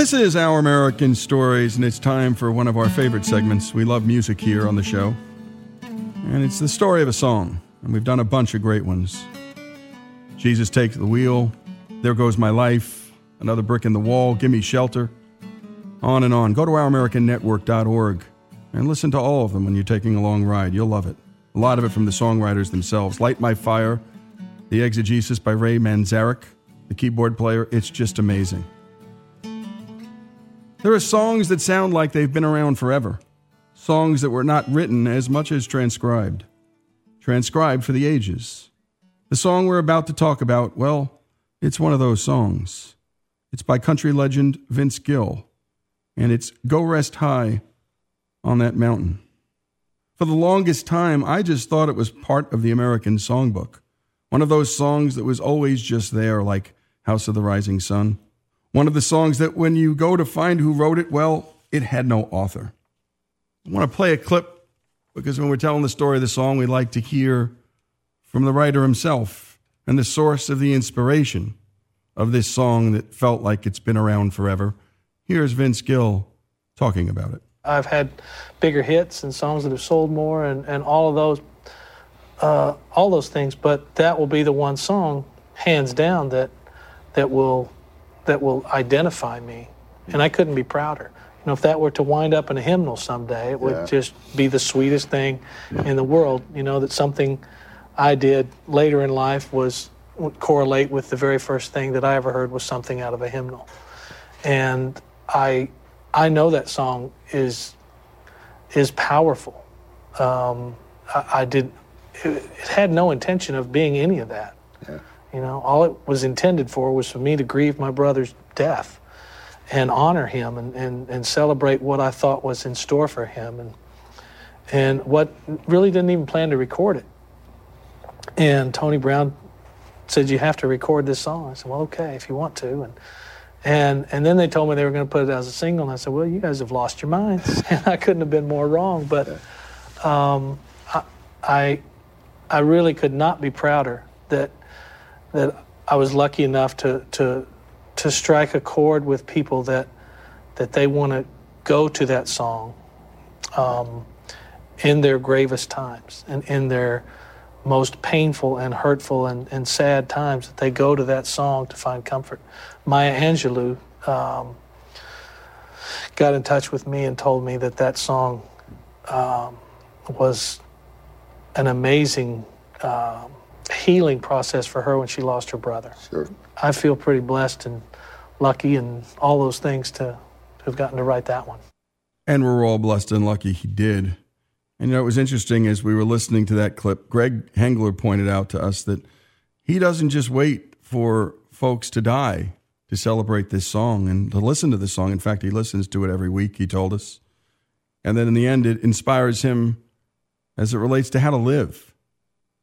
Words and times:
This 0.00 0.14
is 0.14 0.34
Our 0.34 0.58
American 0.58 1.14
Stories, 1.14 1.76
and 1.76 1.84
it's 1.84 1.98
time 1.98 2.34
for 2.34 2.50
one 2.50 2.66
of 2.66 2.78
our 2.78 2.88
favorite 2.88 3.22
segments. 3.26 3.74
We 3.74 3.84
love 3.84 4.06
music 4.06 4.40
here 4.40 4.66
on 4.66 4.74
the 4.74 4.82
show. 4.82 5.14
And 5.82 6.42
it's 6.42 6.58
the 6.58 6.68
story 6.68 7.02
of 7.02 7.08
a 7.08 7.12
song, 7.12 7.60
and 7.82 7.92
we've 7.92 8.02
done 8.02 8.18
a 8.18 8.24
bunch 8.24 8.54
of 8.54 8.62
great 8.62 8.82
ones. 8.82 9.22
Jesus 10.38 10.70
Takes 10.70 10.96
the 10.96 11.04
Wheel, 11.04 11.52
There 12.00 12.14
Goes 12.14 12.38
My 12.38 12.48
Life, 12.48 13.12
Another 13.40 13.60
Brick 13.60 13.84
in 13.84 13.92
the 13.92 14.00
Wall, 14.00 14.34
Gimme 14.34 14.62
Shelter, 14.62 15.10
on 16.02 16.24
and 16.24 16.32
on. 16.32 16.54
Go 16.54 16.64
to 16.64 16.70
ouramericannetwork.org 16.70 18.24
and 18.72 18.88
listen 18.88 19.10
to 19.10 19.18
all 19.18 19.44
of 19.44 19.52
them 19.52 19.66
when 19.66 19.74
you're 19.74 19.84
taking 19.84 20.16
a 20.16 20.22
long 20.22 20.44
ride. 20.44 20.72
You'll 20.72 20.88
love 20.88 21.06
it. 21.06 21.16
A 21.54 21.58
lot 21.58 21.78
of 21.78 21.84
it 21.84 21.90
from 21.90 22.06
the 22.06 22.10
songwriters 22.10 22.70
themselves. 22.70 23.20
Light 23.20 23.38
My 23.38 23.52
Fire, 23.52 24.00
The 24.70 24.80
Exegesis 24.80 25.38
by 25.38 25.52
Ray 25.52 25.78
Manzarek, 25.78 26.44
the 26.88 26.94
keyboard 26.94 27.36
player. 27.36 27.68
It's 27.70 27.90
just 27.90 28.18
amazing. 28.18 28.64
There 30.82 30.94
are 30.94 31.00
songs 31.00 31.48
that 31.48 31.60
sound 31.60 31.92
like 31.92 32.12
they've 32.12 32.32
been 32.32 32.44
around 32.44 32.76
forever, 32.78 33.20
songs 33.74 34.22
that 34.22 34.30
were 34.30 34.42
not 34.42 34.66
written 34.66 35.06
as 35.06 35.28
much 35.28 35.52
as 35.52 35.66
transcribed, 35.66 36.44
transcribed 37.20 37.84
for 37.84 37.92
the 37.92 38.06
ages. 38.06 38.70
The 39.28 39.36
song 39.36 39.66
we're 39.66 39.76
about 39.76 40.06
to 40.06 40.14
talk 40.14 40.40
about, 40.40 40.78
well, 40.78 41.20
it's 41.60 41.78
one 41.78 41.92
of 41.92 41.98
those 41.98 42.22
songs. 42.22 42.96
It's 43.52 43.60
by 43.60 43.78
country 43.78 44.10
legend 44.10 44.58
Vince 44.70 44.98
Gill, 44.98 45.46
and 46.16 46.32
it's 46.32 46.50
Go 46.66 46.80
Rest 46.80 47.16
High 47.16 47.60
on 48.42 48.56
That 48.56 48.74
Mountain. 48.74 49.20
For 50.14 50.24
the 50.24 50.32
longest 50.32 50.86
time, 50.86 51.22
I 51.24 51.42
just 51.42 51.68
thought 51.68 51.90
it 51.90 51.94
was 51.94 52.10
part 52.10 52.50
of 52.54 52.62
the 52.62 52.70
American 52.70 53.18
songbook, 53.18 53.80
one 54.30 54.40
of 54.40 54.48
those 54.48 54.74
songs 54.74 55.14
that 55.16 55.24
was 55.24 55.40
always 55.40 55.82
just 55.82 56.14
there, 56.14 56.42
like 56.42 56.74
House 57.02 57.28
of 57.28 57.34
the 57.34 57.42
Rising 57.42 57.80
Sun. 57.80 58.18
One 58.72 58.86
of 58.86 58.94
the 58.94 59.00
songs 59.00 59.38
that 59.38 59.56
when 59.56 59.74
you 59.74 59.94
go 59.94 60.16
to 60.16 60.24
find 60.24 60.60
who 60.60 60.72
wrote 60.72 60.98
it, 60.98 61.10
well, 61.10 61.54
it 61.72 61.82
had 61.82 62.06
no 62.06 62.22
author. 62.30 62.72
I 63.66 63.70
want 63.70 63.90
to 63.90 63.96
play 63.96 64.12
a 64.12 64.16
clip 64.16 64.66
because 65.14 65.40
when 65.40 65.48
we're 65.48 65.56
telling 65.56 65.82
the 65.82 65.88
story 65.88 66.16
of 66.16 66.22
the 66.22 66.28
song, 66.28 66.56
we 66.56 66.66
like 66.66 66.92
to 66.92 67.00
hear 67.00 67.52
from 68.24 68.44
the 68.44 68.52
writer 68.52 68.82
himself 68.82 69.58
and 69.86 69.98
the 69.98 70.04
source 70.04 70.48
of 70.48 70.60
the 70.60 70.72
inspiration 70.72 71.54
of 72.16 72.32
this 72.32 72.46
song 72.46 72.92
that 72.92 73.12
felt 73.12 73.42
like 73.42 73.66
it's 73.66 73.80
been 73.80 73.96
around 73.96 74.34
forever. 74.34 74.74
Here's 75.24 75.52
Vince 75.52 75.82
Gill 75.82 76.28
talking 76.76 77.08
about 77.08 77.34
it. 77.34 77.42
I've 77.64 77.86
had 77.86 78.10
bigger 78.60 78.82
hits 78.82 79.22
and 79.24 79.34
songs 79.34 79.64
that 79.64 79.70
have 79.70 79.82
sold 79.82 80.10
more 80.10 80.44
and, 80.44 80.64
and 80.66 80.82
all 80.82 81.08
of 81.08 81.14
those 81.14 81.40
uh, 82.40 82.74
all 82.92 83.10
those 83.10 83.28
things, 83.28 83.54
but 83.54 83.94
that 83.96 84.18
will 84.18 84.26
be 84.26 84.42
the 84.42 84.52
one 84.52 84.76
song, 84.76 85.26
hands 85.52 85.92
down, 85.92 86.30
that 86.30 86.50
that 87.12 87.30
will 87.30 87.70
that 88.30 88.40
will 88.40 88.64
identify 88.66 89.40
me, 89.40 89.68
and 90.06 90.22
I 90.22 90.28
couldn't 90.28 90.54
be 90.54 90.62
prouder. 90.62 91.10
You 91.14 91.46
know, 91.46 91.52
if 91.52 91.62
that 91.62 91.80
were 91.80 91.90
to 91.92 92.02
wind 92.04 92.32
up 92.32 92.48
in 92.50 92.56
a 92.58 92.60
hymnal 92.62 92.96
someday, 92.96 93.50
it 93.50 93.60
would 93.60 93.74
Yeah. 93.76 93.86
just 93.86 94.12
be 94.36 94.46
the 94.46 94.60
sweetest 94.60 95.08
thing 95.08 95.40
in 95.84 95.96
the 95.96 96.04
world. 96.04 96.42
You 96.54 96.62
know, 96.62 96.78
that 96.80 96.92
something 96.92 97.38
I 97.98 98.14
did 98.14 98.46
later 98.68 99.02
in 99.02 99.10
life 99.10 99.52
was 99.52 99.90
would 100.16 100.38
correlate 100.38 100.90
with 100.90 101.10
the 101.10 101.16
very 101.16 101.38
first 101.38 101.72
thing 101.72 101.92
that 101.92 102.04
I 102.04 102.14
ever 102.14 102.30
heard 102.32 102.52
was 102.52 102.62
something 102.62 103.00
out 103.00 103.14
of 103.14 103.22
a 103.22 103.28
hymnal, 103.28 103.66
and 104.44 105.00
I 105.28 105.68
I 106.14 106.28
know 106.28 106.50
that 106.50 106.68
song 106.68 107.10
is 107.32 107.74
is 108.74 108.92
powerful. 108.92 109.64
Um, 110.20 110.76
I, 111.12 111.24
I 111.40 111.44
did. 111.46 111.72
It, 112.22 112.44
it 112.62 112.68
had 112.68 112.92
no 112.92 113.10
intention 113.10 113.56
of 113.56 113.72
being 113.72 113.96
any 113.96 114.18
of 114.20 114.28
that. 114.28 114.54
You 115.32 115.40
know, 115.40 115.60
all 115.60 115.84
it 115.84 115.94
was 116.06 116.24
intended 116.24 116.70
for 116.70 116.92
was 116.92 117.10
for 117.10 117.18
me 117.18 117.36
to 117.36 117.44
grieve 117.44 117.78
my 117.78 117.90
brother's 117.90 118.34
death 118.54 119.00
and 119.70 119.90
honor 119.90 120.26
him 120.26 120.58
and, 120.58 120.74
and, 120.74 121.08
and 121.08 121.24
celebrate 121.24 121.80
what 121.80 122.00
I 122.00 122.10
thought 122.10 122.42
was 122.42 122.66
in 122.66 122.74
store 122.74 123.08
for 123.08 123.26
him 123.26 123.60
and 123.60 123.74
and 124.72 125.04
what 125.04 125.34
really 125.66 125.90
didn't 125.90 126.10
even 126.10 126.26
plan 126.26 126.50
to 126.50 126.56
record 126.56 126.96
it. 126.96 127.04
And 128.36 128.72
Tony 128.72 128.98
Brown 128.98 129.36
said, 130.06 130.30
You 130.30 130.38
have 130.38 130.56
to 130.58 130.68
record 130.68 131.06
this 131.06 131.18
song. 131.18 131.50
I 131.50 131.54
said, 131.54 131.68
Well, 131.68 131.80
okay, 131.82 132.14
if 132.14 132.28
you 132.28 132.36
want 132.36 132.54
to. 132.56 132.82
And 132.82 132.92
and 133.64 134.06
and 134.10 134.24
then 134.24 134.36
they 134.36 134.48
told 134.48 134.70
me 134.70 134.74
they 134.74 134.84
were 134.84 134.90
going 134.90 135.06
to 135.06 135.10
put 135.10 135.24
it 135.24 135.30
as 135.30 135.46
a 135.46 135.52
single, 135.52 135.84
and 135.84 135.92
I 135.92 135.96
said, 135.96 136.12
"Well, 136.12 136.26
you 136.26 136.40
guys 136.40 136.60
have 136.60 136.70
lost 136.70 137.02
your 137.02 137.10
minds." 137.10 137.62
And 137.70 137.86
I 137.86 137.96
couldn't 137.96 138.20
have 138.20 138.30
been 138.30 138.48
more 138.48 138.66
wrong. 138.66 139.04
But 139.04 139.28
um, 140.02 140.58
I, 140.92 141.02
I 141.42 141.80
I 142.48 142.58
really 142.60 142.94
could 142.94 143.12
not 143.12 143.40
be 143.40 143.50
prouder 143.50 144.02
that 144.30 144.50
that 145.32 145.64
I 145.86 145.96
was 145.96 146.14
lucky 146.14 146.44
enough 146.44 146.76
to 146.78 147.04
to 147.12 147.46
to 147.96 148.10
strike 148.10 148.54
a 148.54 148.60
chord 148.60 149.04
with 149.04 149.26
people 149.26 149.62
that 149.64 149.88
that 150.56 150.72
they 150.72 150.86
want 150.86 151.12
to 151.12 151.24
go 151.64 151.88
to 151.88 152.06
that 152.06 152.28
song 152.28 152.74
um, 153.56 154.04
in 154.82 155.00
their 155.00 155.18
gravest 155.18 155.70
times 155.70 156.24
and 156.28 156.44
in 156.44 156.68
their 156.68 157.04
most 157.64 158.00
painful 158.00 158.56
and 158.58 158.72
hurtful 158.72 159.26
and, 159.26 159.46
and 159.50 159.68
sad 159.68 160.08
times 160.08 160.48
that 160.48 160.56
they 160.56 160.70
go 160.70 160.96
to 160.96 161.04
that 161.04 161.26
song 161.26 161.66
to 161.66 161.76
find 161.76 162.04
comfort. 162.04 162.40
Maya 162.86 163.18
Angelou 163.20 163.76
um, 164.08 164.56
got 166.16 166.34
in 166.34 166.42
touch 166.42 166.72
with 166.72 166.86
me 166.86 167.04
and 167.04 167.18
told 167.18 167.44
me 167.44 167.56
that 167.58 167.76
that 167.76 167.98
song 167.98 168.42
um, 169.08 169.58
was 170.08 170.60
an 171.56 171.66
amazing 171.66 172.44
um, 172.82 173.30
healing 173.72 174.20
process 174.20 174.66
for 174.66 174.82
her 174.82 174.98
when 174.98 175.08
she 175.08 175.22
lost 175.22 175.50
her 175.50 175.58
brother. 175.58 175.94
Sure. 176.08 176.28
I 176.62 176.72
feel 176.72 176.96
pretty 176.96 177.20
blessed 177.20 177.66
and 177.66 177.82
lucky 178.38 178.76
and 178.76 179.04
all 179.18 179.38
those 179.40 179.58
things 179.58 179.90
to, 179.92 180.18
to 180.58 180.64
have 180.64 180.76
gotten 180.76 180.96
to 180.96 181.04
write 181.04 181.26
that 181.26 181.46
one. 181.46 181.58
And 182.26 182.44
we're 182.44 182.66
all 182.66 182.78
blessed 182.78 183.12
and 183.12 183.24
lucky 183.24 183.52
he 183.52 183.68
did. 183.68 184.16
And 184.78 184.90
you 184.90 184.96
know, 184.96 185.02
it 185.02 185.04
was 185.04 185.18
interesting 185.18 185.66
as 185.66 185.82
we 185.82 185.94
were 185.94 186.04
listening 186.04 186.46
to 186.46 186.54
that 186.54 186.76
clip, 186.76 187.08
Greg 187.08 187.52
Hengler 187.52 187.96
pointed 187.96 188.28
out 188.28 188.48
to 188.50 188.62
us 188.62 188.82
that 188.84 189.04
he 189.62 189.78
doesn't 189.78 190.10
just 190.10 190.30
wait 190.30 190.74
for 190.80 191.34
folks 191.50 191.90
to 191.90 192.00
die 192.00 192.54
to 192.88 192.96
celebrate 192.96 193.50
this 193.50 193.66
song 193.66 194.08
and 194.08 194.32
to 194.32 194.38
listen 194.38 194.70
to 194.70 194.76
this 194.76 194.92
song. 194.92 195.12
In 195.12 195.18
fact, 195.18 195.42
he 195.42 195.50
listens 195.50 195.86
to 195.88 196.04
it 196.04 196.10
every 196.10 196.28
week, 196.28 196.56
he 196.56 196.66
told 196.66 196.92
us. 196.92 197.20
And 198.04 198.16
then 198.16 198.26
in 198.26 198.34
the 198.34 198.46
end, 198.46 198.66
it 198.66 198.82
inspires 198.82 199.42
him 199.42 199.82
as 200.56 200.74
it 200.74 200.78
relates 200.78 201.10
to 201.10 201.20
how 201.20 201.30
to 201.30 201.36
live. 201.36 201.89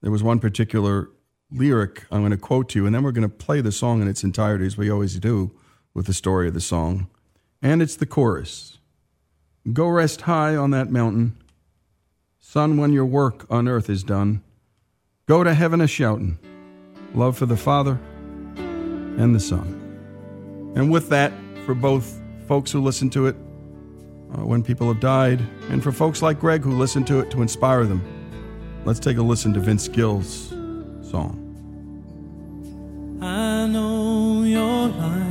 There 0.02 0.12
was 0.12 0.24
one 0.24 0.40
particular 0.40 1.10
lyric 1.52 2.06
I'm 2.12 2.22
going 2.22 2.32
to 2.32 2.38
quote 2.38 2.70
to 2.70 2.80
you, 2.80 2.86
and 2.86 2.94
then 2.94 3.04
we're 3.04 3.12
going 3.12 3.30
to 3.30 3.36
play 3.36 3.62
the 3.62 3.72
song 3.72 4.02
in 4.02 4.08
its 4.08 4.24
entirety, 4.24 4.66
as 4.66 4.78
we 4.78 4.90
always 4.90 5.18
do 5.20 5.52
with 5.94 6.06
the 6.06 6.14
story 6.14 6.48
of 6.48 6.54
the 6.54 6.62
song. 6.62 7.08
And 7.62 7.82
it's 7.82 7.96
the 7.96 8.06
chorus 8.06 8.78
Go 9.74 9.88
rest 9.90 10.22
high 10.22 10.56
on 10.56 10.72
that 10.72 10.90
mountain. 10.90 11.36
Son, 12.40 12.78
when 12.78 12.94
your 12.94 13.06
work 13.06 13.46
on 13.50 13.68
earth 13.68 13.90
is 13.90 14.02
done, 14.02 14.42
go 15.26 15.44
to 15.44 15.54
heaven 15.54 15.82
a 15.82 15.88
shouting, 15.88 16.40
love 17.14 17.38
for 17.38 17.46
the 17.46 17.58
Father 17.58 18.00
and 18.56 19.36
the 19.36 19.40
Son. 19.42 20.74
And 20.76 20.90
with 20.90 21.10
that, 21.10 21.34
for 21.66 21.74
both 21.76 22.22
folks 22.48 22.72
who 22.72 22.82
listen 22.82 23.10
to 23.10 23.28
it 23.28 23.36
uh, 24.38 24.46
when 24.46 24.64
people 24.64 24.88
have 24.88 25.02
died, 25.02 25.42
and 25.70 25.84
for 25.84 25.92
folks 25.92 26.22
like 26.22 26.40
Greg 26.40 26.64
who 26.64 26.72
listen 26.72 27.04
to 27.06 27.20
it 27.20 27.30
to 27.32 27.42
inspire 27.42 27.84
them, 27.86 28.02
let's 28.88 29.02
take 29.02 29.18
a 29.18 29.22
listen 29.22 29.54
to 29.54 29.60
Vince 29.60 29.90
Gill's 29.90 30.48
song. 31.12 31.44
I 33.22 33.68
know 33.68 34.44
your 34.44 34.88
life 34.88 35.27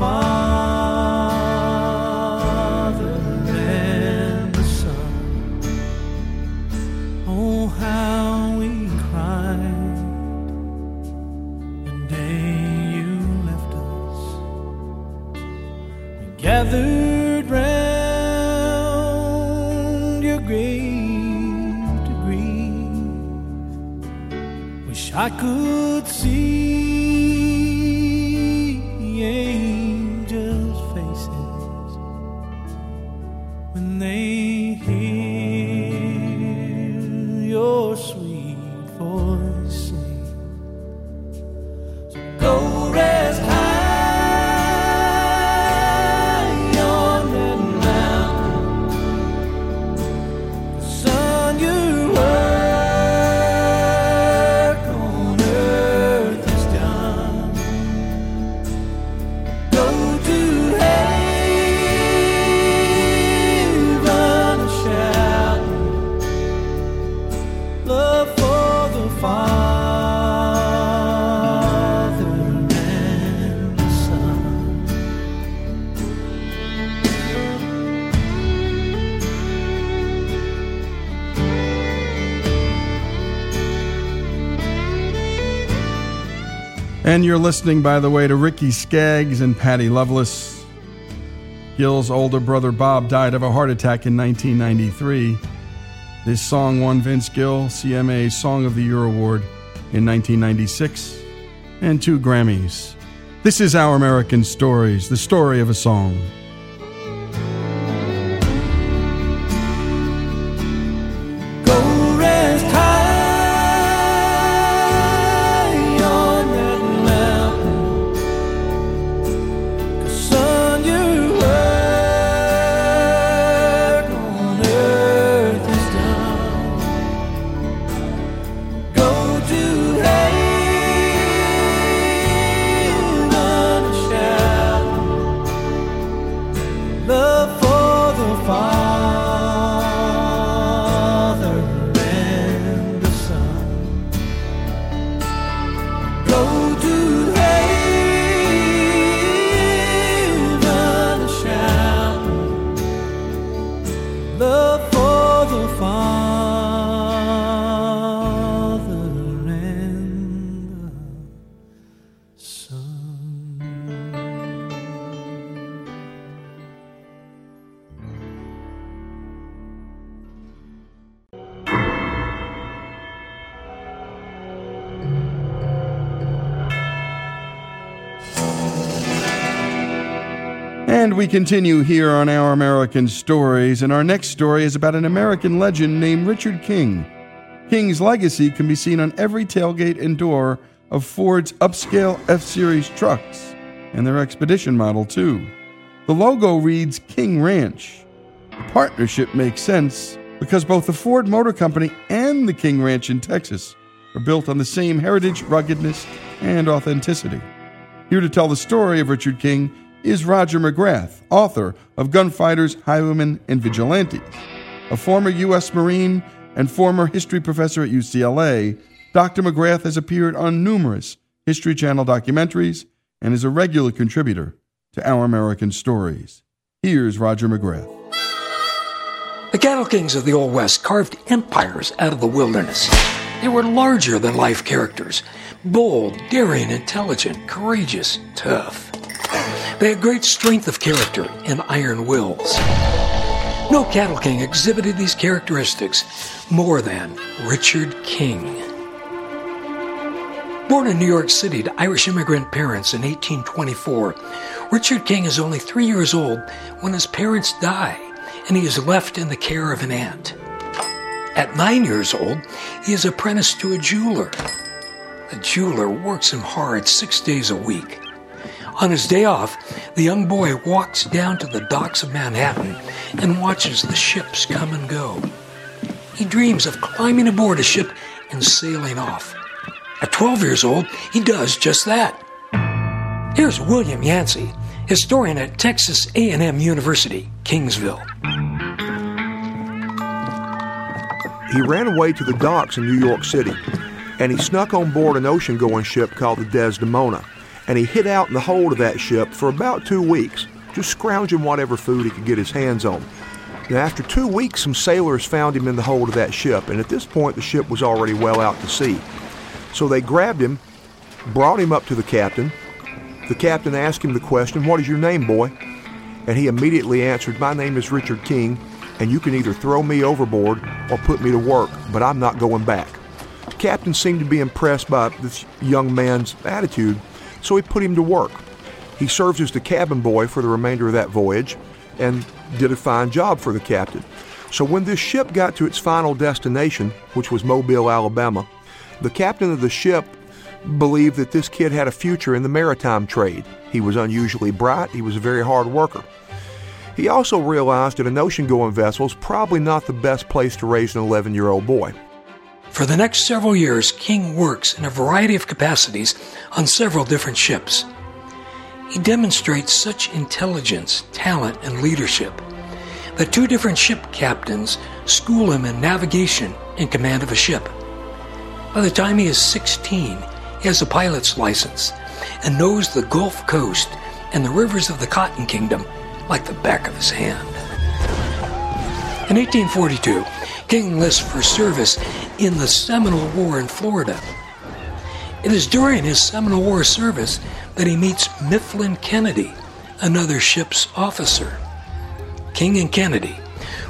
far. 0.00 0.29
And 87.10 87.24
you're 87.24 87.38
listening, 87.38 87.82
by 87.82 87.98
the 87.98 88.08
way, 88.08 88.28
to 88.28 88.36
Ricky 88.36 88.70
Skaggs 88.70 89.40
and 89.40 89.58
Patty 89.58 89.88
Loveless. 89.88 90.64
Gill's 91.76 92.08
older 92.08 92.38
brother 92.38 92.70
Bob 92.70 93.08
died 93.08 93.34
of 93.34 93.42
a 93.42 93.50
heart 93.50 93.68
attack 93.68 94.06
in 94.06 94.16
1993. 94.16 95.36
This 96.24 96.40
song 96.40 96.80
won 96.80 97.00
Vince 97.00 97.28
Gill 97.28 97.64
CMA 97.64 98.30
Song 98.30 98.64
of 98.64 98.76
the 98.76 98.84
Year 98.84 99.02
Award 99.02 99.42
in 99.92 100.06
1996 100.06 101.20
and 101.80 102.00
two 102.00 102.20
Grammys. 102.20 102.94
This 103.42 103.60
is 103.60 103.74
Our 103.74 103.96
American 103.96 104.44
Stories, 104.44 105.08
the 105.08 105.16
story 105.16 105.58
of 105.58 105.68
a 105.68 105.74
song. 105.74 106.16
We 181.20 181.28
continue 181.28 181.82
here 181.82 182.08
on 182.08 182.30
Our 182.30 182.50
American 182.50 183.06
Stories, 183.06 183.82
and 183.82 183.92
our 183.92 184.02
next 184.02 184.28
story 184.28 184.64
is 184.64 184.74
about 184.74 184.94
an 184.94 185.04
American 185.04 185.58
legend 185.58 186.00
named 186.00 186.26
Richard 186.26 186.62
King. 186.62 187.04
King's 187.68 188.00
legacy 188.00 188.50
can 188.50 188.66
be 188.66 188.74
seen 188.74 189.00
on 189.00 189.12
every 189.18 189.44
tailgate 189.44 190.02
and 190.02 190.16
door 190.16 190.58
of 190.90 191.04
Ford's 191.04 191.52
upscale 191.60 192.18
F 192.30 192.40
Series 192.40 192.88
trucks, 192.96 193.54
and 193.92 194.06
their 194.06 194.16
Expedition 194.16 194.78
model, 194.78 195.04
too. 195.04 195.46
The 196.06 196.14
logo 196.14 196.56
reads 196.56 197.00
King 197.00 197.42
Ranch. 197.42 198.02
The 198.52 198.72
partnership 198.72 199.34
makes 199.34 199.60
sense 199.60 200.16
because 200.38 200.64
both 200.64 200.86
the 200.86 200.94
Ford 200.94 201.28
Motor 201.28 201.52
Company 201.52 201.90
and 202.08 202.48
the 202.48 202.54
King 202.54 202.80
Ranch 202.80 203.10
in 203.10 203.20
Texas 203.20 203.76
are 204.14 204.22
built 204.22 204.48
on 204.48 204.56
the 204.56 204.64
same 204.64 204.98
heritage, 204.98 205.42
ruggedness, 205.42 206.06
and 206.40 206.66
authenticity. 206.66 207.42
Here 208.08 208.22
to 208.22 208.30
tell 208.30 208.48
the 208.48 208.56
story 208.56 209.00
of 209.00 209.10
Richard 209.10 209.38
King 209.38 209.70
is 210.02 210.24
Roger 210.24 210.58
McGrath, 210.58 211.20
author 211.30 211.74
of 211.96 212.10
Gunfighters, 212.10 212.76
Highwaymen, 212.84 213.40
and 213.48 213.60
Vigilantes. 213.60 214.20
A 214.90 214.96
former 214.96 215.30
U.S. 215.30 215.72
Marine 215.74 216.22
and 216.56 216.70
former 216.70 217.06
history 217.06 217.40
professor 217.40 217.82
at 217.82 217.90
UCLA, 217.90 218.78
Dr. 219.12 219.42
McGrath 219.42 219.82
has 219.82 219.96
appeared 219.96 220.36
on 220.36 220.64
numerous 220.64 221.16
History 221.46 221.74
Channel 221.74 222.04
documentaries 222.04 222.86
and 223.20 223.34
is 223.34 223.44
a 223.44 223.48
regular 223.48 223.92
contributor 223.92 224.56
to 224.92 225.08
Our 225.08 225.24
American 225.24 225.72
Stories. 225.72 226.42
Here's 226.82 227.18
Roger 227.18 227.48
McGrath. 227.48 227.88
The 229.52 229.58
cattle 229.58 229.84
kings 229.84 230.14
of 230.14 230.24
the 230.24 230.32
Old 230.32 230.52
West 230.52 230.84
carved 230.84 231.16
empires 231.26 231.92
out 231.98 232.12
of 232.12 232.20
the 232.20 232.26
wilderness. 232.26 232.88
They 233.42 233.48
were 233.48 233.62
larger 233.62 234.18
than 234.18 234.36
life 234.36 234.64
characters 234.64 235.22
bold, 235.64 236.18
daring, 236.30 236.70
intelligent, 236.70 237.46
courageous, 237.46 238.18
tough. 238.34 238.89
They 239.80 239.88
had 239.88 240.02
great 240.02 240.24
strength 240.26 240.68
of 240.68 240.78
character 240.78 241.26
and 241.46 241.62
iron 241.70 242.04
wills. 242.04 242.58
No 243.70 243.88
cattle 243.90 244.18
king 244.18 244.40
exhibited 244.40 244.98
these 244.98 245.14
characteristics 245.14 246.04
more 246.50 246.82
than 246.82 247.16
Richard 247.46 247.96
King. 248.04 248.42
Born 250.68 250.86
in 250.86 250.98
New 250.98 251.06
York 251.06 251.30
City 251.30 251.62
to 251.62 251.80
Irish 251.80 252.08
immigrant 252.08 252.52
parents 252.52 252.92
in 252.92 253.00
1824, 253.00 254.68
Richard 254.70 255.06
King 255.06 255.24
is 255.24 255.40
only 255.40 255.58
three 255.58 255.86
years 255.86 256.12
old 256.12 256.40
when 256.80 256.92
his 256.92 257.06
parents 257.06 257.58
die 257.60 257.98
and 258.48 258.58
he 258.58 258.66
is 258.66 258.84
left 258.84 259.16
in 259.16 259.30
the 259.30 259.36
care 259.36 259.72
of 259.72 259.82
an 259.82 259.92
aunt. 259.92 260.34
At 261.36 261.56
nine 261.56 261.86
years 261.86 262.12
old, 262.12 262.38
he 262.84 262.92
is 262.92 263.06
apprenticed 263.06 263.60
to 263.60 263.72
a 263.72 263.78
jeweler. 263.78 264.30
The 265.30 265.40
jeweler 265.40 265.88
works 265.88 266.34
him 266.34 266.40
hard 266.40 266.86
six 266.86 267.18
days 267.18 267.50
a 267.50 267.56
week. 267.56 267.98
On 268.80 268.90
his 268.90 269.06
day 269.06 269.26
off, 269.26 269.94
the 269.94 270.02
young 270.02 270.26
boy 270.26 270.56
walks 270.64 271.04
down 271.04 271.36
to 271.38 271.46
the 271.46 271.60
docks 271.68 272.02
of 272.02 272.14
Manhattan 272.14 272.74
and 273.20 273.38
watches 273.38 273.82
the 273.82 273.94
ships 273.94 274.46
come 274.46 274.72
and 274.72 274.88
go. 274.88 275.20
He 276.14 276.24
dreams 276.24 276.64
of 276.64 276.80
climbing 276.80 277.28
aboard 277.28 277.60
a 277.60 277.62
ship 277.62 277.92
and 278.30 278.42
sailing 278.42 278.98
off. 278.98 279.34
At 280.00 280.12
12 280.12 280.42
years 280.42 280.64
old, 280.64 280.86
he 281.12 281.20
does 281.20 281.58
just 281.58 281.84
that. 281.84 282.16
Here's 283.36 283.60
William 283.60 284.02
Yancey, 284.02 284.50
historian 284.86 285.36
at 285.36 285.58
Texas 285.58 286.10
A&M 286.14 286.58
University, 286.58 287.28
Kingsville. 287.44 288.00
He 291.52 291.60
ran 291.60 291.86
away 291.86 292.14
to 292.14 292.24
the 292.24 292.32
docks 292.38 292.78
in 292.78 292.86
New 292.86 293.06
York 293.06 293.24
City, 293.24 293.52
and 294.18 294.32
he 294.32 294.38
snuck 294.38 294.72
on 294.72 294.90
board 294.90 295.18
an 295.18 295.26
ocean-going 295.26 295.84
ship 295.84 296.12
called 296.12 296.38
the 296.38 296.46
Desdemona, 296.46 297.22
and 297.70 297.78
he 297.78 297.84
hid 297.84 298.08
out 298.08 298.26
in 298.26 298.34
the 298.34 298.40
hold 298.40 298.72
of 298.72 298.78
that 298.78 298.98
ship 298.98 299.32
for 299.32 299.48
about 299.48 299.86
two 299.86 300.02
weeks, 300.02 300.48
just 300.74 300.90
scrounging 300.90 301.40
whatever 301.40 301.76
food 301.76 302.04
he 302.04 302.10
could 302.10 302.24
get 302.24 302.36
his 302.36 302.50
hands 302.50 302.84
on. 302.84 303.00
Now, 303.70 303.76
after 303.76 304.02
two 304.02 304.26
weeks, 304.26 304.64
some 304.64 304.74
sailors 304.74 305.24
found 305.24 305.54
him 305.54 305.68
in 305.68 305.76
the 305.76 305.82
hold 305.82 306.08
of 306.08 306.16
that 306.16 306.34
ship, 306.34 306.66
and 306.68 306.80
at 306.80 306.88
this 306.88 307.06
point, 307.06 307.36
the 307.36 307.42
ship 307.42 307.70
was 307.70 307.80
already 307.80 308.12
well 308.12 308.40
out 308.40 308.58
to 308.62 308.66
sea. 308.66 309.00
So 309.72 309.86
they 309.86 310.00
grabbed 310.00 310.40
him, 310.40 310.58
brought 311.28 311.60
him 311.60 311.70
up 311.70 311.86
to 311.86 311.94
the 311.94 312.02
captain. 312.02 312.50
The 313.28 313.36
captain 313.36 313.76
asked 313.76 314.04
him 314.04 314.14
the 314.14 314.18
question, 314.18 314.66
What 314.66 314.80
is 314.80 314.88
your 314.88 314.98
name, 314.98 315.24
boy? 315.24 315.52
And 316.26 316.36
he 316.36 316.48
immediately 316.48 317.06
answered, 317.06 317.38
My 317.38 317.54
name 317.54 317.76
is 317.76 317.92
Richard 317.92 318.24
King, 318.24 318.58
and 318.98 319.12
you 319.12 319.20
can 319.20 319.32
either 319.32 319.52
throw 319.52 319.84
me 319.84 320.02
overboard 320.02 320.58
or 320.90 320.98
put 320.98 321.20
me 321.20 321.30
to 321.30 321.38
work, 321.38 321.70
but 321.92 322.02
I'm 322.02 322.18
not 322.18 322.40
going 322.40 322.64
back. 322.64 322.88
The 323.44 323.52
captain 323.52 323.94
seemed 323.94 324.18
to 324.18 324.26
be 324.26 324.40
impressed 324.40 324.90
by 324.90 325.10
this 325.20 325.44
young 325.62 325.94
man's 325.94 326.34
attitude, 326.44 327.00
so 327.42 327.56
he 327.56 327.62
put 327.62 327.82
him 327.82 327.94
to 327.94 328.02
work. 328.02 328.32
He 328.98 329.06
served 329.06 329.40
as 329.40 329.50
the 329.50 329.60
cabin 329.60 330.00
boy 330.00 330.26
for 330.26 330.42
the 330.42 330.48
remainder 330.48 330.86
of 330.86 330.92
that 330.92 331.08
voyage 331.08 331.56
and 331.98 332.24
did 332.58 332.72
a 332.72 332.76
fine 332.76 333.10
job 333.10 333.38
for 333.38 333.52
the 333.52 333.60
captain. 333.60 334.04
So 334.50 334.64
when 334.64 334.84
this 334.84 334.98
ship 334.98 335.32
got 335.32 335.56
to 335.56 335.66
its 335.66 335.78
final 335.78 336.14
destination, 336.14 336.90
which 337.14 337.30
was 337.30 337.44
Mobile, 337.44 337.90
Alabama, 337.90 338.46
the 339.00 339.10
captain 339.10 339.52
of 339.52 339.60
the 339.60 339.70
ship 339.70 340.04
believed 340.78 341.16
that 341.16 341.30
this 341.30 341.48
kid 341.48 341.72
had 341.72 341.88
a 341.88 341.92
future 341.92 342.34
in 342.34 342.42
the 342.42 342.48
maritime 342.48 343.06
trade. 343.06 343.44
He 343.70 343.80
was 343.80 343.96
unusually 343.96 344.50
bright, 344.50 344.90
he 344.90 345.02
was 345.02 345.16
a 345.16 345.20
very 345.20 345.44
hard 345.44 345.66
worker. 345.66 346.04
He 346.96 347.08
also 347.08 347.38
realized 347.38 347.96
that 347.96 348.06
an 348.06 348.18
ocean 348.18 348.46
going 348.46 348.72
vessel 348.72 349.06
is 349.06 349.14
probably 349.14 349.60
not 349.60 349.86
the 349.86 349.92
best 349.92 350.28
place 350.28 350.56
to 350.56 350.66
raise 350.66 350.94
an 350.94 351.02
11 351.02 351.32
year 351.32 351.48
old 351.48 351.66
boy. 351.66 351.94
For 352.70 352.86
the 352.86 352.96
next 352.96 353.24
several 353.24 353.54
years, 353.54 353.92
King 353.92 354.36
works 354.36 354.78
in 354.78 354.84
a 354.84 354.90
variety 354.90 355.34
of 355.34 355.46
capacities 355.46 356.14
on 356.52 356.66
several 356.66 357.04
different 357.04 357.36
ships. 357.36 357.84
He 358.90 358.98
demonstrates 358.98 359.72
such 359.72 360.12
intelligence, 360.14 361.04
talent, 361.12 361.58
and 361.62 361.82
leadership 361.82 362.32
that 363.16 363.32
two 363.32 363.46
different 363.46 363.76
ship 363.76 364.00
captains 364.12 364.78
school 365.04 365.52
him 365.52 365.64
in 365.64 365.80
navigation 365.80 366.54
and 366.78 366.90
command 366.90 367.22
of 367.22 367.32
a 367.32 367.34
ship. 367.34 367.68
By 368.72 368.80
the 368.80 368.90
time 368.90 369.18
he 369.18 369.26
is 369.26 369.36
16, 369.36 370.16
he 370.62 370.68
has 370.68 370.80
a 370.80 370.86
pilot's 370.86 371.36
license 371.36 371.92
and 372.44 372.56
knows 372.56 372.94
the 372.94 373.02
Gulf 373.02 373.46
Coast 373.46 373.88
and 374.32 374.44
the 374.44 374.50
rivers 374.50 374.90
of 374.90 375.00
the 375.00 375.06
Cotton 375.06 375.44
Kingdom 375.44 375.84
like 376.28 376.44
the 376.44 376.54
back 376.54 376.88
of 376.88 376.94
his 376.94 377.10
hand. 377.10 377.46
In 379.28 379.36
1842, 379.36 380.24
King 380.70 380.92
enlists 380.92 381.18
for 381.18 381.42
service 381.42 381.98
in 382.38 382.56
the 382.56 382.68
Seminole 382.68 383.28
War 383.30 383.58
in 383.58 383.66
Florida. 383.66 384.20
It 385.42 385.50
is 385.50 385.66
during 385.66 386.04
his 386.04 386.22
Seminole 386.22 386.62
War 386.62 386.84
service 386.84 387.40
that 387.74 387.88
he 387.88 387.96
meets 387.96 388.28
Mifflin 388.40 388.94
Kennedy, 388.98 389.52
another 390.00 390.38
ship's 390.38 390.86
officer. 390.96 391.58
King 392.54 392.78
and 392.78 392.92
Kennedy 392.92 393.34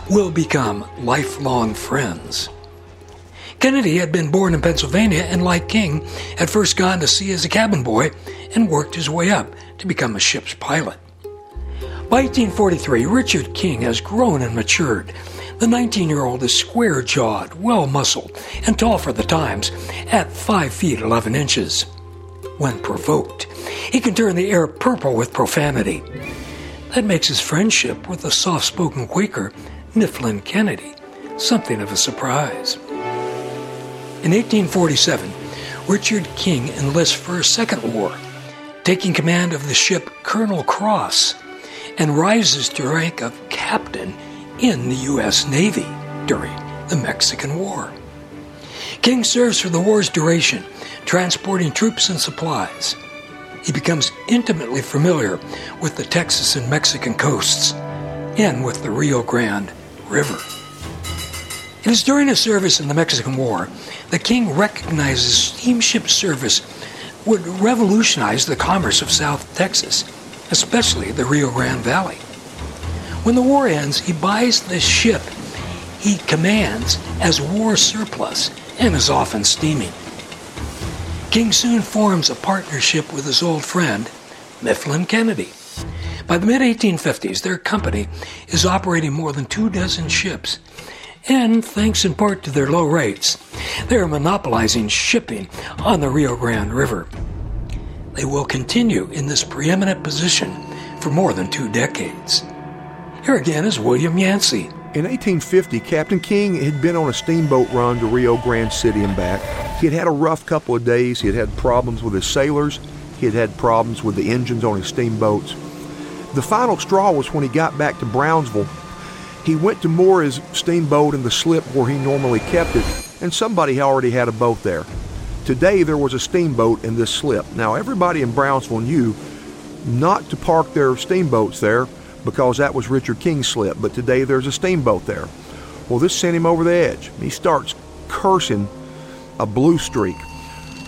will 0.08 0.30
become 0.30 0.88
lifelong 1.04 1.74
friends. 1.74 2.48
Kennedy 3.58 3.98
had 3.98 4.10
been 4.10 4.30
born 4.30 4.54
in 4.54 4.62
Pennsylvania 4.62 5.24
and, 5.24 5.44
like 5.44 5.68
King, 5.68 6.06
had 6.38 6.48
first 6.48 6.78
gone 6.78 6.98
to 7.00 7.06
sea 7.06 7.32
as 7.32 7.44
a 7.44 7.50
cabin 7.50 7.82
boy 7.82 8.10
and 8.54 8.70
worked 8.70 8.94
his 8.94 9.10
way 9.10 9.30
up 9.30 9.54
to 9.76 9.86
become 9.86 10.16
a 10.16 10.20
ship's 10.20 10.54
pilot. 10.54 10.96
By 12.08 12.22
1843, 12.22 13.04
Richard 13.04 13.52
King 13.52 13.82
has 13.82 14.00
grown 14.00 14.40
and 14.40 14.54
matured. 14.54 15.12
The 15.60 15.68
19 15.68 16.08
year 16.08 16.24
old 16.24 16.42
is 16.42 16.58
square 16.58 17.02
jawed, 17.02 17.52
well 17.52 17.86
muscled, 17.86 18.32
and 18.66 18.78
tall 18.78 18.96
for 18.96 19.12
the 19.12 19.22
times, 19.22 19.70
at 20.10 20.32
5 20.32 20.72
feet 20.72 21.00
11 21.00 21.34
inches. 21.34 21.82
When 22.56 22.80
provoked, 22.80 23.42
he 23.92 24.00
can 24.00 24.14
turn 24.14 24.36
the 24.36 24.50
air 24.50 24.66
purple 24.66 25.14
with 25.14 25.34
profanity. 25.34 26.02
That 26.94 27.04
makes 27.04 27.28
his 27.28 27.40
friendship 27.40 28.08
with 28.08 28.22
the 28.22 28.30
soft 28.30 28.64
spoken 28.64 29.06
Quaker, 29.06 29.52
Mifflin 29.94 30.40
Kennedy, 30.40 30.94
something 31.36 31.82
of 31.82 31.92
a 31.92 31.96
surprise. 31.96 32.76
In 34.22 34.32
1847, 34.32 35.30
Richard 35.86 36.26
King 36.36 36.68
enlists 36.68 37.14
for 37.14 37.38
a 37.38 37.44
second 37.44 37.82
war, 37.92 38.16
taking 38.82 39.12
command 39.12 39.52
of 39.52 39.68
the 39.68 39.74
ship 39.74 40.08
Colonel 40.22 40.64
Cross, 40.64 41.34
and 41.98 42.16
rises 42.16 42.70
to 42.70 42.88
rank 42.88 43.20
of 43.20 43.38
captain 43.50 44.14
in 44.60 44.90
the 44.90 44.96
U.S. 44.96 45.48
Navy 45.48 45.86
during 46.26 46.54
the 46.88 47.00
Mexican 47.02 47.58
War. 47.58 47.90
King 49.00 49.24
serves 49.24 49.58
for 49.58 49.70
the 49.70 49.80
war's 49.80 50.10
duration, 50.10 50.62
transporting 51.06 51.72
troops 51.72 52.10
and 52.10 52.20
supplies. 52.20 52.94
He 53.64 53.72
becomes 53.72 54.12
intimately 54.28 54.82
familiar 54.82 55.38
with 55.80 55.96
the 55.96 56.04
Texas 56.04 56.56
and 56.56 56.68
Mexican 56.68 57.14
coasts 57.14 57.72
and 58.36 58.62
with 58.62 58.82
the 58.82 58.90
Rio 58.90 59.22
Grande 59.22 59.72
River. 60.08 60.38
It 61.80 61.86
is 61.86 62.02
during 62.02 62.28
his 62.28 62.40
service 62.40 62.80
in 62.80 62.88
the 62.88 62.94
Mexican 62.94 63.38
War 63.38 63.68
that 64.10 64.24
King 64.24 64.54
recognizes 64.54 65.36
steamship 65.36 66.08
service 66.08 66.60
would 67.24 67.46
revolutionize 67.46 68.44
the 68.44 68.56
commerce 68.56 69.00
of 69.00 69.10
South 69.10 69.56
Texas, 69.56 70.04
especially 70.50 71.12
the 71.12 71.24
Rio 71.24 71.50
Grande 71.50 71.80
Valley. 71.80 72.18
When 73.22 73.34
the 73.34 73.42
war 73.42 73.66
ends, 73.66 74.00
he 74.00 74.12
buys 74.12 74.62
the 74.62 74.80
ship 74.80 75.22
he 76.00 76.16
commands 76.16 76.98
as 77.20 77.40
war 77.40 77.76
surplus 77.76 78.50
and 78.78 78.94
is 78.94 79.10
often 79.10 79.44
steaming. 79.44 79.92
King 81.30 81.52
soon 81.52 81.82
forms 81.82 82.30
a 82.30 82.34
partnership 82.34 83.12
with 83.12 83.26
his 83.26 83.42
old 83.42 83.64
friend, 83.64 84.10
Mifflin 84.62 85.04
Kennedy. 85.04 85.50
By 86.26 86.38
the 86.38 86.46
mid 86.46 86.62
1850s, 86.62 87.42
their 87.42 87.58
company 87.58 88.08
is 88.48 88.64
operating 88.64 89.12
more 89.12 89.32
than 89.32 89.44
two 89.44 89.68
dozen 89.68 90.08
ships, 90.08 90.58
and 91.28 91.62
thanks 91.62 92.04
in 92.04 92.14
part 92.14 92.42
to 92.44 92.50
their 92.50 92.70
low 92.70 92.86
rates, 92.86 93.36
they 93.88 93.96
are 93.96 94.08
monopolizing 94.08 94.88
shipping 94.88 95.48
on 95.80 96.00
the 96.00 96.08
Rio 96.08 96.34
Grande 96.34 96.72
River. 96.72 97.06
They 98.14 98.24
will 98.24 98.44
continue 98.44 99.04
in 99.12 99.26
this 99.26 99.44
preeminent 99.44 100.02
position 100.02 100.50
for 101.00 101.10
more 101.10 101.32
than 101.34 101.50
two 101.50 101.70
decades. 101.70 102.42
Here 103.22 103.36
again 103.36 103.66
is 103.66 103.78
William 103.78 104.16
Yancey. 104.16 104.64
In 104.94 105.04
1850, 105.04 105.78
Captain 105.80 106.20
King 106.20 106.54
had 106.54 106.80
been 106.80 106.96
on 106.96 107.10
a 107.10 107.12
steamboat 107.12 107.70
run 107.70 107.98
to 107.98 108.06
Rio 108.06 108.38
Grande 108.38 108.72
City 108.72 109.04
and 109.04 109.14
back. 109.14 109.42
He 109.78 109.86
had 109.86 109.92
had 109.92 110.06
a 110.06 110.10
rough 110.10 110.46
couple 110.46 110.74
of 110.74 110.86
days. 110.86 111.20
He 111.20 111.26
had 111.26 111.36
had 111.36 111.54
problems 111.58 112.02
with 112.02 112.14
his 112.14 112.26
sailors. 112.26 112.80
He 113.18 113.26
had 113.26 113.34
had 113.34 113.54
problems 113.58 114.02
with 114.02 114.16
the 114.16 114.30
engines 114.30 114.64
on 114.64 114.78
his 114.78 114.86
steamboats. 114.86 115.52
The 116.34 116.40
final 116.40 116.78
straw 116.78 117.12
was 117.12 117.32
when 117.34 117.42
he 117.42 117.50
got 117.50 117.76
back 117.76 117.98
to 117.98 118.06
Brownsville. 118.06 118.66
He 119.44 119.54
went 119.54 119.82
to 119.82 119.88
moor 119.88 120.22
his 120.22 120.40
steamboat 120.54 121.12
in 121.12 121.22
the 121.22 121.30
slip 121.30 121.64
where 121.74 121.88
he 121.88 121.98
normally 121.98 122.40
kept 122.40 122.74
it, 122.74 122.86
and 123.20 123.32
somebody 123.32 123.82
already 123.82 124.12
had 124.12 124.28
a 124.28 124.32
boat 124.32 124.62
there. 124.62 124.86
Today 125.44 125.82
there 125.82 125.98
was 125.98 126.14
a 126.14 126.20
steamboat 126.20 126.84
in 126.84 126.96
this 126.96 127.10
slip. 127.10 127.44
Now 127.52 127.74
everybody 127.74 128.22
in 128.22 128.32
Brownsville 128.32 128.80
knew 128.80 129.14
not 129.84 130.26
to 130.30 130.36
park 130.36 130.72
their 130.72 130.96
steamboats 130.96 131.60
there 131.60 131.86
because 132.24 132.58
that 132.58 132.74
was 132.74 132.88
Richard 132.88 133.20
King's 133.20 133.48
slip, 133.48 133.76
but 133.80 133.94
today 133.94 134.24
there's 134.24 134.46
a 134.46 134.52
steamboat 134.52 135.06
there. 135.06 135.28
Well, 135.88 135.98
this 135.98 136.14
sent 136.14 136.36
him 136.36 136.46
over 136.46 136.64
the 136.64 136.72
edge. 136.72 137.10
He 137.20 137.30
starts 137.30 137.74
cursing 138.08 138.68
a 139.38 139.46
blue 139.46 139.78
streak. 139.78 140.16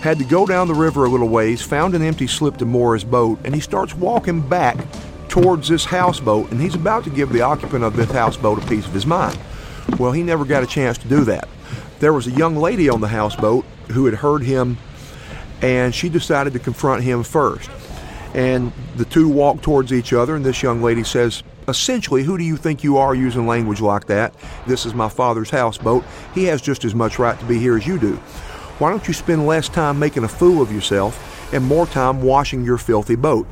Had 0.01 0.19
to 0.19 0.25
go 0.25 0.45
down 0.45 0.67
the 0.67 0.73
river 0.73 1.05
a 1.05 1.09
little 1.09 1.29
ways, 1.29 1.61
found 1.61 1.95
an 1.95 2.01
empty 2.01 2.27
slip 2.27 2.57
to 2.57 2.65
moor 2.65 2.93
his 2.93 3.03
boat, 3.03 3.39
and 3.43 3.55
he 3.55 3.61
starts 3.61 3.95
walking 3.95 4.41
back 4.41 4.77
towards 5.29 5.67
this 5.67 5.85
houseboat, 5.85 6.51
and 6.51 6.61
he's 6.61 6.75
about 6.75 7.03
to 7.05 7.09
give 7.09 7.31
the 7.33 7.41
occupant 7.41 7.83
of 7.83 7.95
this 7.95 8.11
houseboat 8.11 8.63
a 8.63 8.67
piece 8.67 8.85
of 8.85 8.93
his 8.93 9.05
mind. 9.05 9.37
Well, 9.97 10.11
he 10.11 10.23
never 10.23 10.45
got 10.45 10.63
a 10.63 10.67
chance 10.67 10.97
to 10.99 11.07
do 11.07 11.23
that. 11.25 11.47
There 11.99 12.13
was 12.13 12.27
a 12.27 12.31
young 12.31 12.55
lady 12.55 12.89
on 12.89 13.01
the 13.01 13.07
houseboat 13.07 13.65
who 13.91 14.05
had 14.05 14.15
heard 14.15 14.43
him, 14.43 14.77
and 15.61 15.95
she 15.95 16.09
decided 16.09 16.53
to 16.53 16.59
confront 16.59 17.03
him 17.03 17.23
first. 17.23 17.69
And 18.33 18.71
the 18.95 19.05
two 19.05 19.29
walk 19.29 19.61
towards 19.61 19.93
each 19.93 20.13
other, 20.13 20.35
and 20.35 20.43
this 20.43 20.63
young 20.63 20.81
lady 20.81 21.03
says, 21.03 21.43
Essentially, 21.67 22.23
who 22.23 22.37
do 22.37 22.43
you 22.43 22.57
think 22.57 22.83
you 22.83 22.97
are 22.97 23.15
using 23.15 23.47
language 23.47 23.79
like 23.79 24.07
that? 24.07 24.33
This 24.67 24.85
is 24.85 24.93
my 24.93 25.07
father's 25.07 25.49
houseboat. 25.49 26.03
He 26.33 26.43
has 26.45 26.61
just 26.61 26.83
as 26.83 26.93
much 26.93 27.19
right 27.19 27.39
to 27.39 27.45
be 27.45 27.57
here 27.57 27.77
as 27.77 27.87
you 27.87 27.97
do. 27.97 28.15
Why 28.79 28.89
don't 28.89 29.07
you 29.07 29.13
spend 29.13 29.47
less 29.47 29.69
time 29.69 29.99
making 29.99 30.23
a 30.23 30.27
fool 30.27 30.61
of 30.61 30.73
yourself 30.73 31.53
and 31.53 31.63
more 31.63 31.85
time 31.85 32.21
washing 32.21 32.65
your 32.65 32.77
filthy 32.77 33.15
boat? 33.15 33.47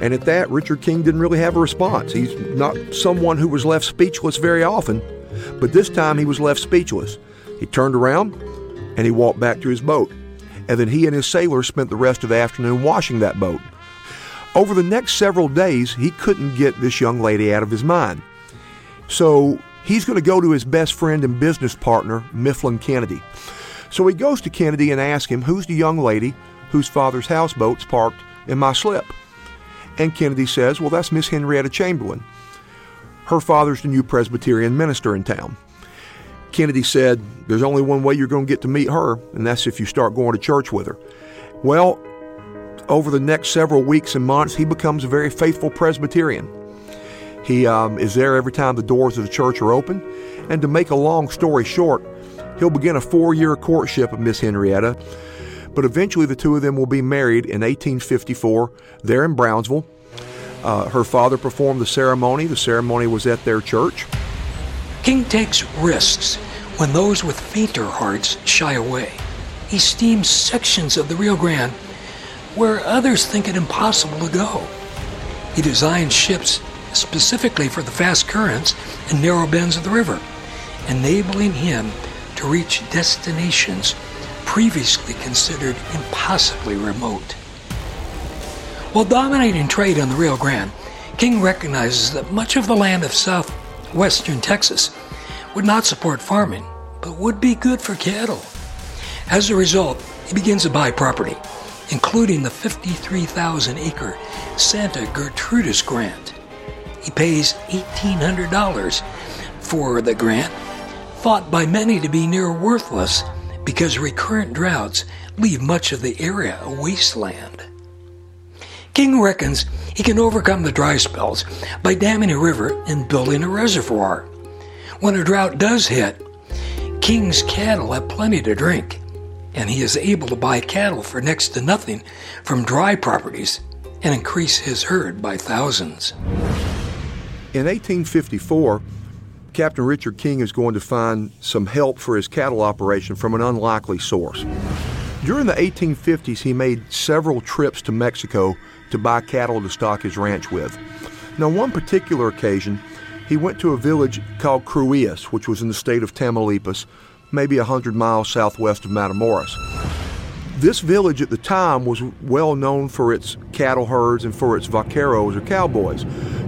And 0.00 0.14
at 0.14 0.22
that, 0.22 0.48
Richard 0.50 0.80
King 0.80 1.02
didn't 1.02 1.20
really 1.20 1.38
have 1.38 1.56
a 1.56 1.60
response. 1.60 2.12
He's 2.12 2.34
not 2.56 2.76
someone 2.94 3.38
who 3.38 3.48
was 3.48 3.64
left 3.64 3.84
speechless 3.84 4.36
very 4.36 4.62
often, 4.62 5.02
but 5.58 5.72
this 5.72 5.88
time 5.88 6.18
he 6.18 6.24
was 6.24 6.38
left 6.38 6.60
speechless. 6.60 7.18
He 7.58 7.66
turned 7.66 7.94
around 7.94 8.34
and 8.96 9.00
he 9.00 9.10
walked 9.10 9.40
back 9.40 9.60
to 9.62 9.68
his 9.68 9.80
boat. 9.80 10.10
And 10.68 10.78
then 10.78 10.88
he 10.88 11.06
and 11.06 11.14
his 11.14 11.26
sailors 11.26 11.66
spent 11.66 11.90
the 11.90 11.96
rest 11.96 12.22
of 12.22 12.30
the 12.30 12.36
afternoon 12.36 12.82
washing 12.82 13.20
that 13.20 13.38
boat. 13.38 13.60
Over 14.54 14.74
the 14.74 14.82
next 14.82 15.16
several 15.16 15.48
days, 15.48 15.94
he 15.94 16.10
couldn't 16.12 16.56
get 16.56 16.80
this 16.80 17.00
young 17.00 17.20
lady 17.20 17.52
out 17.52 17.62
of 17.62 17.70
his 17.70 17.84
mind. 17.84 18.22
So 19.08 19.58
he's 19.84 20.04
going 20.04 20.16
to 20.16 20.24
go 20.24 20.40
to 20.40 20.50
his 20.50 20.64
best 20.64 20.94
friend 20.94 21.24
and 21.24 21.38
business 21.38 21.74
partner, 21.74 22.24
Mifflin 22.32 22.78
Kennedy. 22.78 23.22
So 23.90 24.06
he 24.06 24.14
goes 24.14 24.40
to 24.42 24.50
Kennedy 24.50 24.90
and 24.90 25.00
asks 25.00 25.30
him, 25.30 25.42
Who's 25.42 25.66
the 25.66 25.74
young 25.74 25.98
lady 25.98 26.34
whose 26.70 26.88
father's 26.88 27.26
houseboat's 27.26 27.84
parked 27.84 28.20
in 28.46 28.58
my 28.58 28.72
slip? 28.72 29.04
And 29.98 30.14
Kennedy 30.14 30.46
says, 30.46 30.80
Well, 30.80 30.90
that's 30.90 31.12
Miss 31.12 31.28
Henrietta 31.28 31.68
Chamberlain. 31.68 32.24
Her 33.26 33.40
father's 33.40 33.82
the 33.82 33.88
new 33.88 34.02
Presbyterian 34.02 34.76
minister 34.76 35.14
in 35.16 35.24
town. 35.24 35.56
Kennedy 36.52 36.82
said, 36.82 37.20
There's 37.48 37.62
only 37.62 37.82
one 37.82 38.02
way 38.02 38.14
you're 38.14 38.26
going 38.26 38.46
to 38.46 38.50
get 38.50 38.62
to 38.62 38.68
meet 38.68 38.88
her, 38.88 39.14
and 39.34 39.46
that's 39.46 39.66
if 39.66 39.78
you 39.80 39.86
start 39.86 40.14
going 40.14 40.32
to 40.32 40.38
church 40.38 40.72
with 40.72 40.86
her. 40.86 40.96
Well, 41.62 42.00
over 42.88 43.10
the 43.10 43.20
next 43.20 43.48
several 43.48 43.82
weeks 43.82 44.14
and 44.14 44.24
months, 44.24 44.54
he 44.54 44.64
becomes 44.64 45.04
a 45.04 45.08
very 45.08 45.30
faithful 45.30 45.70
Presbyterian. 45.70 46.48
He 47.44 47.66
um, 47.66 47.98
is 47.98 48.14
there 48.14 48.36
every 48.36 48.52
time 48.52 48.76
the 48.76 48.82
doors 48.82 49.18
of 49.18 49.24
the 49.24 49.30
church 49.30 49.62
are 49.62 49.72
open. 49.72 50.02
And 50.50 50.60
to 50.62 50.68
make 50.68 50.90
a 50.90 50.96
long 50.96 51.28
story 51.28 51.64
short, 51.64 52.04
he'll 52.58 52.70
begin 52.70 52.96
a 52.96 53.00
four 53.00 53.34
year 53.34 53.56
courtship 53.56 54.12
of 54.12 54.20
Miss 54.20 54.40
Henrietta. 54.40 54.96
But 55.74 55.84
eventually, 55.84 56.26
the 56.26 56.36
two 56.36 56.56
of 56.56 56.62
them 56.62 56.76
will 56.76 56.86
be 56.86 57.02
married 57.02 57.44
in 57.44 57.60
1854 57.60 58.72
there 59.02 59.24
in 59.24 59.34
Brownsville. 59.34 59.86
Uh, 60.64 60.88
her 60.88 61.04
father 61.04 61.36
performed 61.36 61.80
the 61.80 61.86
ceremony. 61.86 62.46
The 62.46 62.56
ceremony 62.56 63.06
was 63.06 63.26
at 63.26 63.44
their 63.44 63.60
church. 63.60 64.06
King 65.06 65.24
takes 65.26 65.62
risks 65.76 66.34
when 66.78 66.92
those 66.92 67.22
with 67.22 67.38
fainter 67.38 67.84
hearts 67.84 68.38
shy 68.44 68.72
away. 68.72 69.12
He 69.68 69.78
steams 69.78 70.28
sections 70.28 70.96
of 70.96 71.08
the 71.08 71.14
Rio 71.14 71.36
Grande 71.36 71.70
where 72.56 72.80
others 72.80 73.24
think 73.24 73.46
it 73.46 73.54
impossible 73.54 74.18
to 74.26 74.32
go. 74.32 74.66
He 75.54 75.62
designs 75.62 76.12
ships 76.12 76.60
specifically 76.92 77.68
for 77.68 77.82
the 77.82 77.90
fast 77.92 78.26
currents 78.26 78.74
and 79.08 79.22
narrow 79.22 79.46
bends 79.46 79.76
of 79.76 79.84
the 79.84 79.90
river, 79.90 80.18
enabling 80.88 81.52
him 81.52 81.92
to 82.34 82.48
reach 82.48 82.82
destinations 82.90 83.94
previously 84.44 85.14
considered 85.22 85.76
impossibly 85.94 86.74
remote. 86.74 87.34
While 88.92 89.04
dominating 89.04 89.68
trade 89.68 90.00
on 90.00 90.08
the 90.08 90.16
Rio 90.16 90.36
Grande, 90.36 90.72
King 91.16 91.40
recognizes 91.40 92.12
that 92.12 92.32
much 92.32 92.56
of 92.56 92.66
the 92.66 92.74
land 92.74 93.04
of 93.04 93.14
southwestern 93.96 94.42
Texas 94.42 94.94
would 95.54 95.64
not 95.64 95.86
support 95.86 96.20
farming, 96.20 96.66
but 97.00 97.16
would 97.16 97.40
be 97.40 97.54
good 97.54 97.80
for 97.80 97.94
cattle. 97.94 98.42
As 99.30 99.48
a 99.48 99.56
result, 99.56 99.98
he 100.26 100.34
begins 100.34 100.64
to 100.64 100.70
buy 100.70 100.90
property, 100.90 101.34
including 101.88 102.42
the 102.42 102.50
53,000 102.50 103.78
acre 103.78 104.18
Santa 104.58 105.06
Gertrudis 105.14 105.82
grant. 105.82 106.34
He 107.02 107.10
pays 107.10 107.54
$1,800 107.70 109.02
for 109.60 110.02
the 110.02 110.14
grant, 110.14 110.52
thought 111.22 111.50
by 111.50 111.64
many 111.64 111.98
to 112.00 112.10
be 112.10 112.26
near 112.26 112.52
worthless 112.52 113.22
because 113.64 113.98
recurrent 113.98 114.52
droughts 114.52 115.06
leave 115.38 115.62
much 115.62 115.92
of 115.92 116.02
the 116.02 116.20
area 116.20 116.60
a 116.64 116.70
wasteland. 116.70 117.55
King 118.96 119.20
reckons 119.20 119.66
he 119.94 120.02
can 120.02 120.18
overcome 120.18 120.62
the 120.62 120.72
dry 120.72 120.96
spells 120.96 121.44
by 121.82 121.92
damming 121.94 122.30
a 122.30 122.38
river 122.38 122.82
and 122.84 123.06
building 123.06 123.42
a 123.42 123.48
reservoir. 123.48 124.22
When 125.00 125.16
a 125.16 125.22
drought 125.22 125.58
does 125.58 125.86
hit, 125.86 126.18
King's 127.02 127.42
cattle 127.42 127.92
have 127.92 128.08
plenty 128.08 128.40
to 128.40 128.54
drink, 128.54 129.02
and 129.52 129.68
he 129.68 129.82
is 129.82 129.98
able 129.98 130.28
to 130.28 130.34
buy 130.34 130.60
cattle 130.60 131.02
for 131.02 131.20
next 131.20 131.50
to 131.50 131.60
nothing 131.60 132.02
from 132.42 132.64
dry 132.64 132.96
properties 132.96 133.60
and 134.00 134.14
increase 134.14 134.56
his 134.56 134.84
herd 134.84 135.20
by 135.20 135.36
thousands. 135.36 136.12
In 137.52 137.66
1854, 137.66 138.80
Captain 139.52 139.84
Richard 139.84 140.16
King 140.16 140.40
is 140.40 140.52
going 140.52 140.72
to 140.72 140.80
find 140.80 141.32
some 141.40 141.66
help 141.66 141.98
for 141.98 142.16
his 142.16 142.28
cattle 142.28 142.62
operation 142.62 143.14
from 143.14 143.34
an 143.34 143.42
unlikely 143.42 143.98
source. 143.98 144.46
During 145.26 145.44
the 145.46 145.54
1850s, 145.54 146.38
he 146.38 146.54
made 146.54 146.90
several 146.90 147.42
trips 147.42 147.82
to 147.82 147.92
Mexico 147.92 148.56
to 148.90 148.98
buy 148.98 149.20
cattle 149.20 149.60
to 149.60 149.68
stock 149.68 150.02
his 150.02 150.16
ranch 150.16 150.50
with. 150.50 150.78
Now, 151.38 151.48
one 151.48 151.70
particular 151.70 152.28
occasion, 152.28 152.80
he 153.28 153.36
went 153.36 153.58
to 153.60 153.72
a 153.72 153.76
village 153.76 154.20
called 154.38 154.64
Cruillas, 154.64 155.24
which 155.24 155.48
was 155.48 155.60
in 155.60 155.68
the 155.68 155.74
state 155.74 156.02
of 156.02 156.14
Tamaulipas, 156.14 156.86
maybe 157.32 157.58
100 157.58 157.94
miles 157.94 158.30
southwest 158.30 158.84
of 158.84 158.90
Matamoros. 158.90 159.54
This 160.58 160.80
village 160.80 161.20
at 161.20 161.28
the 161.28 161.36
time 161.36 161.84
was 161.84 162.02
well 162.22 162.54
known 162.56 162.88
for 162.88 163.12
its 163.12 163.36
cattle 163.52 163.84
herds 163.84 164.24
and 164.24 164.34
for 164.34 164.56
its 164.56 164.66
vaqueros 164.66 165.36
or 165.36 165.42
cowboys, 165.42 166.04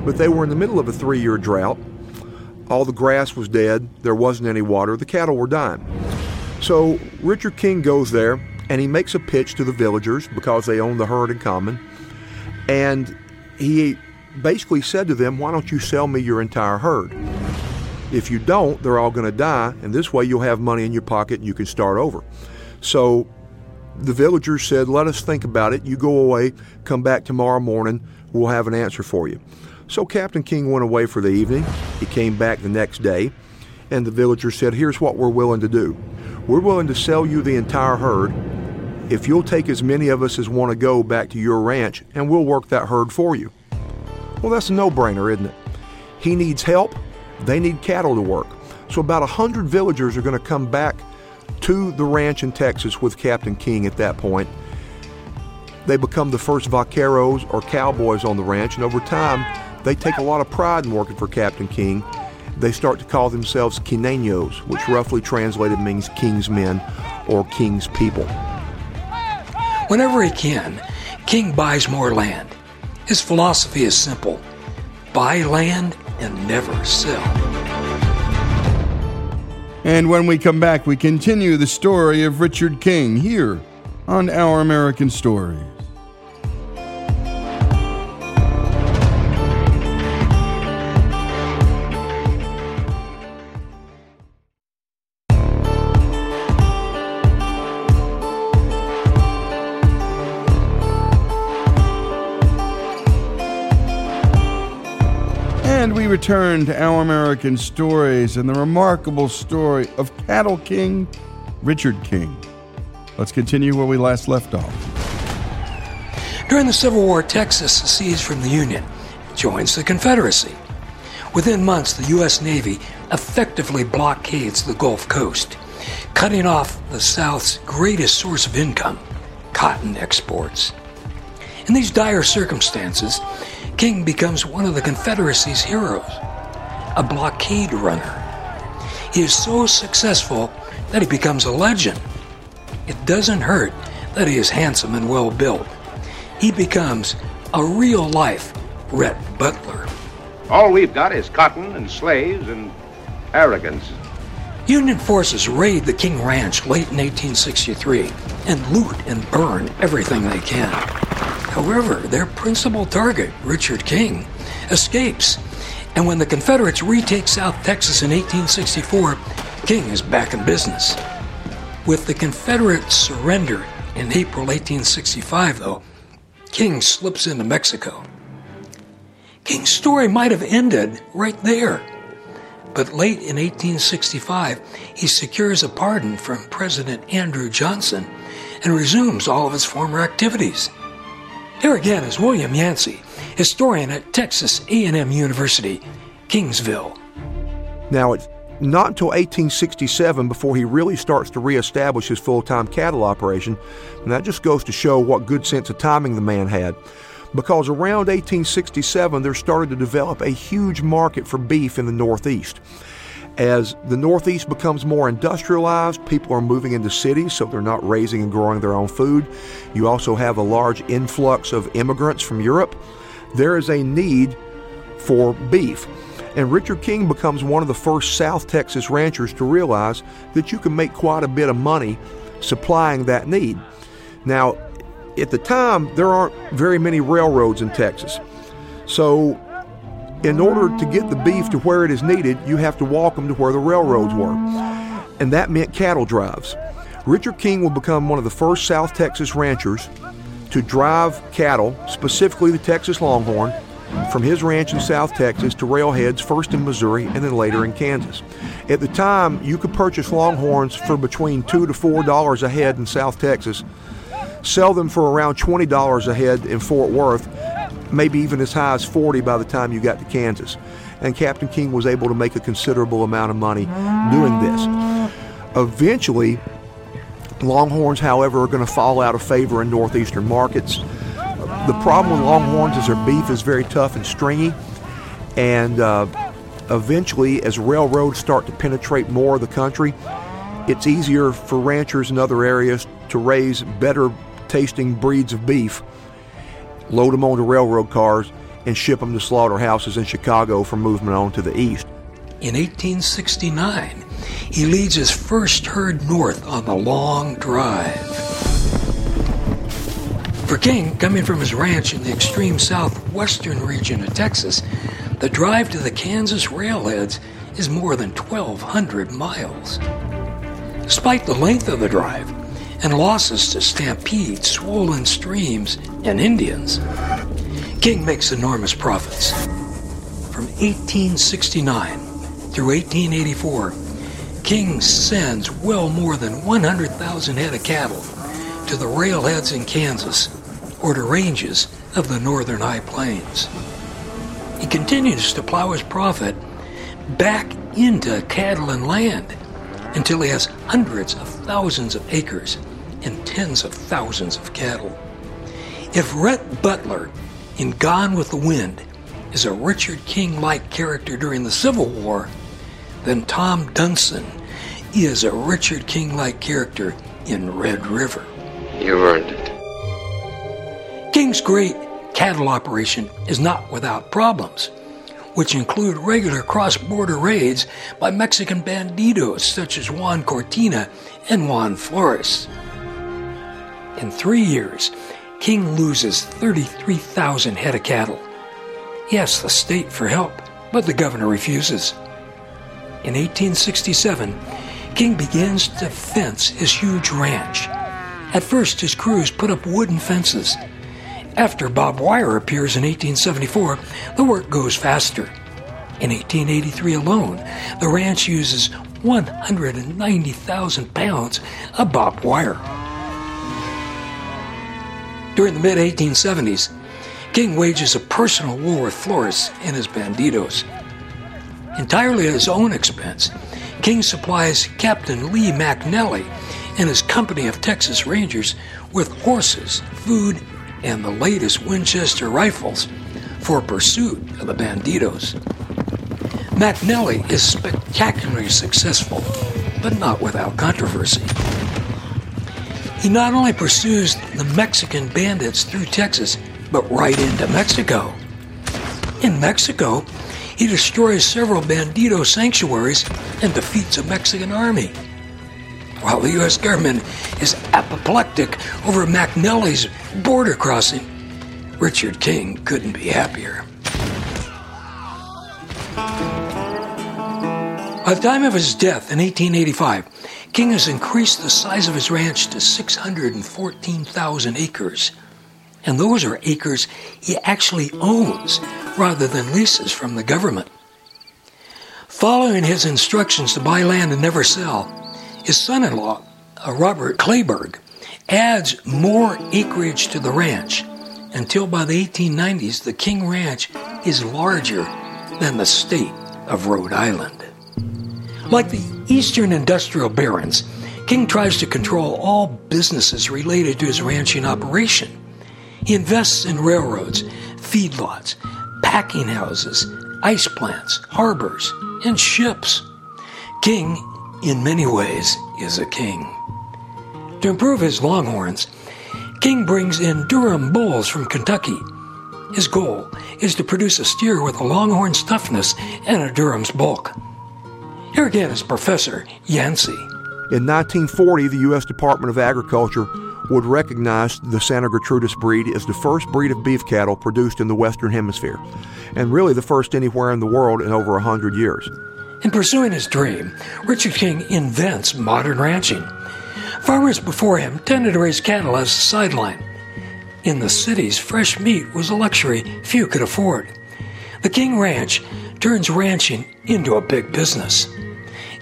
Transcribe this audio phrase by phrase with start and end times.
[0.06, 1.78] but they were in the middle of a three year drought.
[2.70, 5.84] All the grass was dead, there wasn't any water, the cattle were dying.
[6.62, 10.80] So Richard King goes there and he makes a pitch to the villagers because they
[10.80, 11.78] own the herd in common.
[12.68, 13.16] And
[13.58, 13.96] he
[14.42, 17.12] basically said to them, Why don't you sell me your entire herd?
[18.12, 20.92] If you don't, they're all going to die, and this way you'll have money in
[20.92, 22.24] your pocket and you can start over.
[22.80, 23.26] So
[23.96, 25.84] the villagers said, Let us think about it.
[25.84, 26.52] You go away,
[26.84, 29.40] come back tomorrow morning, we'll have an answer for you.
[29.88, 31.64] So Captain King went away for the evening.
[31.98, 33.32] He came back the next day,
[33.90, 35.96] and the villagers said, Here's what we're willing to do
[36.46, 38.32] we're willing to sell you the entire herd
[39.10, 42.04] if you'll take as many of us as want to go back to your ranch,
[42.14, 43.50] and we'll work that herd for you.
[44.42, 45.54] Well, that's a no brainer, isn't it?
[46.20, 46.94] He needs help,
[47.40, 48.46] they need cattle to work.
[48.90, 50.96] So about a hundred villagers are going to come back
[51.60, 54.48] to the ranch in Texas with Captain King at that point.
[55.86, 59.44] They become the first vaqueros or cowboys on the ranch, and over time,
[59.84, 62.04] they take a lot of pride in working for Captain King.
[62.58, 66.82] They start to call themselves Kineños, which roughly translated means King's men
[67.26, 68.26] or King's people.
[69.88, 70.80] Whenever he can,
[71.26, 72.48] King buys more land.
[73.06, 74.40] His philosophy is simple
[75.14, 77.22] buy land and never sell.
[79.84, 83.60] And when we come back, we continue the story of Richard King here
[84.06, 85.77] on Our American Stories.
[106.08, 111.06] Return to Our American Stories and the remarkable story of Cattle King
[111.62, 112.34] Richard King.
[113.18, 114.74] Let's continue where we last left off.
[116.48, 118.82] During the Civil War, Texas secedes from the Union,
[119.36, 120.54] joins the Confederacy.
[121.34, 122.40] Within months, the U.S.
[122.40, 122.78] Navy
[123.12, 125.58] effectively blockades the Gulf Coast,
[126.14, 128.98] cutting off the South's greatest source of income
[129.52, 130.72] cotton exports.
[131.66, 133.20] In these dire circumstances,
[133.78, 136.10] King becomes one of the Confederacy's heroes,
[136.96, 138.24] a blockade runner.
[139.14, 140.52] He is so successful
[140.90, 142.00] that he becomes a legend.
[142.88, 143.72] It doesn't hurt
[144.16, 145.64] that he is handsome and well built.
[146.40, 147.14] He becomes
[147.54, 148.52] a real life
[148.90, 149.86] Rhett Butler.
[150.50, 152.72] All we've got is cotton and slaves and
[153.32, 153.92] arrogance.
[154.68, 158.10] Union forces raid the King Ranch late in 1863
[158.46, 160.70] and loot and burn everything they can.
[160.70, 164.26] However, their principal target, Richard King,
[164.70, 165.38] escapes,
[165.96, 169.16] and when the Confederates retake South Texas in 1864,
[169.64, 170.94] King is back in business.
[171.86, 175.82] With the Confederate surrender in April 1865, though,
[176.50, 178.02] King slips into Mexico.
[179.44, 181.80] King's story might have ended right there.
[182.78, 184.60] But late in 1865,
[184.94, 188.06] he secures a pardon from President Andrew Johnson
[188.62, 190.70] and resumes all of his former activities.
[191.60, 193.00] Here again is William Yancey,
[193.36, 195.80] historian at Texas A&M University,
[196.28, 196.96] Kingsville.
[197.90, 198.28] Now, it's
[198.60, 203.58] not until 1867 before he really starts to reestablish his full time cattle operation,
[204.04, 206.76] and that just goes to show what good sense of timing the man had.
[207.34, 212.60] Because around 1867, there started to develop a huge market for beef in the Northeast.
[213.36, 218.22] As the Northeast becomes more industrialized, people are moving into cities, so they're not raising
[218.22, 219.26] and growing their own food.
[219.74, 222.74] You also have a large influx of immigrants from Europe.
[223.36, 224.36] There is a need
[224.98, 225.86] for beef.
[226.34, 230.02] And Richard King becomes one of the first South Texas ranchers to realize
[230.34, 231.96] that you can make quite a bit of money
[232.40, 233.58] supplying that need.
[234.24, 234.56] Now,
[235.20, 238.18] at the time, there aren't very many railroads in Texas.
[238.86, 239.38] So
[240.24, 243.14] in order to get the beef to where it is needed, you have to walk
[243.14, 244.32] them to where the railroads were.
[245.20, 246.56] And that meant cattle drives.
[247.06, 249.88] Richard King will become one of the first South Texas ranchers
[250.50, 253.52] to drive cattle, specifically the Texas Longhorn,
[254.12, 257.72] from his ranch in South Texas to railheads, first in Missouri and then later in
[257.72, 258.22] Kansas.
[258.68, 262.76] At the time, you could purchase Longhorns for between two to four dollars a head
[262.76, 263.64] in South Texas,
[264.42, 267.28] sell them for around twenty dollars a head in Fort Worth,
[267.92, 270.56] maybe even as high as 40 by the time you got to Kansas.
[271.00, 273.66] And Captain King was able to make a considerable amount of money
[274.10, 275.12] doing this.
[275.56, 276.38] Eventually,
[277.40, 280.78] Longhorns, however, are going to fall out of favor in northeastern markets.
[280.78, 284.52] The problem with Longhorns is their beef is very tough and stringy,
[285.36, 286.06] and uh,
[286.70, 289.94] eventually, as railroads start to penetrate more of the country,
[290.66, 294.10] it's easier for ranchers in other areas to raise better
[294.48, 295.82] tasting breeds of beef
[296.90, 298.32] load them onto railroad cars,
[298.66, 301.86] and ship them to slaughterhouses in Chicago for movement on to the east.
[302.40, 304.04] In 1869,
[304.50, 307.96] he leads his first herd north on the long drive.
[310.46, 314.62] For King, coming from his ranch in the extreme southwestern region of Texas,
[315.18, 317.20] the drive to the Kansas railheads
[317.56, 319.78] is more than 1,200 miles.
[320.82, 322.32] Despite the length of the drive,
[322.82, 326.80] and losses to stampedes, swollen streams, and Indians.
[327.80, 329.30] King makes enormous profits.
[330.32, 331.98] From 1869
[332.52, 333.74] through 1884,
[334.44, 338.00] King sends well more than 100,000 head of cattle
[338.66, 340.28] to the railheads in Kansas
[340.80, 343.48] or to ranges of the northern high plains.
[344.60, 346.34] He continues to plow his profit
[347.16, 349.34] back into cattle and land
[349.94, 352.58] until he has hundreds of thousands of acres
[353.08, 354.96] and tens of thousands of cattle.
[355.94, 357.10] If Rhett Butler
[357.56, 358.82] in Gone with the Wind
[359.32, 362.28] is a Richard King like character during the Civil War,
[363.04, 364.26] then Tom Dunson
[364.94, 366.94] is a Richard King like character
[367.24, 368.26] in Red River.
[368.78, 371.12] You've earned it.
[371.14, 371.76] King's great
[372.12, 374.66] cattle operation is not without problems,
[375.34, 377.66] which include regular cross border raids
[377.98, 380.90] by Mexican bandidos such as Juan Cortina
[381.30, 382.48] and Juan Flores.
[384.00, 384.92] In three years,
[385.40, 388.20] King loses 33,000 head of cattle.
[389.08, 390.30] He asks the state for help,
[390.72, 391.94] but the governor refuses.
[393.02, 394.38] In 1867,
[394.94, 397.66] King begins to fence his huge ranch.
[398.34, 400.56] At first, his crews put up wooden fences.
[401.36, 403.80] After Bob Wire appears in 1874,
[404.16, 405.24] the work goes faster.
[406.00, 407.36] In 1883 alone,
[407.80, 408.68] the ranch uses
[409.02, 411.40] 190,000 pounds
[411.76, 412.77] of barbed wire.
[415.38, 416.72] During the mid 1870s,
[417.32, 420.64] King wages a personal war with Flores and his bandidos.
[421.78, 423.30] Entirely at his own expense,
[423.80, 426.24] King supplies Captain Lee McNelly
[426.80, 428.56] and his company of Texas Rangers
[428.92, 430.40] with horses, food,
[430.82, 432.88] and the latest Winchester rifles
[433.38, 435.34] for pursuit of the bandidos.
[436.58, 439.22] McNelly is spectacularly successful,
[439.84, 441.22] but not without controversy.
[443.00, 446.36] He not only pursues the Mexican bandits through Texas,
[446.72, 448.12] but right into Mexico.
[449.22, 450.04] In Mexico,
[450.56, 453.08] he destroys several bandito sanctuaries
[453.42, 454.88] and defeats a Mexican army.
[456.00, 456.56] While the U.S.
[456.56, 457.02] government
[457.40, 459.88] is apoplectic over McNelly's
[460.22, 461.06] border crossing,
[461.78, 463.64] Richard King couldn't be happier.
[468.04, 472.10] By the time of his death in 1885, King has increased the size of his
[472.10, 475.12] ranch to 614,000 acres.
[475.84, 476.88] And those are acres
[477.20, 478.60] he actually owns,
[478.98, 480.68] rather than leases from the government.
[482.08, 484.84] Following his instructions to buy land and never sell,
[485.44, 486.22] his son in law,
[486.66, 487.78] uh, Robert Kleberg,
[488.28, 490.84] adds more acreage to the ranch
[491.32, 493.70] until by the 1890s the King Ranch
[494.04, 494.82] is larger
[495.38, 496.12] than the state
[496.46, 497.37] of Rhode Island.
[498.50, 500.62] Like the Eastern Industrial Barons,
[501.06, 505.10] King tries to control all businesses related to his ranching operation.
[505.84, 507.24] He invests in railroads,
[507.56, 508.36] feedlots,
[508.82, 509.86] packing houses,
[510.22, 511.70] ice plants, harbors,
[512.06, 512.82] and ships.
[513.62, 513.96] King,
[514.42, 516.26] in many ways, is a king.
[517.42, 518.66] To improve his longhorns,
[519.42, 521.78] King brings in Durham bulls from Kentucky.
[522.54, 525.74] His goal is to produce a steer with a longhorn's toughness
[526.06, 527.12] and a Durham's bulk.
[528.18, 529.92] Here again is Professor Yancey.
[530.50, 531.84] In 1940, the U.S.
[531.84, 533.06] Department of Agriculture
[533.48, 537.68] would recognize the Santa Gertrudis breed as the first breed of beef cattle produced in
[537.68, 538.58] the Western Hemisphere,
[539.14, 541.88] and really the first anywhere in the world in over 100 years.
[542.42, 543.54] In pursuing his dream,
[543.84, 546.02] Richard King invents modern ranching.
[546.80, 549.62] Farmers before him tended to raise cattle as a sideline.
[550.42, 553.68] In the cities, fresh meat was a luxury few could afford.
[554.42, 555.22] The King Ranch
[555.60, 557.86] turns ranching into a big business.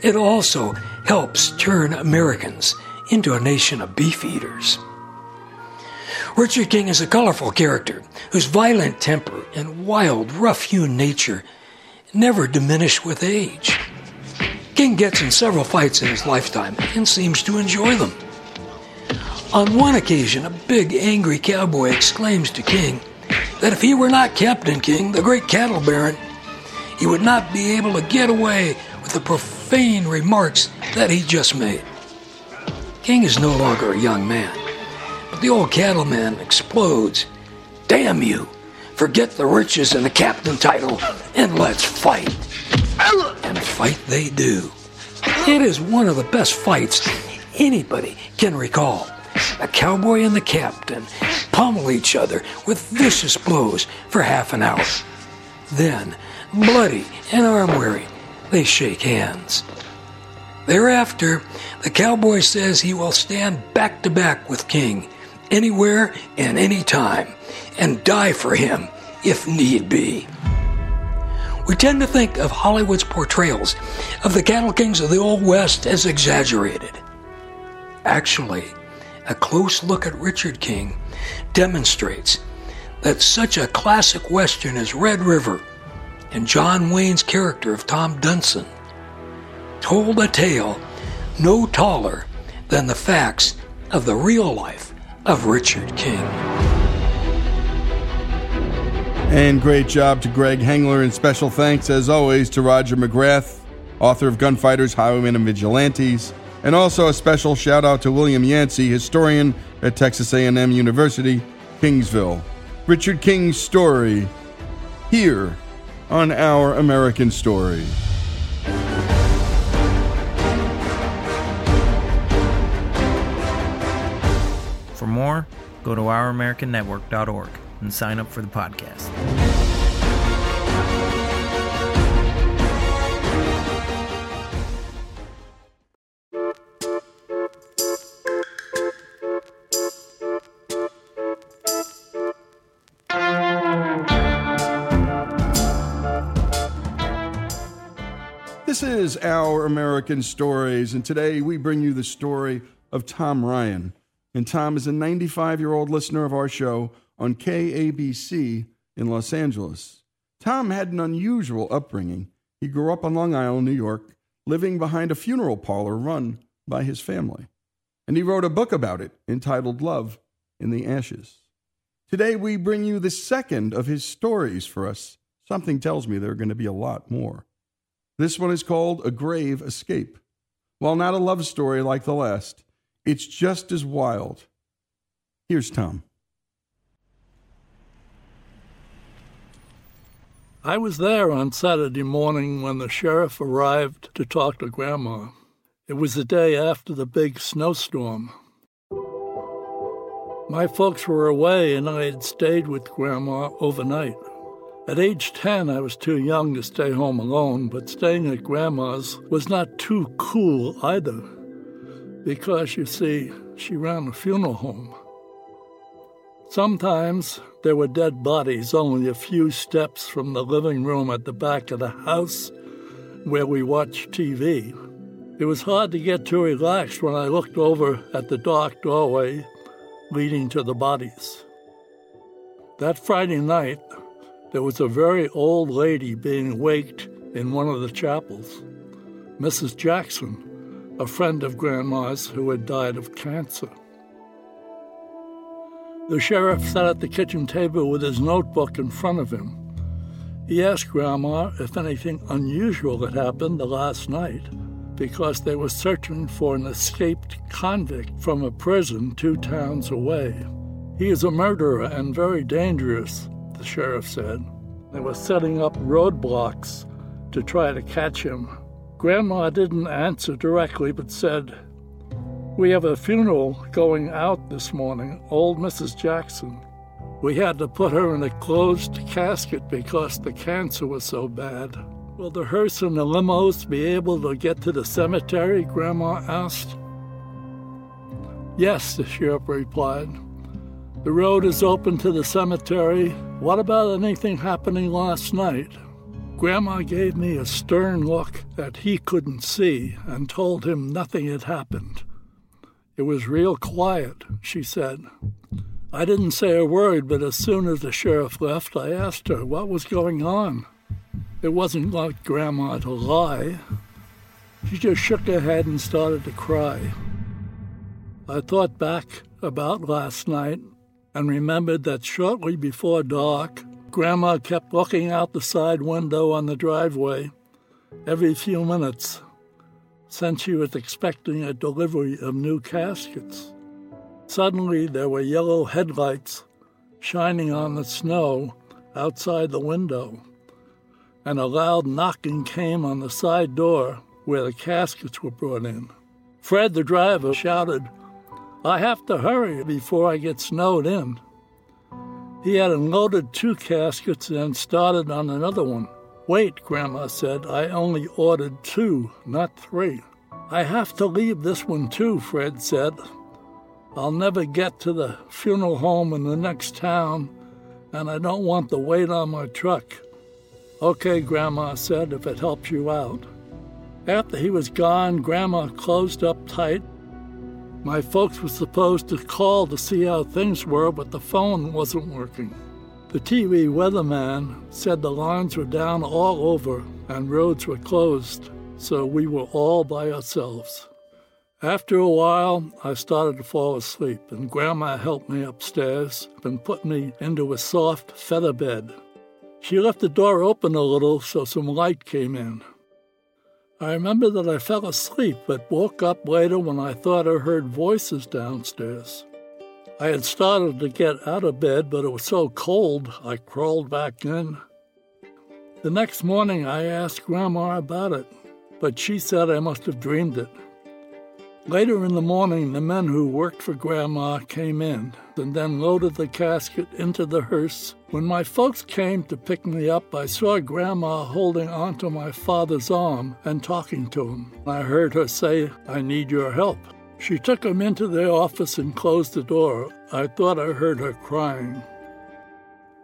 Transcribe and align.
It 0.07 0.15
also 0.15 0.73
helps 1.05 1.51
turn 1.57 1.93
Americans 1.93 2.77
into 3.11 3.35
a 3.35 3.41
nation 3.41 3.81
of 3.81 3.97
beef 3.97 4.25
eaters. 4.25 4.79
Richard 6.37 6.71
King 6.71 6.87
is 6.87 7.01
a 7.01 7.09
colorful 7.09 7.51
character 7.51 8.05
whose 8.31 8.45
violent 8.45 9.01
temper 9.01 9.45
and 9.57 9.85
wild, 9.85 10.31
rough 10.31 10.63
hewn 10.63 10.97
nature 10.97 11.43
never 12.15 12.47
diminish 12.47 13.05
with 13.05 13.25
age. 13.25 13.77
King 14.77 14.95
gets 14.95 15.23
in 15.23 15.33
several 15.33 15.65
fights 15.65 16.03
in 16.03 16.07
his 16.07 16.25
lifetime 16.25 16.77
and 16.95 17.09
seems 17.09 17.43
to 17.43 17.59
enjoy 17.59 17.97
them. 17.97 18.15
On 19.53 19.77
one 19.77 19.97
occasion, 19.97 20.47
a 20.47 20.51
big, 20.51 20.95
angry 20.95 21.41
cowboy 21.41 21.91
exclaims 21.91 22.51
to 22.51 22.63
King 22.63 23.01
that 23.61 23.73
if 23.73 23.83
he 23.83 23.93
were 23.93 24.09
not 24.09 24.37
Captain 24.37 24.79
King, 24.79 25.11
the 25.11 25.21
great 25.21 25.49
cattle 25.49 25.81
baron, 25.81 26.17
he 26.97 27.09
would 27.09 27.23
not 27.23 27.53
be 27.53 27.73
able 27.73 27.93
to 27.95 28.03
get 28.03 28.31
away 28.31 28.77
with 29.03 29.13
the 29.13 29.21
profane 29.67 30.07
remarks 30.07 30.71
that 30.95 31.11
he 31.11 31.23
just 31.23 31.57
made. 31.57 31.83
King 33.03 33.25
is 33.25 33.41
no 33.41 33.57
longer 33.57 33.93
a 33.93 33.99
young 33.99 34.27
man, 34.27 34.57
but 35.29 35.41
the 35.41 35.51
old 35.51 35.73
cattleman 35.73 36.39
explodes. 36.39 37.27
Damn 37.89 38.23
you! 38.23 38.49
Forget 38.95 39.33
the 39.33 39.45
riches 39.45 39.93
and 39.93 40.05
the 40.05 40.11
captain 40.11 40.57
title, 40.57 41.01
and 41.35 41.59
let's 41.59 41.85
fight. 41.85 42.29
And 43.43 43.59
fight 43.59 44.01
they 44.07 44.31
do. 44.31 44.71
It 45.49 45.61
is 45.63 45.81
one 45.81 46.07
of 46.07 46.15
the 46.15 46.31
best 46.31 46.55
fights 46.55 47.09
anybody 47.57 48.17
can 48.37 48.55
recall. 48.57 49.09
The 49.61 49.67
cowboy 49.67 50.21
and 50.21 50.37
the 50.37 50.41
captain 50.41 51.05
pummel 51.51 51.91
each 51.91 52.15
other 52.15 52.45
with 52.69 52.89
vicious 52.91 53.37
blows 53.37 53.89
for 54.11 54.23
half 54.23 54.53
an 54.53 54.63
hour. 54.63 54.85
Then, 55.73 56.15
bloody 56.55 57.05
and 57.33 57.45
arm 57.45 57.77
weary, 57.79 58.07
they 58.51 58.65
shake 58.65 59.03
hands. 59.03 59.65
Thereafter, 60.67 61.43
the 61.83 61.91
cowboy 61.91 62.41
says 62.41 62.81
he 62.81 62.95
will 62.95 63.13
stand 63.13 63.63
back 63.73 64.03
to 64.03 64.11
back 64.11 64.49
with 64.49 64.69
King 64.69 65.09
anywhere 65.51 66.13
and 66.37 66.59
any 66.59 66.83
time 66.83 67.29
and 67.79 68.03
die 68.03 68.33
for 68.33 68.55
him 68.55 68.89
if 69.25 69.47
need 69.47 69.89
be. 69.89 70.27
We 71.69 71.75
tend 71.75 72.01
to 72.01 72.07
think 72.07 72.39
of 72.39 72.51
Hollywood's 72.51 73.05
portrayals 73.05 73.75
of 74.25 74.35
the 74.35 74.43
cattle 74.43 74.73
kings 74.73 75.01
of 75.01 75.11
the 75.11 75.19
Old 75.19 75.43
West 75.43 75.87
as 75.87 76.07
exaggerated. 76.07 76.93
Actually, 78.05 78.65
a 79.29 79.35
close 79.35 79.83
look 79.83 80.07
at 80.07 80.15
Richard 80.15 80.61
King 80.61 80.97
demonstrates 81.53 82.39
that 83.03 83.21
such 83.21 83.59
a 83.59 83.67
classic 83.67 84.31
Western 84.31 84.77
as 84.77 84.95
Red 84.95 85.21
River 85.21 85.61
and 86.37 86.47
John 86.47 86.91
Wayne's 86.91 87.23
character 87.23 87.73
of 87.73 87.87
Tom 87.87 88.21
Dunson 88.21 88.67
told 89.81 90.19
a 90.21 90.29
tale 90.29 90.79
no 91.41 91.65
taller 91.65 92.27
than 92.69 92.87
the 92.87 92.95
facts 92.95 93.57
of 93.91 94.05
the 94.05 94.15
real 94.15 94.53
life 94.53 94.93
of 95.25 95.47
Richard 95.47 95.97
King. 95.97 96.21
And 99.33 99.63
great 99.63 99.89
job 99.89 100.21
to 100.23 100.29
Greg 100.29 100.59
Hengler, 100.59 101.03
and 101.03 101.13
special 101.13 101.49
thanks, 101.49 101.89
as 101.89 102.11
always, 102.11 102.51
to 102.51 102.61
Roger 102.61 102.97
McGrath, 102.97 103.61
author 103.99 104.29
of 104.29 104.37
Gunfighters, 104.37 104.93
Highwaymen, 104.93 105.37
and 105.37 105.47
Vigilantes. 105.47 106.35
And 106.65 106.75
also 106.75 107.09
a 107.09 107.15
special 107.15 107.55
shout 107.55 107.87
out 107.87 108.03
to 108.03 108.13
William 108.13 108.45
Yancey, 108.45 108.91
historian 108.91 109.55
at 109.81 109.97
Texas 109.97 110.35
A&M 110.35 110.71
University, 110.71 111.41
Kingsville. 111.81 112.43
Richard 112.87 113.23
King's 113.23 113.59
story 113.59 114.29
here 115.11 115.57
on 116.11 116.31
Our 116.31 116.75
American 116.75 117.31
Story. 117.31 117.85
For 124.95 125.07
more, 125.07 125.47
go 125.85 125.95
to 125.95 126.03
ouramericannetwork.org 126.03 127.49
and 127.81 127.93
sign 127.93 128.19
up 128.19 128.31
for 128.31 128.41
the 128.41 128.49
podcast. 128.49 129.36
Is 148.97 149.19
Our 149.19 149.67
American 149.67 150.23
Stories, 150.23 150.95
and 150.95 151.05
today 151.05 151.43
we 151.43 151.59
bring 151.59 151.83
you 151.83 151.93
the 151.93 152.03
story 152.03 152.63
of 152.91 153.05
Tom 153.05 153.45
Ryan. 153.45 153.93
And 154.35 154.47
Tom 154.47 154.75
is 154.75 154.87
a 154.87 154.93
95 154.93 155.61
year 155.61 155.75
old 155.75 155.91
listener 155.91 156.25
of 156.25 156.33
our 156.33 156.49
show 156.49 156.93
on 157.19 157.35
KABC 157.35 158.67
in 158.97 159.07
Los 159.07 159.35
Angeles. 159.35 160.03
Tom 160.41 160.71
had 160.71 160.93
an 160.93 161.01
unusual 161.01 161.69
upbringing. 161.71 162.31
He 162.59 162.69
grew 162.69 162.91
up 162.91 163.05
on 163.05 163.13
Long 163.13 163.35
Island, 163.35 163.67
New 163.67 163.73
York, 163.73 164.17
living 164.47 164.79
behind 164.79 165.11
a 165.11 165.15
funeral 165.15 165.59
parlor 165.59 165.99
run 165.99 166.39
by 166.67 166.83
his 166.83 166.99
family. 166.99 167.49
And 168.09 168.17
he 168.17 168.23
wrote 168.23 168.45
a 168.45 168.51
book 168.51 168.73
about 168.73 169.03
it 169.03 169.13
entitled 169.29 169.83
Love 169.83 170.19
in 170.59 170.71
the 170.71 170.87
Ashes. 170.87 171.41
Today 172.09 172.35
we 172.35 172.57
bring 172.57 172.85
you 172.85 172.99
the 172.99 173.11
second 173.11 173.75
of 173.75 173.85
his 173.85 174.07
stories 174.07 174.65
for 174.65 174.89
us. 174.89 175.19
Something 175.47 175.81
tells 175.81 176.09
me 176.09 176.17
there 176.17 176.31
are 176.31 176.35
going 176.35 176.49
to 176.49 176.55
be 176.55 176.65
a 176.65 176.73
lot 176.73 177.11
more. 177.11 177.45
This 178.19 178.39
one 178.39 178.51
is 178.51 178.63
called 178.63 179.05
A 179.05 179.11
Grave 179.11 179.61
Escape. 179.61 180.19
While 180.79 180.97
not 180.97 181.15
a 181.15 181.19
love 181.19 181.47
story 181.47 181.83
like 181.83 182.05
the 182.05 182.15
last, 182.15 182.65
it's 183.05 183.27
just 183.27 183.73
as 183.73 183.85
wild. 183.85 184.47
Here's 185.49 185.71
Tom. 185.71 186.03
I 190.65 190.79
was 190.79 190.99
there 190.99 191.31
on 191.31 191.53
Saturday 191.53 192.03
morning 192.03 192.63
when 192.63 192.79
the 192.79 192.89
sheriff 192.89 193.41
arrived 193.41 194.09
to 194.15 194.25
talk 194.25 194.59
to 194.59 194.69
Grandma. 194.69 195.29
It 195.87 195.93
was 195.93 196.15
the 196.15 196.25
day 196.25 196.57
after 196.57 196.95
the 196.95 197.07
big 197.07 197.39
snowstorm. 197.39 198.31
My 200.49 200.67
folks 200.67 201.07
were 201.07 201.29
away 201.29 201.77
and 201.77 201.89
I 201.89 202.07
had 202.07 202.23
stayed 202.23 202.67
with 202.67 202.91
Grandma 202.91 203.51
overnight. 203.61 204.17
At 204.89 205.01
age 205.01 205.33
10, 205.33 205.69
I 205.69 205.81
was 205.81 205.97
too 205.97 206.19
young 206.19 206.55
to 206.55 206.63
stay 206.63 206.93
home 206.93 207.19
alone, 207.19 207.69
but 207.69 207.91
staying 207.91 208.29
at 208.29 208.45
Grandma's 208.45 209.19
was 209.31 209.49
not 209.49 209.79
too 209.79 210.15
cool 210.17 210.77
either. 210.85 211.21
Because, 212.25 212.77
you 212.77 212.87
see, 212.87 213.33
she 213.57 213.75
ran 213.77 214.07
a 214.07 214.13
funeral 214.13 214.55
home. 214.55 214.95
Sometimes 216.51 217.41
there 217.65 217.75
were 217.75 217.89
dead 217.89 218.23
bodies 218.23 218.75
only 218.75 219.09
a 219.09 219.15
few 219.15 219.51
steps 219.51 220.09
from 220.09 220.35
the 220.35 220.45
living 220.45 220.85
room 220.85 221.11
at 221.11 221.25
the 221.25 221.33
back 221.33 221.73
of 221.73 221.81
the 221.81 221.89
house 221.89 222.53
where 223.25 223.47
we 223.47 223.65
watched 223.65 224.13
TV. 224.13 224.73
It 225.41 225.47
was 225.47 225.63
hard 225.63 225.91
to 225.93 225.99
get 225.99 226.27
too 226.27 226.45
relaxed 226.45 227.03
when 227.03 227.17
I 227.17 227.27
looked 227.27 227.59
over 227.59 228.05
at 228.15 228.29
the 228.29 228.39
dark 228.39 228.83
doorway 228.83 229.45
leading 230.13 230.49
to 230.51 230.63
the 230.63 230.75
bodies. 230.75 231.45
That 232.79 233.05
Friday 233.05 233.41
night, 233.41 233.81
there 234.57 234.63
was 234.63 234.81
a 234.81 234.89
very 234.89 235.29
old 235.35 235.69
lady 235.69 236.15
being 236.15 236.59
waked 236.59 237.11
in 237.35 237.53
one 237.53 237.69
of 237.69 237.83
the 237.83 237.91
chapels. 237.91 238.63
Mrs. 239.39 239.77
Jackson, 239.77 240.97
a 240.99 241.07
friend 241.07 241.43
of 241.43 241.59
Grandma's 241.59 242.27
who 242.27 242.49
had 242.49 242.65
died 242.65 242.97
of 242.97 243.15
cancer. 243.15 243.69
The 246.09 246.19
sheriff 246.19 246.63
sat 246.63 246.87
at 246.87 247.01
the 247.01 247.07
kitchen 247.07 247.47
table 247.47 247.91
with 247.91 248.01
his 248.01 248.19
notebook 248.19 248.79
in 248.79 248.89
front 248.89 249.21
of 249.21 249.31
him. 249.31 249.59
He 250.49 250.65
asked 250.65 250.89
Grandma 250.89 251.51
if 251.61 251.77
anything 251.77 252.23
unusual 252.31 253.05
had 253.05 253.13
happened 253.15 253.61
the 253.61 253.67
last 253.67 254.09
night 254.09 254.49
because 254.97 255.43
they 255.43 255.57
were 255.57 255.69
searching 255.69 256.27
for 256.27 256.55
an 256.55 256.65
escaped 256.65 257.37
convict 257.51 258.19
from 258.19 258.43
a 258.43 258.51
prison 258.51 259.15
two 259.17 259.37
towns 259.37 259.91
away. 259.91 260.35
He 260.97 261.11
is 261.11 261.25
a 261.25 261.31
murderer 261.31 261.83
and 261.83 262.15
very 262.15 262.43
dangerous, 262.43 263.29
the 263.59 263.65
sheriff 263.65 264.09
said. 264.09 264.45
They 264.93 265.01
were 265.01 265.15
setting 265.15 265.63
up 265.63 265.77
roadblocks 265.79 266.87
to 267.33 267.43
try 267.43 267.73
to 267.73 267.83
catch 267.83 268.23
him. 268.23 268.59
Grandma 268.99 269.51
didn't 269.51 269.87
answer 269.87 270.37
directly 270.37 270.93
but 270.93 271.11
said, 271.11 271.55
We 272.57 272.71
have 272.71 272.85
a 272.85 272.97
funeral 272.97 273.67
going 273.73 274.09
out 274.11 274.49
this 274.49 274.73
morning, 274.73 275.23
old 275.31 275.59
Mrs. 275.59 275.97
Jackson. 275.97 276.61
We 277.23 277.35
had 277.35 277.59
to 277.59 277.69
put 277.69 277.93
her 277.93 278.15
in 278.15 278.23
a 278.23 278.31
closed 278.41 279.01
casket 279.07 279.69
because 279.69 280.19
the 280.19 280.33
cancer 280.33 280.87
was 280.87 281.05
so 281.05 281.29
bad. 281.29 281.77
Will 282.17 282.31
the 282.31 282.45
hearse 282.45 282.81
and 282.83 282.97
the 282.97 283.05
limos 283.05 283.69
be 283.69 283.85
able 283.85 284.21
to 284.23 284.35
get 284.35 284.63
to 284.63 284.73
the 284.73 284.85
cemetery? 284.85 285.65
Grandma 285.65 286.23
asked. 286.29 286.77
Yes, 288.57 288.97
the 288.97 289.05
sheriff 289.05 289.43
replied. 289.47 290.09
The 291.05 291.13
road 291.13 291.45
is 291.45 291.63
open 291.63 291.99
to 291.99 292.11
the 292.11 292.25
cemetery. 292.25 293.15
What 293.41 293.59
about 293.59 294.03
anything 294.03 294.39
happening 294.39 294.91
last 294.91 295.35
night? 295.35 295.71
Grandma 296.39 296.81
gave 296.81 297.19
me 297.19 297.37
a 297.37 297.45
stern 297.45 298.01
look 298.01 298.45
that 298.57 298.79
he 298.79 298.97
couldn't 298.97 299.45
see 299.45 299.99
and 300.07 300.29
told 300.29 300.65
him 300.65 300.91
nothing 300.91 301.27
had 301.27 301.45
happened. 301.45 302.03
It 302.97 303.03
was 303.03 303.29
real 303.29 303.57
quiet, 303.57 304.25
she 304.41 304.63
said. 304.63 305.05
I 305.93 306.07
didn't 306.07 306.31
say 306.31 306.57
a 306.57 306.65
word, 306.65 307.07
but 307.07 307.23
as 307.23 307.37
soon 307.37 307.69
as 307.69 307.81
the 307.81 307.93
sheriff 307.93 308.41
left, 308.41 308.75
I 308.75 308.93
asked 308.93 309.29
her 309.29 309.45
what 309.45 309.69
was 309.69 309.85
going 309.85 310.25
on. 310.25 310.65
It 311.43 311.51
wasn't 311.51 311.93
like 311.93 312.25
Grandma 312.25 312.79
to 312.79 312.91
lie. 312.91 313.59
She 314.71 314.79
just 314.79 315.03
shook 315.03 315.27
her 315.27 315.41
head 315.41 315.67
and 315.67 315.79
started 315.81 316.25
to 316.25 316.33
cry. 316.33 316.95
I 318.29 318.41
thought 318.41 318.79
back 318.79 319.23
about 319.43 319.83
last 319.83 320.27
night 320.27 320.61
and 321.17 321.31
remembered 321.31 321.85
that 321.85 322.05
shortly 322.05 322.57
before 322.57 323.03
dark, 323.03 323.65
Grandma 323.91 324.37
kept 324.37 324.75
looking 324.75 325.11
out 325.11 325.33
the 325.33 325.41
side 325.41 325.81
window 325.81 326.33
on 326.33 326.45
the 326.45 326.57
driveway 326.57 327.31
every 328.07 328.35
few 328.35 328.67
minutes 328.67 329.23
since 330.11 330.43
she 330.43 330.53
was 330.53 330.75
expecting 330.75 331.43
a 331.43 331.55
delivery 331.55 332.19
of 332.21 332.35
new 332.35 332.61
caskets. 332.61 333.55
Suddenly, 334.27 334.89
there 334.89 335.09
were 335.09 335.23
yellow 335.23 335.65
headlights 335.65 336.45
shining 337.01 337.51
on 337.51 337.77
the 337.77 337.85
snow 337.85 338.55
outside 338.95 339.51
the 339.51 339.59
window, 339.59 340.23
and 341.25 341.39
a 341.39 341.47
loud 341.47 341.87
knocking 341.87 342.45
came 342.45 342.85
on 342.85 343.01
the 343.01 343.09
side 343.09 343.55
door 343.55 344.03
where 344.27 344.43
the 344.43 344.53
caskets 344.53 345.23
were 345.23 345.31
brought 345.31 345.65
in. 345.65 345.89
Fred, 346.43 346.75
the 346.75 346.85
driver, 346.85 347.33
shouted, 347.33 347.89
I 348.67 348.81
have 348.81 349.07
to 349.07 349.19
hurry 349.19 349.63
before 349.63 350.11
I 350.11 350.17
get 350.17 350.41
snowed 350.41 350.89
in. 350.89 351.21
He 352.43 352.57
had 352.57 352.73
unloaded 352.73 353.33
two 353.33 353.55
caskets 353.55 354.29
and 354.29 354.57
started 354.57 355.09
on 355.09 355.31
another 355.31 355.63
one. 355.63 355.87
Wait, 356.27 356.57
Grandma 356.65 357.07
said, 357.07 357.47
I 357.47 357.69
only 357.69 358.09
ordered 358.17 358.65
two, 358.65 359.13
not 359.25 359.57
three. 359.57 360.03
I 360.51 360.65
have 360.65 360.93
to 360.97 361.07
leave 361.07 361.43
this 361.43 361.65
one 361.65 361.89
too, 361.89 362.19
Fred 362.19 362.61
said. 362.61 362.93
I'll 363.97 364.11
never 364.11 364.45
get 364.45 364.81
to 364.81 364.93
the 364.93 365.17
funeral 365.31 365.79
home 365.79 366.13
in 366.13 366.25
the 366.25 366.37
next 366.37 366.75
town, 366.75 367.31
and 367.93 368.11
I 368.11 368.19
don't 368.19 368.43
want 368.43 368.71
the 368.71 368.79
weight 368.79 369.11
on 369.11 369.31
my 369.31 369.47
truck. 369.47 369.85
Okay, 370.83 371.21
Grandma 371.21 371.77
said, 371.77 372.13
if 372.13 372.27
it 372.27 372.41
helps 372.41 372.73
you 372.73 372.91
out. 372.91 373.27
After 374.09 374.37
he 374.37 374.51
was 374.51 374.69
gone, 374.71 375.19
Grandma 375.23 375.69
closed 375.69 376.25
up 376.25 376.49
tight. 376.49 376.83
My 377.85 378.01
folks 378.01 378.41
were 378.41 378.49
supposed 378.49 379.09
to 379.09 379.19
call 379.19 379.67
to 379.69 379.79
see 379.79 380.05
how 380.05 380.25
things 380.25 380.67
were, 380.67 380.91
but 380.91 381.11
the 381.11 381.21
phone 381.21 381.73
wasn't 381.73 382.09
working. 382.09 382.55
The 383.11 383.21
TV 383.21 383.69
weatherman 383.69 384.63
said 384.71 385.01
the 385.01 385.11
lines 385.11 385.57
were 385.57 385.65
down 385.65 386.03
all 386.03 386.51
over 386.51 386.85
and 387.09 387.31
roads 387.31 387.67
were 387.67 387.79
closed, 387.79 388.51
so 388.77 389.07
we 389.07 389.27
were 389.27 389.49
all 389.53 389.85
by 389.85 390.11
ourselves. 390.11 390.89
After 391.63 391.97
a 391.97 392.09
while, 392.09 392.71
I 392.85 392.93
started 392.95 393.39
to 393.39 393.43
fall 393.43 393.77
asleep, 393.77 394.21
and 394.31 394.51
Grandma 394.51 394.99
helped 394.99 395.31
me 395.31 395.43
upstairs 395.43 396.29
and 396.45 396.63
put 396.63 396.85
me 396.85 397.13
into 397.21 397.53
a 397.53 397.59
soft 397.59 398.13
feather 398.13 398.53
bed. 398.53 398.93
She 399.61 399.81
left 399.81 400.01
the 400.01 400.09
door 400.09 400.43
open 400.43 400.75
a 400.75 400.83
little 400.83 401.21
so 401.21 401.45
some 401.45 401.67
light 401.67 402.05
came 402.05 402.37
in. 402.37 402.63
I 403.79 403.93
remember 403.93 404.31
that 404.31 404.49
I 404.49 404.59
fell 404.59 404.87
asleep 404.87 405.37
but 405.47 405.71
woke 405.71 406.03
up 406.03 406.27
later 406.27 406.59
when 406.59 406.79
I 406.79 406.95
thought 406.95 407.29
I 407.29 407.33
heard 407.33 407.67
voices 407.67 408.27
downstairs. 408.27 409.27
I 410.01 410.07
had 410.07 410.25
started 410.25 410.81
to 410.81 410.89
get 410.89 411.29
out 411.29 411.45
of 411.45 411.61
bed, 411.61 411.91
but 411.91 412.05
it 412.05 412.09
was 412.09 412.23
so 412.23 412.49
cold 412.49 413.13
I 413.23 413.37
crawled 413.37 413.91
back 413.91 414.25
in. 414.25 414.57
The 415.83 415.91
next 415.91 416.25
morning 416.25 416.67
I 416.67 416.85
asked 416.85 417.27
Grandma 417.27 417.77
about 417.77 418.13
it, 418.13 418.27
but 418.81 418.99
she 418.99 419.19
said 419.19 419.51
I 419.51 419.61
must 419.61 419.85
have 419.85 420.01
dreamed 420.01 420.39
it. 420.39 420.49
Later 421.69 422.05
in 422.05 422.15
the 422.15 422.23
morning, 422.23 422.73
the 422.73 422.81
men 422.81 423.09
who 423.09 423.27
worked 423.27 423.61
for 423.61 423.75
Grandma 423.75 424.39
came 424.39 424.81
in 424.81 425.13
and 425.37 425.53
then 425.53 425.81
loaded 425.81 426.15
the 426.15 426.29
casket 426.29 426.87
into 426.97 427.27
the 427.27 427.41
hearse. 427.41 427.97
When 428.11 428.25
my 428.25 428.45
folks 428.45 428.83
came 428.83 429.25
to 429.25 429.37
pick 429.37 429.67
me 429.67 429.91
up, 429.91 430.15
I 430.15 430.27
saw 430.27 430.61
Grandma 430.61 431.25
holding 431.25 431.69
onto 431.69 432.09
my 432.09 432.31
father's 432.31 432.89
arm 432.89 433.37
and 433.45 433.65
talking 433.65 434.09
to 434.11 434.29
him. 434.29 434.53
I 434.65 434.83
heard 434.83 435.13
her 435.15 435.27
say, 435.27 435.69
I 435.89 436.03
need 436.03 436.31
your 436.31 436.53
help. 436.53 436.79
She 437.19 437.37
took 437.37 437.65
him 437.65 437.83
into 437.83 438.07
the 438.07 438.31
office 438.31 438.79
and 438.79 438.95
closed 438.95 439.35
the 439.35 439.43
door. 439.43 439.89
I 440.13 440.29
thought 440.29 440.61
I 440.61 440.67
heard 440.67 441.01
her 441.01 441.15
crying. 441.15 441.83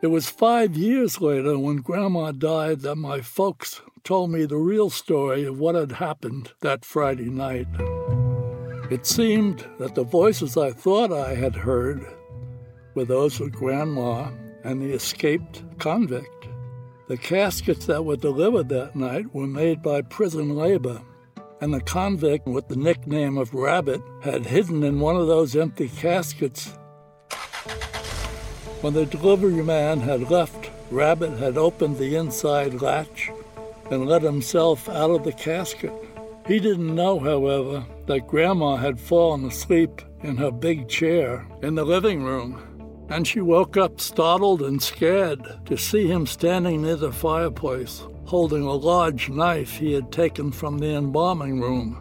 It 0.03 0.07
was 0.07 0.31
five 0.31 0.77
years 0.77 1.21
later, 1.21 1.59
when 1.59 1.79
Grandma 1.79 2.31
died, 2.31 2.83
that 2.83 2.95
my 2.95 3.23
folks 3.23 3.81
told 4.05 4.31
me 4.31 4.45
the 4.45 4.57
real 4.57 4.89
story 4.89 5.45
of 5.47 5.59
what 5.59 5.75
had 5.75 5.93
happened 5.93 6.53
that 6.61 6.85
Friday 6.85 7.29
night. 7.29 7.67
It 8.93 9.07
seemed 9.07 9.67
that 9.79 9.95
the 9.95 10.05
voices 10.05 10.59
I 10.59 10.71
thought 10.71 11.15
I 11.15 11.35
had 11.35 11.57
heard 11.57 12.05
were 12.95 13.07
those 13.07 13.41
of 13.41 13.51
Grandma 13.51 14.29
and 14.65 14.83
the 14.83 14.93
escaped 14.93 15.63
convict. 15.79 16.49
The 17.09 17.17
caskets 17.17 17.87
that 17.87 18.05
were 18.05 18.17
delivered 18.17 18.69
that 18.69 18.95
night 18.95 19.35
were 19.35 19.47
made 19.47 19.83
by 19.83 20.03
prison 20.03 20.55
labor, 20.55 21.01
and 21.63 21.73
the 21.73 21.81
convict 21.81 22.47
with 22.47 22.69
the 22.69 22.77
nickname 22.77 23.39
of 23.39 23.55
Rabbit 23.55 24.03
had 24.23 24.45
hidden 24.45 24.83
in 24.83 25.01
one 25.01 25.17
of 25.17 25.27
those 25.27 25.57
empty 25.57 25.89
caskets. 25.89 26.77
When 28.83 28.93
the 28.93 29.07
delivery 29.07 29.63
man 29.63 30.01
had 30.01 30.31
left, 30.31 30.71
Rabbit 30.91 31.39
had 31.39 31.57
opened 31.57 31.97
the 31.97 32.15
inside 32.17 32.83
latch 32.83 33.31
and 33.91 34.07
let 34.07 34.21
himself 34.21 34.87
out 34.91 35.13
of 35.13 35.25
the 35.25 35.33
casket. 35.33 35.95
He 36.47 36.61
didn't 36.61 36.95
know, 36.95 37.19
however, 37.19 37.87
that 38.07 38.27
Grandma 38.27 38.77
had 38.77 39.01
fallen 39.01 39.45
asleep 39.47 40.03
in 40.23 40.37
her 40.37 40.51
big 40.51 40.89
chair 40.89 41.47
in 41.63 41.75
the 41.75 41.85
living 41.85 42.23
room, 42.23 43.07
and 43.09 43.27
she 43.27 43.41
woke 43.41 43.77
up 43.77 44.01
startled 44.01 44.63
and 44.63 44.83
scared 44.83 45.41
to 45.67 45.77
see 45.77 46.07
him 46.07 46.27
standing 46.27 46.83
near 46.83 46.97
the 46.97 47.13
fireplace, 47.13 48.07
holding 48.25 48.63
a 48.63 48.73
large 48.73 49.29
knife 49.29 49.77
he 49.77 49.93
had 49.93 50.11
taken 50.11 50.51
from 50.51 50.79
the 50.79 50.95
embalming 50.95 51.61
room. 51.61 51.99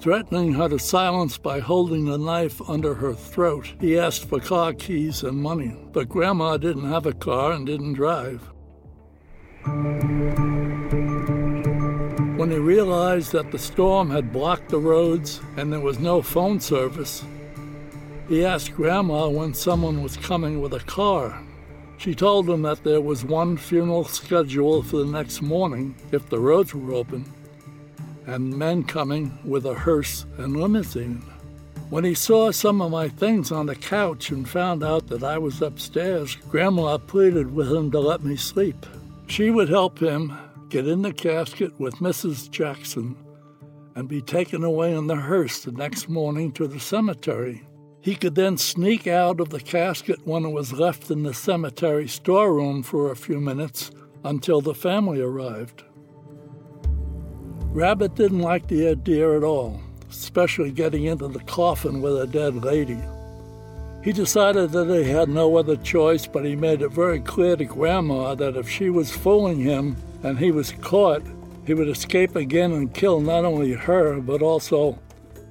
Threatening 0.00 0.52
her 0.52 0.68
to 0.68 0.78
silence 0.78 1.38
by 1.38 1.58
holding 1.60 2.04
the 2.04 2.18
knife 2.18 2.60
under 2.68 2.94
her 2.94 3.14
throat, 3.14 3.72
he 3.80 3.98
asked 3.98 4.28
for 4.28 4.40
car 4.40 4.72
keys 4.72 5.22
and 5.22 5.36
money, 5.36 5.76
but 5.92 6.08
Grandma 6.08 6.56
didn't 6.58 6.88
have 6.88 7.06
a 7.06 7.12
car 7.12 7.52
and 7.52 7.66
didn't 7.66 7.94
drive. 7.94 8.42
When 12.36 12.50
he 12.50 12.58
realized 12.58 13.32
that 13.32 13.50
the 13.50 13.58
storm 13.58 14.10
had 14.10 14.30
blocked 14.30 14.68
the 14.68 14.78
roads 14.78 15.40
and 15.56 15.72
there 15.72 15.80
was 15.80 15.98
no 15.98 16.20
phone 16.20 16.60
service, 16.60 17.24
He 18.28 18.44
asked 18.44 18.74
Grandma 18.74 19.28
when 19.28 19.54
someone 19.54 20.02
was 20.02 20.18
coming 20.18 20.60
with 20.60 20.74
a 20.74 20.80
car. 20.80 21.42
She 21.96 22.14
told 22.14 22.50
him 22.50 22.60
that 22.60 22.84
there 22.84 23.00
was 23.00 23.24
one 23.24 23.56
funeral 23.56 24.04
scheduled 24.04 24.86
for 24.86 24.98
the 24.98 25.06
next 25.06 25.40
morning 25.40 25.94
if 26.12 26.28
the 26.28 26.38
roads 26.38 26.74
were 26.74 26.92
open, 26.92 27.24
and 28.26 28.54
men 28.54 28.84
coming 28.84 29.38
with 29.42 29.64
a 29.64 29.72
hearse 29.72 30.26
and 30.36 30.60
limousine. 30.60 31.22
When 31.88 32.04
he 32.04 32.14
saw 32.14 32.50
some 32.50 32.82
of 32.82 32.90
my 32.90 33.08
things 33.08 33.50
on 33.50 33.64
the 33.64 33.76
couch 33.76 34.30
and 34.30 34.46
found 34.46 34.84
out 34.84 35.06
that 35.06 35.22
I 35.22 35.38
was 35.38 35.62
upstairs, 35.62 36.36
Grandma 36.50 36.98
pleaded 36.98 37.54
with 37.54 37.72
him 37.72 37.90
to 37.92 38.00
let 38.00 38.22
me 38.22 38.36
sleep. 38.36 38.84
She 39.26 39.50
would 39.50 39.70
help 39.70 40.00
him 40.00 40.36
get 40.68 40.86
in 40.86 41.02
the 41.02 41.12
casket 41.12 41.78
with 41.78 41.96
Mrs. 41.96 42.50
Jackson 42.50 43.16
and 43.94 44.08
be 44.08 44.20
taken 44.20 44.64
away 44.64 44.94
in 44.94 45.06
the 45.06 45.16
hearse 45.16 45.60
the 45.64 45.72
next 45.72 46.08
morning 46.08 46.52
to 46.52 46.66
the 46.66 46.80
cemetery. 46.80 47.66
He 48.00 48.14
could 48.14 48.34
then 48.34 48.58
sneak 48.58 49.06
out 49.06 49.40
of 49.40 49.50
the 49.50 49.60
casket 49.60 50.20
when 50.24 50.44
it 50.44 50.50
was 50.50 50.72
left 50.72 51.10
in 51.10 51.22
the 51.22 51.34
cemetery 51.34 52.06
storeroom 52.06 52.82
for 52.82 53.10
a 53.10 53.16
few 53.16 53.40
minutes 53.40 53.90
until 54.24 54.60
the 54.60 54.74
family 54.74 55.20
arrived. 55.20 55.82
Rabbit 57.72 58.14
didn't 58.14 58.40
like 58.40 58.68
the 58.68 58.88
idea 58.88 59.36
at 59.36 59.44
all, 59.44 59.80
especially 60.10 60.72
getting 60.72 61.04
into 61.04 61.28
the 61.28 61.40
coffin 61.40 62.00
with 62.00 62.20
a 62.20 62.26
dead 62.26 62.64
lady. 62.64 63.00
He 64.04 64.12
decided 64.12 64.70
that 64.70 64.88
he 64.88 65.10
had 65.10 65.28
no 65.28 65.56
other 65.56 65.76
choice, 65.76 66.26
but 66.26 66.44
he 66.44 66.54
made 66.54 66.80
it 66.80 66.90
very 66.90 67.20
clear 67.20 67.56
to 67.56 67.64
Grandma 67.64 68.34
that 68.36 68.56
if 68.56 68.68
she 68.68 68.88
was 68.88 69.10
fooling 69.10 69.58
him 69.58 69.96
and 70.26 70.40
he 70.40 70.50
was 70.50 70.72
caught, 70.80 71.22
he 71.64 71.72
would 71.72 71.88
escape 71.88 72.34
again 72.34 72.72
and 72.72 72.92
kill 72.92 73.20
not 73.20 73.44
only 73.44 73.72
her, 73.72 74.20
but 74.20 74.42
also 74.42 74.98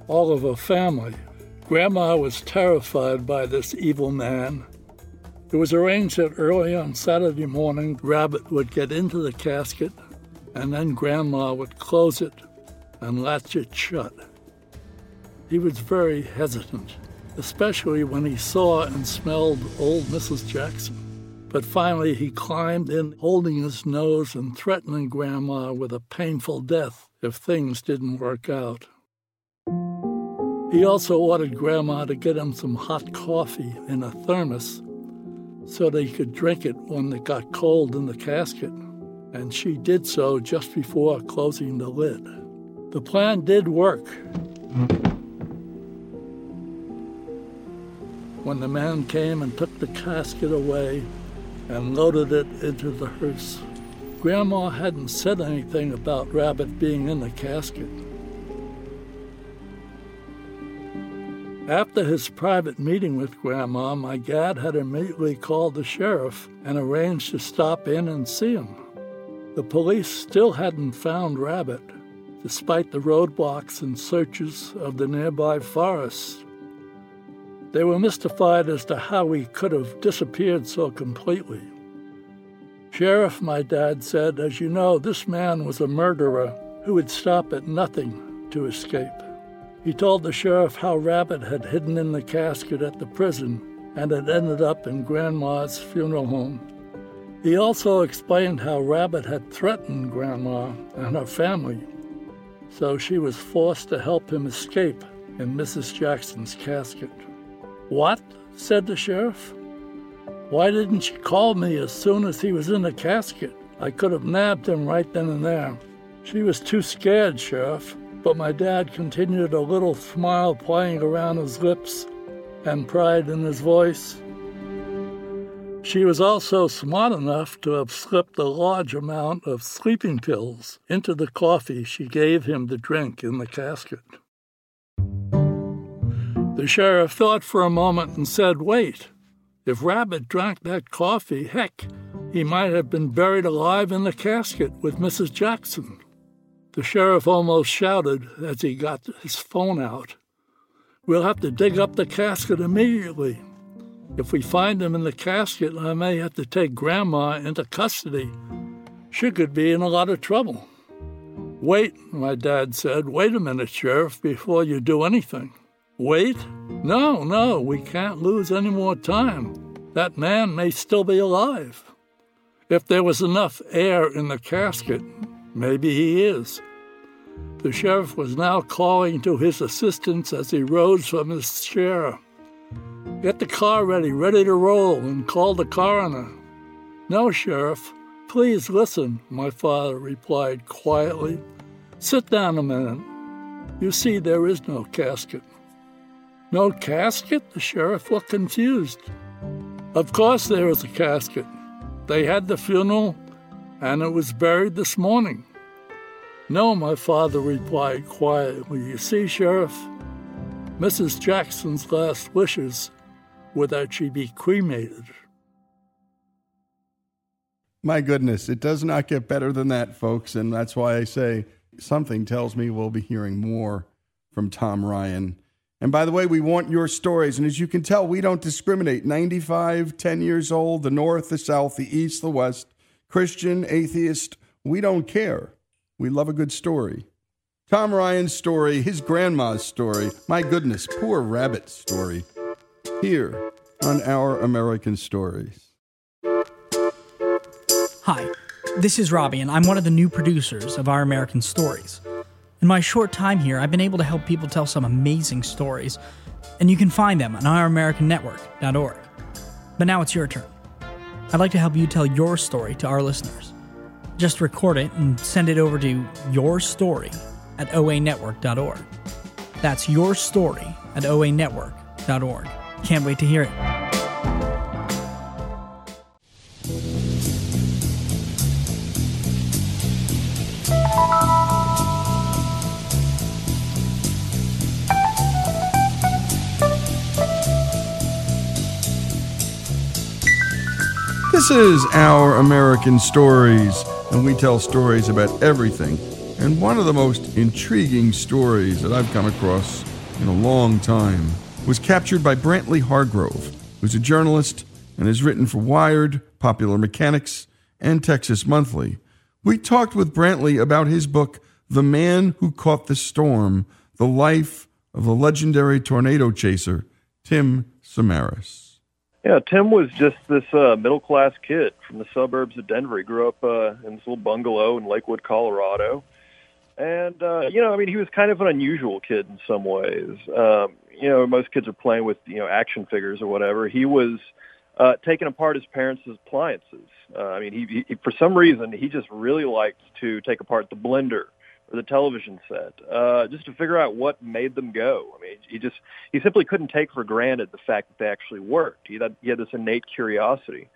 all 0.06 0.30
of 0.30 0.42
her 0.42 0.54
family. 0.54 1.14
Grandma 1.66 2.14
was 2.14 2.42
terrified 2.42 3.26
by 3.26 3.46
this 3.46 3.74
evil 3.74 4.10
man. 4.10 4.66
It 5.50 5.56
was 5.56 5.72
arranged 5.72 6.18
that 6.18 6.38
early 6.38 6.74
on 6.74 6.94
Saturday 6.94 7.46
morning, 7.46 7.98
Rabbit 8.02 8.52
would 8.52 8.70
get 8.70 8.92
into 8.92 9.22
the 9.22 9.32
casket, 9.32 9.92
and 10.54 10.74
then 10.74 10.94
Grandma 10.94 11.54
would 11.54 11.78
close 11.78 12.20
it 12.20 12.34
and 13.00 13.22
latch 13.22 13.56
it 13.56 13.74
shut. 13.74 14.12
He 15.48 15.58
was 15.58 15.78
very 15.78 16.20
hesitant, 16.20 16.96
especially 17.38 18.04
when 18.04 18.26
he 18.26 18.36
saw 18.36 18.82
and 18.82 19.06
smelled 19.06 19.60
old 19.78 20.04
Mrs. 20.04 20.46
Jackson. 20.46 21.05
But 21.56 21.64
finally, 21.64 22.12
he 22.12 22.28
climbed 22.28 22.90
in, 22.90 23.14
holding 23.18 23.62
his 23.62 23.86
nose 23.86 24.34
and 24.34 24.54
threatening 24.54 25.08
Grandma 25.08 25.72
with 25.72 25.90
a 25.90 26.00
painful 26.00 26.60
death 26.60 27.08
if 27.22 27.36
things 27.36 27.80
didn't 27.80 28.18
work 28.18 28.50
out. 28.50 28.84
He 30.70 30.84
also 30.84 31.16
ordered 31.16 31.56
Grandma 31.56 32.04
to 32.04 32.14
get 32.14 32.36
him 32.36 32.52
some 32.52 32.74
hot 32.74 33.14
coffee 33.14 33.74
in 33.88 34.02
a 34.02 34.10
thermos 34.10 34.82
so 35.64 35.88
that 35.88 36.02
he 36.02 36.12
could 36.12 36.34
drink 36.34 36.66
it 36.66 36.76
when 36.76 37.10
it 37.10 37.24
got 37.24 37.54
cold 37.54 37.96
in 37.96 38.04
the 38.04 38.18
casket, 38.18 38.72
and 39.32 39.54
she 39.54 39.78
did 39.78 40.06
so 40.06 40.38
just 40.38 40.74
before 40.74 41.22
closing 41.22 41.78
the 41.78 41.88
lid. 41.88 42.22
The 42.92 43.00
plan 43.00 43.46
did 43.46 43.66
work. 43.66 44.06
When 48.44 48.60
the 48.60 48.68
man 48.68 49.06
came 49.06 49.40
and 49.40 49.56
took 49.56 49.78
the 49.78 49.86
casket 49.86 50.52
away 50.52 51.02
and 51.68 51.96
loaded 51.96 52.32
it 52.32 52.46
into 52.62 52.90
the 52.90 53.06
hearse, 53.06 53.60
Grandma 54.20 54.70
hadn't 54.70 55.08
said 55.08 55.40
anything 55.40 55.92
about 55.92 56.32
Rabbit 56.32 56.78
being 56.78 57.08
in 57.08 57.20
the 57.20 57.30
casket. 57.30 57.88
After 61.68 62.04
his 62.04 62.28
private 62.28 62.78
meeting 62.78 63.16
with 63.16 63.40
Grandma, 63.42 63.96
my 63.96 64.16
dad 64.16 64.56
had 64.56 64.76
immediately 64.76 65.34
called 65.34 65.74
the 65.74 65.82
sheriff 65.82 66.48
and 66.64 66.78
arranged 66.78 67.32
to 67.32 67.40
stop 67.40 67.88
in 67.88 68.06
and 68.06 68.28
see 68.28 68.54
him. 68.54 68.68
The 69.56 69.64
police 69.64 70.06
still 70.06 70.52
hadn't 70.52 70.92
found 70.92 71.40
Rabbit, 71.40 71.82
despite 72.42 72.92
the 72.92 73.00
roadblocks 73.00 73.82
and 73.82 73.98
searches 73.98 74.74
of 74.78 74.96
the 74.96 75.08
nearby 75.08 75.58
forests. 75.58 76.45
They 77.76 77.84
were 77.84 77.98
mystified 77.98 78.70
as 78.70 78.86
to 78.86 78.96
how 78.96 79.30
he 79.32 79.44
could 79.44 79.72
have 79.72 80.00
disappeared 80.00 80.66
so 80.66 80.90
completely. 80.90 81.60
Sheriff, 82.90 83.42
my 83.42 83.60
dad 83.60 84.02
said, 84.02 84.40
as 84.40 84.62
you 84.62 84.70
know, 84.70 84.98
this 84.98 85.28
man 85.28 85.66
was 85.66 85.82
a 85.82 85.86
murderer 85.86 86.58
who 86.86 86.94
would 86.94 87.10
stop 87.10 87.52
at 87.52 87.68
nothing 87.68 88.46
to 88.50 88.64
escape. 88.64 89.12
He 89.84 89.92
told 89.92 90.22
the 90.22 90.32
sheriff 90.32 90.76
how 90.76 90.96
Rabbit 90.96 91.42
had 91.42 91.66
hidden 91.66 91.98
in 91.98 92.12
the 92.12 92.22
casket 92.22 92.80
at 92.80 92.98
the 92.98 93.04
prison 93.04 93.60
and 93.94 94.10
had 94.10 94.30
ended 94.30 94.62
up 94.62 94.86
in 94.86 95.04
Grandma's 95.04 95.78
funeral 95.78 96.26
home. 96.26 96.58
He 97.42 97.58
also 97.58 98.00
explained 98.00 98.58
how 98.58 98.80
Rabbit 98.80 99.26
had 99.26 99.52
threatened 99.52 100.12
Grandma 100.12 100.72
and 100.96 101.14
her 101.14 101.26
family, 101.26 101.86
so 102.70 102.96
she 102.96 103.18
was 103.18 103.36
forced 103.36 103.90
to 103.90 104.00
help 104.00 104.32
him 104.32 104.46
escape 104.46 105.04
in 105.38 105.54
Mrs. 105.54 105.92
Jackson's 105.92 106.54
casket. 106.54 107.10
What? 107.88 108.20
said 108.56 108.86
the 108.86 108.96
sheriff. 108.96 109.54
Why 110.50 110.70
didn't 110.70 111.10
you 111.10 111.18
call 111.18 111.54
me 111.54 111.76
as 111.76 111.92
soon 111.92 112.24
as 112.24 112.40
he 112.40 112.52
was 112.52 112.68
in 112.68 112.82
the 112.82 112.92
casket? 112.92 113.54
I 113.80 113.90
could 113.90 114.12
have 114.12 114.24
nabbed 114.24 114.68
him 114.68 114.86
right 114.86 115.10
then 115.12 115.28
and 115.28 115.44
there. 115.44 115.78
She 116.24 116.42
was 116.42 116.58
too 116.58 116.82
scared, 116.82 117.38
Sheriff, 117.38 117.96
but 118.22 118.36
my 118.36 118.50
dad 118.50 118.92
continued 118.92 119.52
a 119.52 119.60
little 119.60 119.94
smile 119.94 120.54
playing 120.54 121.02
around 121.02 121.36
his 121.36 121.60
lips 121.60 122.06
and 122.64 122.88
pride 122.88 123.28
in 123.28 123.44
his 123.44 123.60
voice. 123.60 124.16
She 125.82 126.04
was 126.04 126.20
also 126.20 126.66
smart 126.66 127.12
enough 127.12 127.60
to 127.60 127.72
have 127.72 127.92
slipped 127.92 128.38
a 128.40 128.44
large 128.44 128.94
amount 128.94 129.46
of 129.46 129.62
sleeping 129.62 130.18
pills 130.18 130.80
into 130.88 131.14
the 131.14 131.28
coffee 131.28 131.84
she 131.84 132.08
gave 132.08 132.46
him 132.46 132.66
to 132.68 132.76
drink 132.76 133.22
in 133.22 133.38
the 133.38 133.46
casket. 133.46 134.00
The 136.56 136.66
sheriff 136.66 137.12
thought 137.12 137.44
for 137.44 137.62
a 137.62 137.70
moment 137.70 138.16
and 138.16 138.26
said, 138.26 138.62
Wait, 138.62 139.08
if 139.66 139.82
Rabbit 139.82 140.26
drank 140.26 140.60
that 140.60 140.90
coffee, 140.90 141.44
heck, 141.44 141.86
he 142.32 142.44
might 142.44 142.72
have 142.72 142.88
been 142.88 143.08
buried 143.08 143.44
alive 143.44 143.92
in 143.92 144.04
the 144.04 144.12
casket 144.12 144.72
with 144.80 144.96
Mrs. 144.96 145.30
Jackson. 145.30 145.98
The 146.72 146.82
sheriff 146.82 147.26
almost 147.26 147.70
shouted 147.70 148.26
as 148.42 148.62
he 148.62 148.74
got 148.74 149.06
his 149.20 149.36
phone 149.36 149.82
out. 149.82 150.16
We'll 151.04 151.24
have 151.24 151.40
to 151.40 151.50
dig 151.50 151.78
up 151.78 151.96
the 151.96 152.06
casket 152.06 152.60
immediately. 152.60 153.38
If 154.16 154.32
we 154.32 154.40
find 154.40 154.80
him 154.80 154.94
in 154.94 155.04
the 155.04 155.12
casket, 155.12 155.76
I 155.76 155.92
may 155.92 156.16
have 156.16 156.34
to 156.34 156.46
take 156.46 156.74
Grandma 156.74 157.32
into 157.36 157.66
custody. 157.66 158.30
She 159.10 159.30
could 159.30 159.52
be 159.52 159.72
in 159.72 159.82
a 159.82 159.88
lot 159.88 160.08
of 160.08 160.22
trouble. 160.22 160.66
Wait, 161.60 161.94
my 162.14 162.34
dad 162.34 162.74
said. 162.74 163.10
Wait 163.10 163.34
a 163.34 163.40
minute, 163.40 163.68
Sheriff, 163.68 164.22
before 164.22 164.64
you 164.64 164.80
do 164.80 165.02
anything. 165.02 165.52
Wait? 165.98 166.36
No, 166.84 167.24
no, 167.24 167.60
we 167.60 167.80
can't 167.80 168.22
lose 168.22 168.52
any 168.52 168.70
more 168.70 168.94
time. 168.94 169.74
That 169.94 170.18
man 170.18 170.54
may 170.54 170.70
still 170.70 171.04
be 171.04 171.18
alive. 171.18 171.82
If 172.68 172.86
there 172.86 173.02
was 173.02 173.22
enough 173.22 173.62
air 173.70 174.12
in 174.12 174.28
the 174.28 174.38
casket, 174.38 175.00
maybe 175.54 175.94
he 175.94 176.24
is. 176.24 176.60
The 177.58 177.72
sheriff 177.72 178.16
was 178.16 178.36
now 178.36 178.60
calling 178.60 179.22
to 179.22 179.38
his 179.38 179.60
assistants 179.60 180.32
as 180.32 180.50
he 180.50 180.62
rose 180.62 181.06
from 181.06 181.30
his 181.30 181.64
chair. 181.64 182.18
Get 183.22 183.38
the 183.38 183.46
car 183.46 183.84
ready, 183.84 184.12
ready 184.12 184.44
to 184.44 184.52
roll, 184.52 184.96
and 184.96 185.26
call 185.26 185.54
the 185.54 185.64
coroner. 185.64 186.28
No, 187.08 187.30
Sheriff. 187.30 187.92
Please 188.28 188.68
listen, 188.68 189.20
my 189.30 189.50
father 189.50 189.98
replied 189.98 190.66
quietly. 190.66 191.40
Sit 192.00 192.28
down 192.28 192.58
a 192.58 192.62
minute. 192.62 193.00
You 193.80 193.92
see, 193.92 194.18
there 194.18 194.46
is 194.46 194.66
no 194.68 194.84
casket. 194.84 195.42
No 196.52 196.70
casket? 196.70 197.50
The 197.52 197.60
sheriff 197.60 198.10
looked 198.10 198.30
confused. 198.30 199.00
Of 199.94 200.12
course 200.12 200.46
there 200.46 200.68
is 200.68 200.84
a 200.84 200.88
casket. 200.88 201.46
They 202.06 202.24
had 202.24 202.46
the 202.46 202.56
funeral, 202.56 203.16
and 203.80 204.02
it 204.02 204.12
was 204.12 204.32
buried 204.32 204.74
this 204.74 204.96
morning. 204.96 205.44
No, 206.48 206.76
my 206.76 206.94
father 206.94 207.40
replied 207.40 208.08
quietly. 208.08 208.78
You 208.78 208.98
see, 208.98 209.26
Sheriff, 209.26 209.76
Mrs. 210.78 211.18
Jackson's 211.18 211.90
last 211.90 212.32
wishes 212.34 212.90
were 213.54 213.66
that 213.66 213.92
she 213.92 214.08
be 214.08 214.28
cremated. 214.36 215.04
My 217.82 218.00
goodness, 218.00 218.48
it 218.48 218.60
does 218.60 218.84
not 218.84 219.08
get 219.08 219.26
better 219.26 219.52
than 219.52 219.68
that, 219.68 219.96
folks. 219.96 220.36
And 220.36 220.52
that's 220.52 220.76
why 220.76 220.96
I 220.96 221.04
say 221.04 221.46
something 221.78 222.24
tells 222.24 222.54
me 222.54 222.70
we'll 222.70 222.90
be 222.90 223.00
hearing 223.00 223.40
more 223.40 223.86
from 224.32 224.50
Tom 224.50 224.84
Ryan. 224.84 225.36
And 225.80 225.92
by 225.92 226.04
the 226.04 226.12
way, 226.12 226.26
we 226.26 226.40
want 226.40 226.70
your 226.70 226.88
stories. 226.88 227.38
And 227.38 227.46
as 227.46 227.60
you 227.60 227.66
can 227.66 227.82
tell, 227.82 228.06
we 228.06 228.20
don't 228.20 228.40
discriminate 228.40 229.04
95, 229.04 229.96
10 229.96 230.22
years 230.22 230.50
old, 230.50 230.82
the 230.82 230.90
North, 230.90 231.28
the 231.28 231.38
South, 231.38 231.76
the 231.76 231.96
East, 231.96 232.22
the 232.22 232.30
West, 232.30 232.72
Christian, 233.08 233.66
atheist. 233.68 234.36
We 234.64 234.80
don't 234.80 235.06
care. 235.06 235.52
We 235.98 236.08
love 236.08 236.28
a 236.28 236.32
good 236.32 236.50
story. 236.52 237.06
Tom 237.70 237.92
Ryan's 237.92 238.32
story, 238.32 238.80
his 238.80 239.00
grandma's 239.00 239.64
story. 239.64 240.10
My 240.28 240.40
goodness, 240.40 240.86
poor 241.00 241.20
rabbit 241.20 241.68
story. 241.68 242.24
here 243.02 243.52
on 243.82 244.02
Our 244.02 244.38
American 244.40 244.96
Stories. 244.96 245.72
Hi, 248.02 248.30
this 248.78 248.98
is 248.98 249.12
Robbie, 249.12 249.40
and 249.40 249.50
I'm 249.50 249.66
one 249.66 249.76
of 249.76 249.84
the 249.84 249.90
new 249.90 250.08
producers 250.08 250.78
of 250.78 250.88
Our 250.88 251.02
American 251.02 251.42
Stories. 251.42 252.00
In 252.62 252.68
my 252.68 252.80
short 252.80 253.12
time 253.12 253.38
here, 253.38 253.58
I've 253.58 253.70
been 253.70 253.82
able 253.82 253.98
to 253.98 254.04
help 254.04 254.24
people 254.24 254.48
tell 254.48 254.64
some 254.64 254.84
amazing 254.84 255.42
stories, 255.42 255.98
and 256.58 256.70
you 256.70 256.76
can 256.76 256.88
find 256.88 257.20
them 257.20 257.36
on 257.36 257.42
ouramericannetwork.org. 257.42 258.96
But 259.78 259.86
now 259.86 260.00
it's 260.00 260.14
your 260.14 260.26
turn. 260.26 260.44
I'd 261.32 261.40
like 261.40 261.50
to 261.50 261.58
help 261.58 261.76
you 261.76 261.86
tell 261.86 262.06
your 262.06 262.36
story 262.36 262.74
to 262.76 262.86
our 262.86 263.02
listeners. 263.02 263.52
Just 264.16 264.40
record 264.40 264.78
it 264.78 264.90
and 264.94 265.20
send 265.20 265.50
it 265.50 265.58
over 265.58 265.78
to 265.78 266.06
your 266.30 266.58
story 266.60 267.10
at 267.58 267.68
oanetwork.org. 267.68 268.78
That's 269.60 269.88
your 269.88 270.14
story 270.14 270.66
at 270.94 271.02
oanetwork.org. 271.02 272.48
Can't 272.84 273.04
wait 273.04 273.18
to 273.18 273.26
hear 273.26 273.42
it. 273.42 273.95
This 291.48 291.58
is 291.58 291.86
Our 291.92 292.38
American 292.38 292.98
Stories, 292.98 293.84
and 294.10 294.24
we 294.24 294.34
tell 294.34 294.58
stories 294.58 295.08
about 295.08 295.44
everything. 295.44 295.96
And 296.44 296.60
one 296.60 296.76
of 296.76 296.86
the 296.86 296.92
most 296.92 297.36
intriguing 297.36 298.12
stories 298.12 298.82
that 298.82 298.92
I've 298.92 299.08
come 299.12 299.26
across 299.26 299.84
in 300.20 300.26
a 300.26 300.32
long 300.32 300.80
time 300.80 301.30
was 301.64 301.78
captured 301.78 302.24
by 302.24 302.34
Brantley 302.34 302.80
Hargrove, 302.80 303.54
who's 303.80 303.94
a 303.94 304.00
journalist 304.00 304.64
and 304.98 305.06
has 305.06 305.22
written 305.22 305.46
for 305.46 305.58
Wired, 305.58 306.20
Popular 306.40 306.78
Mechanics, 306.78 307.46
and 307.78 308.02
Texas 308.02 308.44
Monthly. 308.44 308.98
We 309.44 309.56
talked 309.56 309.94
with 309.94 310.12
Brantley 310.12 310.60
about 310.60 310.88
his 310.88 311.06
book, 311.06 311.38
The 311.70 311.80
Man 311.80 312.34
Who 312.40 312.50
Caught 312.50 312.88
the 312.88 312.96
Storm 312.96 313.66
The 313.98 314.08
Life 314.08 314.66
of 314.92 315.04
the 315.04 315.14
Legendary 315.14 315.78
Tornado 315.78 316.32
Chaser, 316.32 316.86
Tim 317.22 317.70
Samaras. 317.84 318.65
Yeah, 319.26 319.40
Tim 319.40 319.72
was 319.72 319.90
just 319.90 320.16
this 320.28 320.44
uh, 320.52 320.76
middle 320.76 321.00
class 321.00 321.32
kid 321.42 321.74
from 321.84 321.98
the 321.98 322.06
suburbs 322.14 322.56
of 322.56 322.68
Denver. 322.68 322.98
He 322.98 323.02
grew 323.02 323.26
up 323.26 323.42
uh, 323.42 323.70
in 323.84 323.96
this 323.96 324.06
little 324.06 324.14
bungalow 324.14 324.78
in 324.78 324.86
Lakewood, 324.86 325.24
Colorado. 325.24 326.04
And, 326.78 327.20
uh, 327.20 327.48
you 327.50 327.60
know, 327.60 327.74
I 327.74 327.76
mean, 327.76 327.88
he 327.88 327.96
was 327.96 328.06
kind 328.14 328.30
of 328.30 328.40
an 328.40 328.46
unusual 328.46 329.00
kid 329.00 329.26
in 329.28 329.40
some 329.44 329.64
ways. 329.64 330.16
Um, 330.28 330.74
you 330.96 331.08
know, 331.08 331.26
most 331.26 331.50
kids 331.50 331.66
are 331.66 331.72
playing 331.72 332.04
with, 332.04 332.18
you 332.24 332.36
know, 332.36 332.46
action 332.46 332.86
figures 332.86 333.20
or 333.20 333.26
whatever. 333.26 333.66
He 333.66 333.84
was 333.84 334.20
uh, 334.76 334.94
taking 335.04 335.26
apart 335.26 335.56
his 335.56 335.66
parents' 335.66 336.02
appliances. 336.06 336.86
Uh, 337.12 337.24
I 337.24 337.40
mean, 337.40 337.52
he, 337.52 337.84
he, 337.88 337.94
for 337.96 338.12
some 338.12 338.38
reason, 338.38 338.70
he 338.70 338.88
just 338.88 339.10
really 339.10 339.44
liked 339.44 339.80
to 340.02 340.20
take 340.20 340.40
apart 340.40 340.70
the 340.70 340.76
blender 340.76 341.24
or 341.72 341.76
the 341.76 341.82
television 341.82 342.40
set, 342.48 342.74
uh, 342.90 343.26
just 343.28 343.44
to 343.46 343.52
figure 343.52 343.78
out 343.78 343.96
what 343.96 344.22
made 344.22 344.54
them 344.54 344.72
go. 344.72 345.14
I 345.16 345.22
mean, 345.22 345.36
he 345.48 345.58
just 345.58 345.76
he 346.12 346.20
simply 346.20 346.44
couldn't 346.44 346.68
take 346.68 346.92
for 346.92 347.04
granted 347.04 347.50
the 347.52 347.58
fact 347.66 347.88
that 347.88 347.98
they 347.98 348.08
actually 348.10 348.40
worked. 348.40 348.86
He 348.88 348.94
had, 348.94 349.16
he 349.20 349.30
had 349.30 349.38
this 349.38 349.48
innate 349.52 349.84
curiosity. 349.92 350.68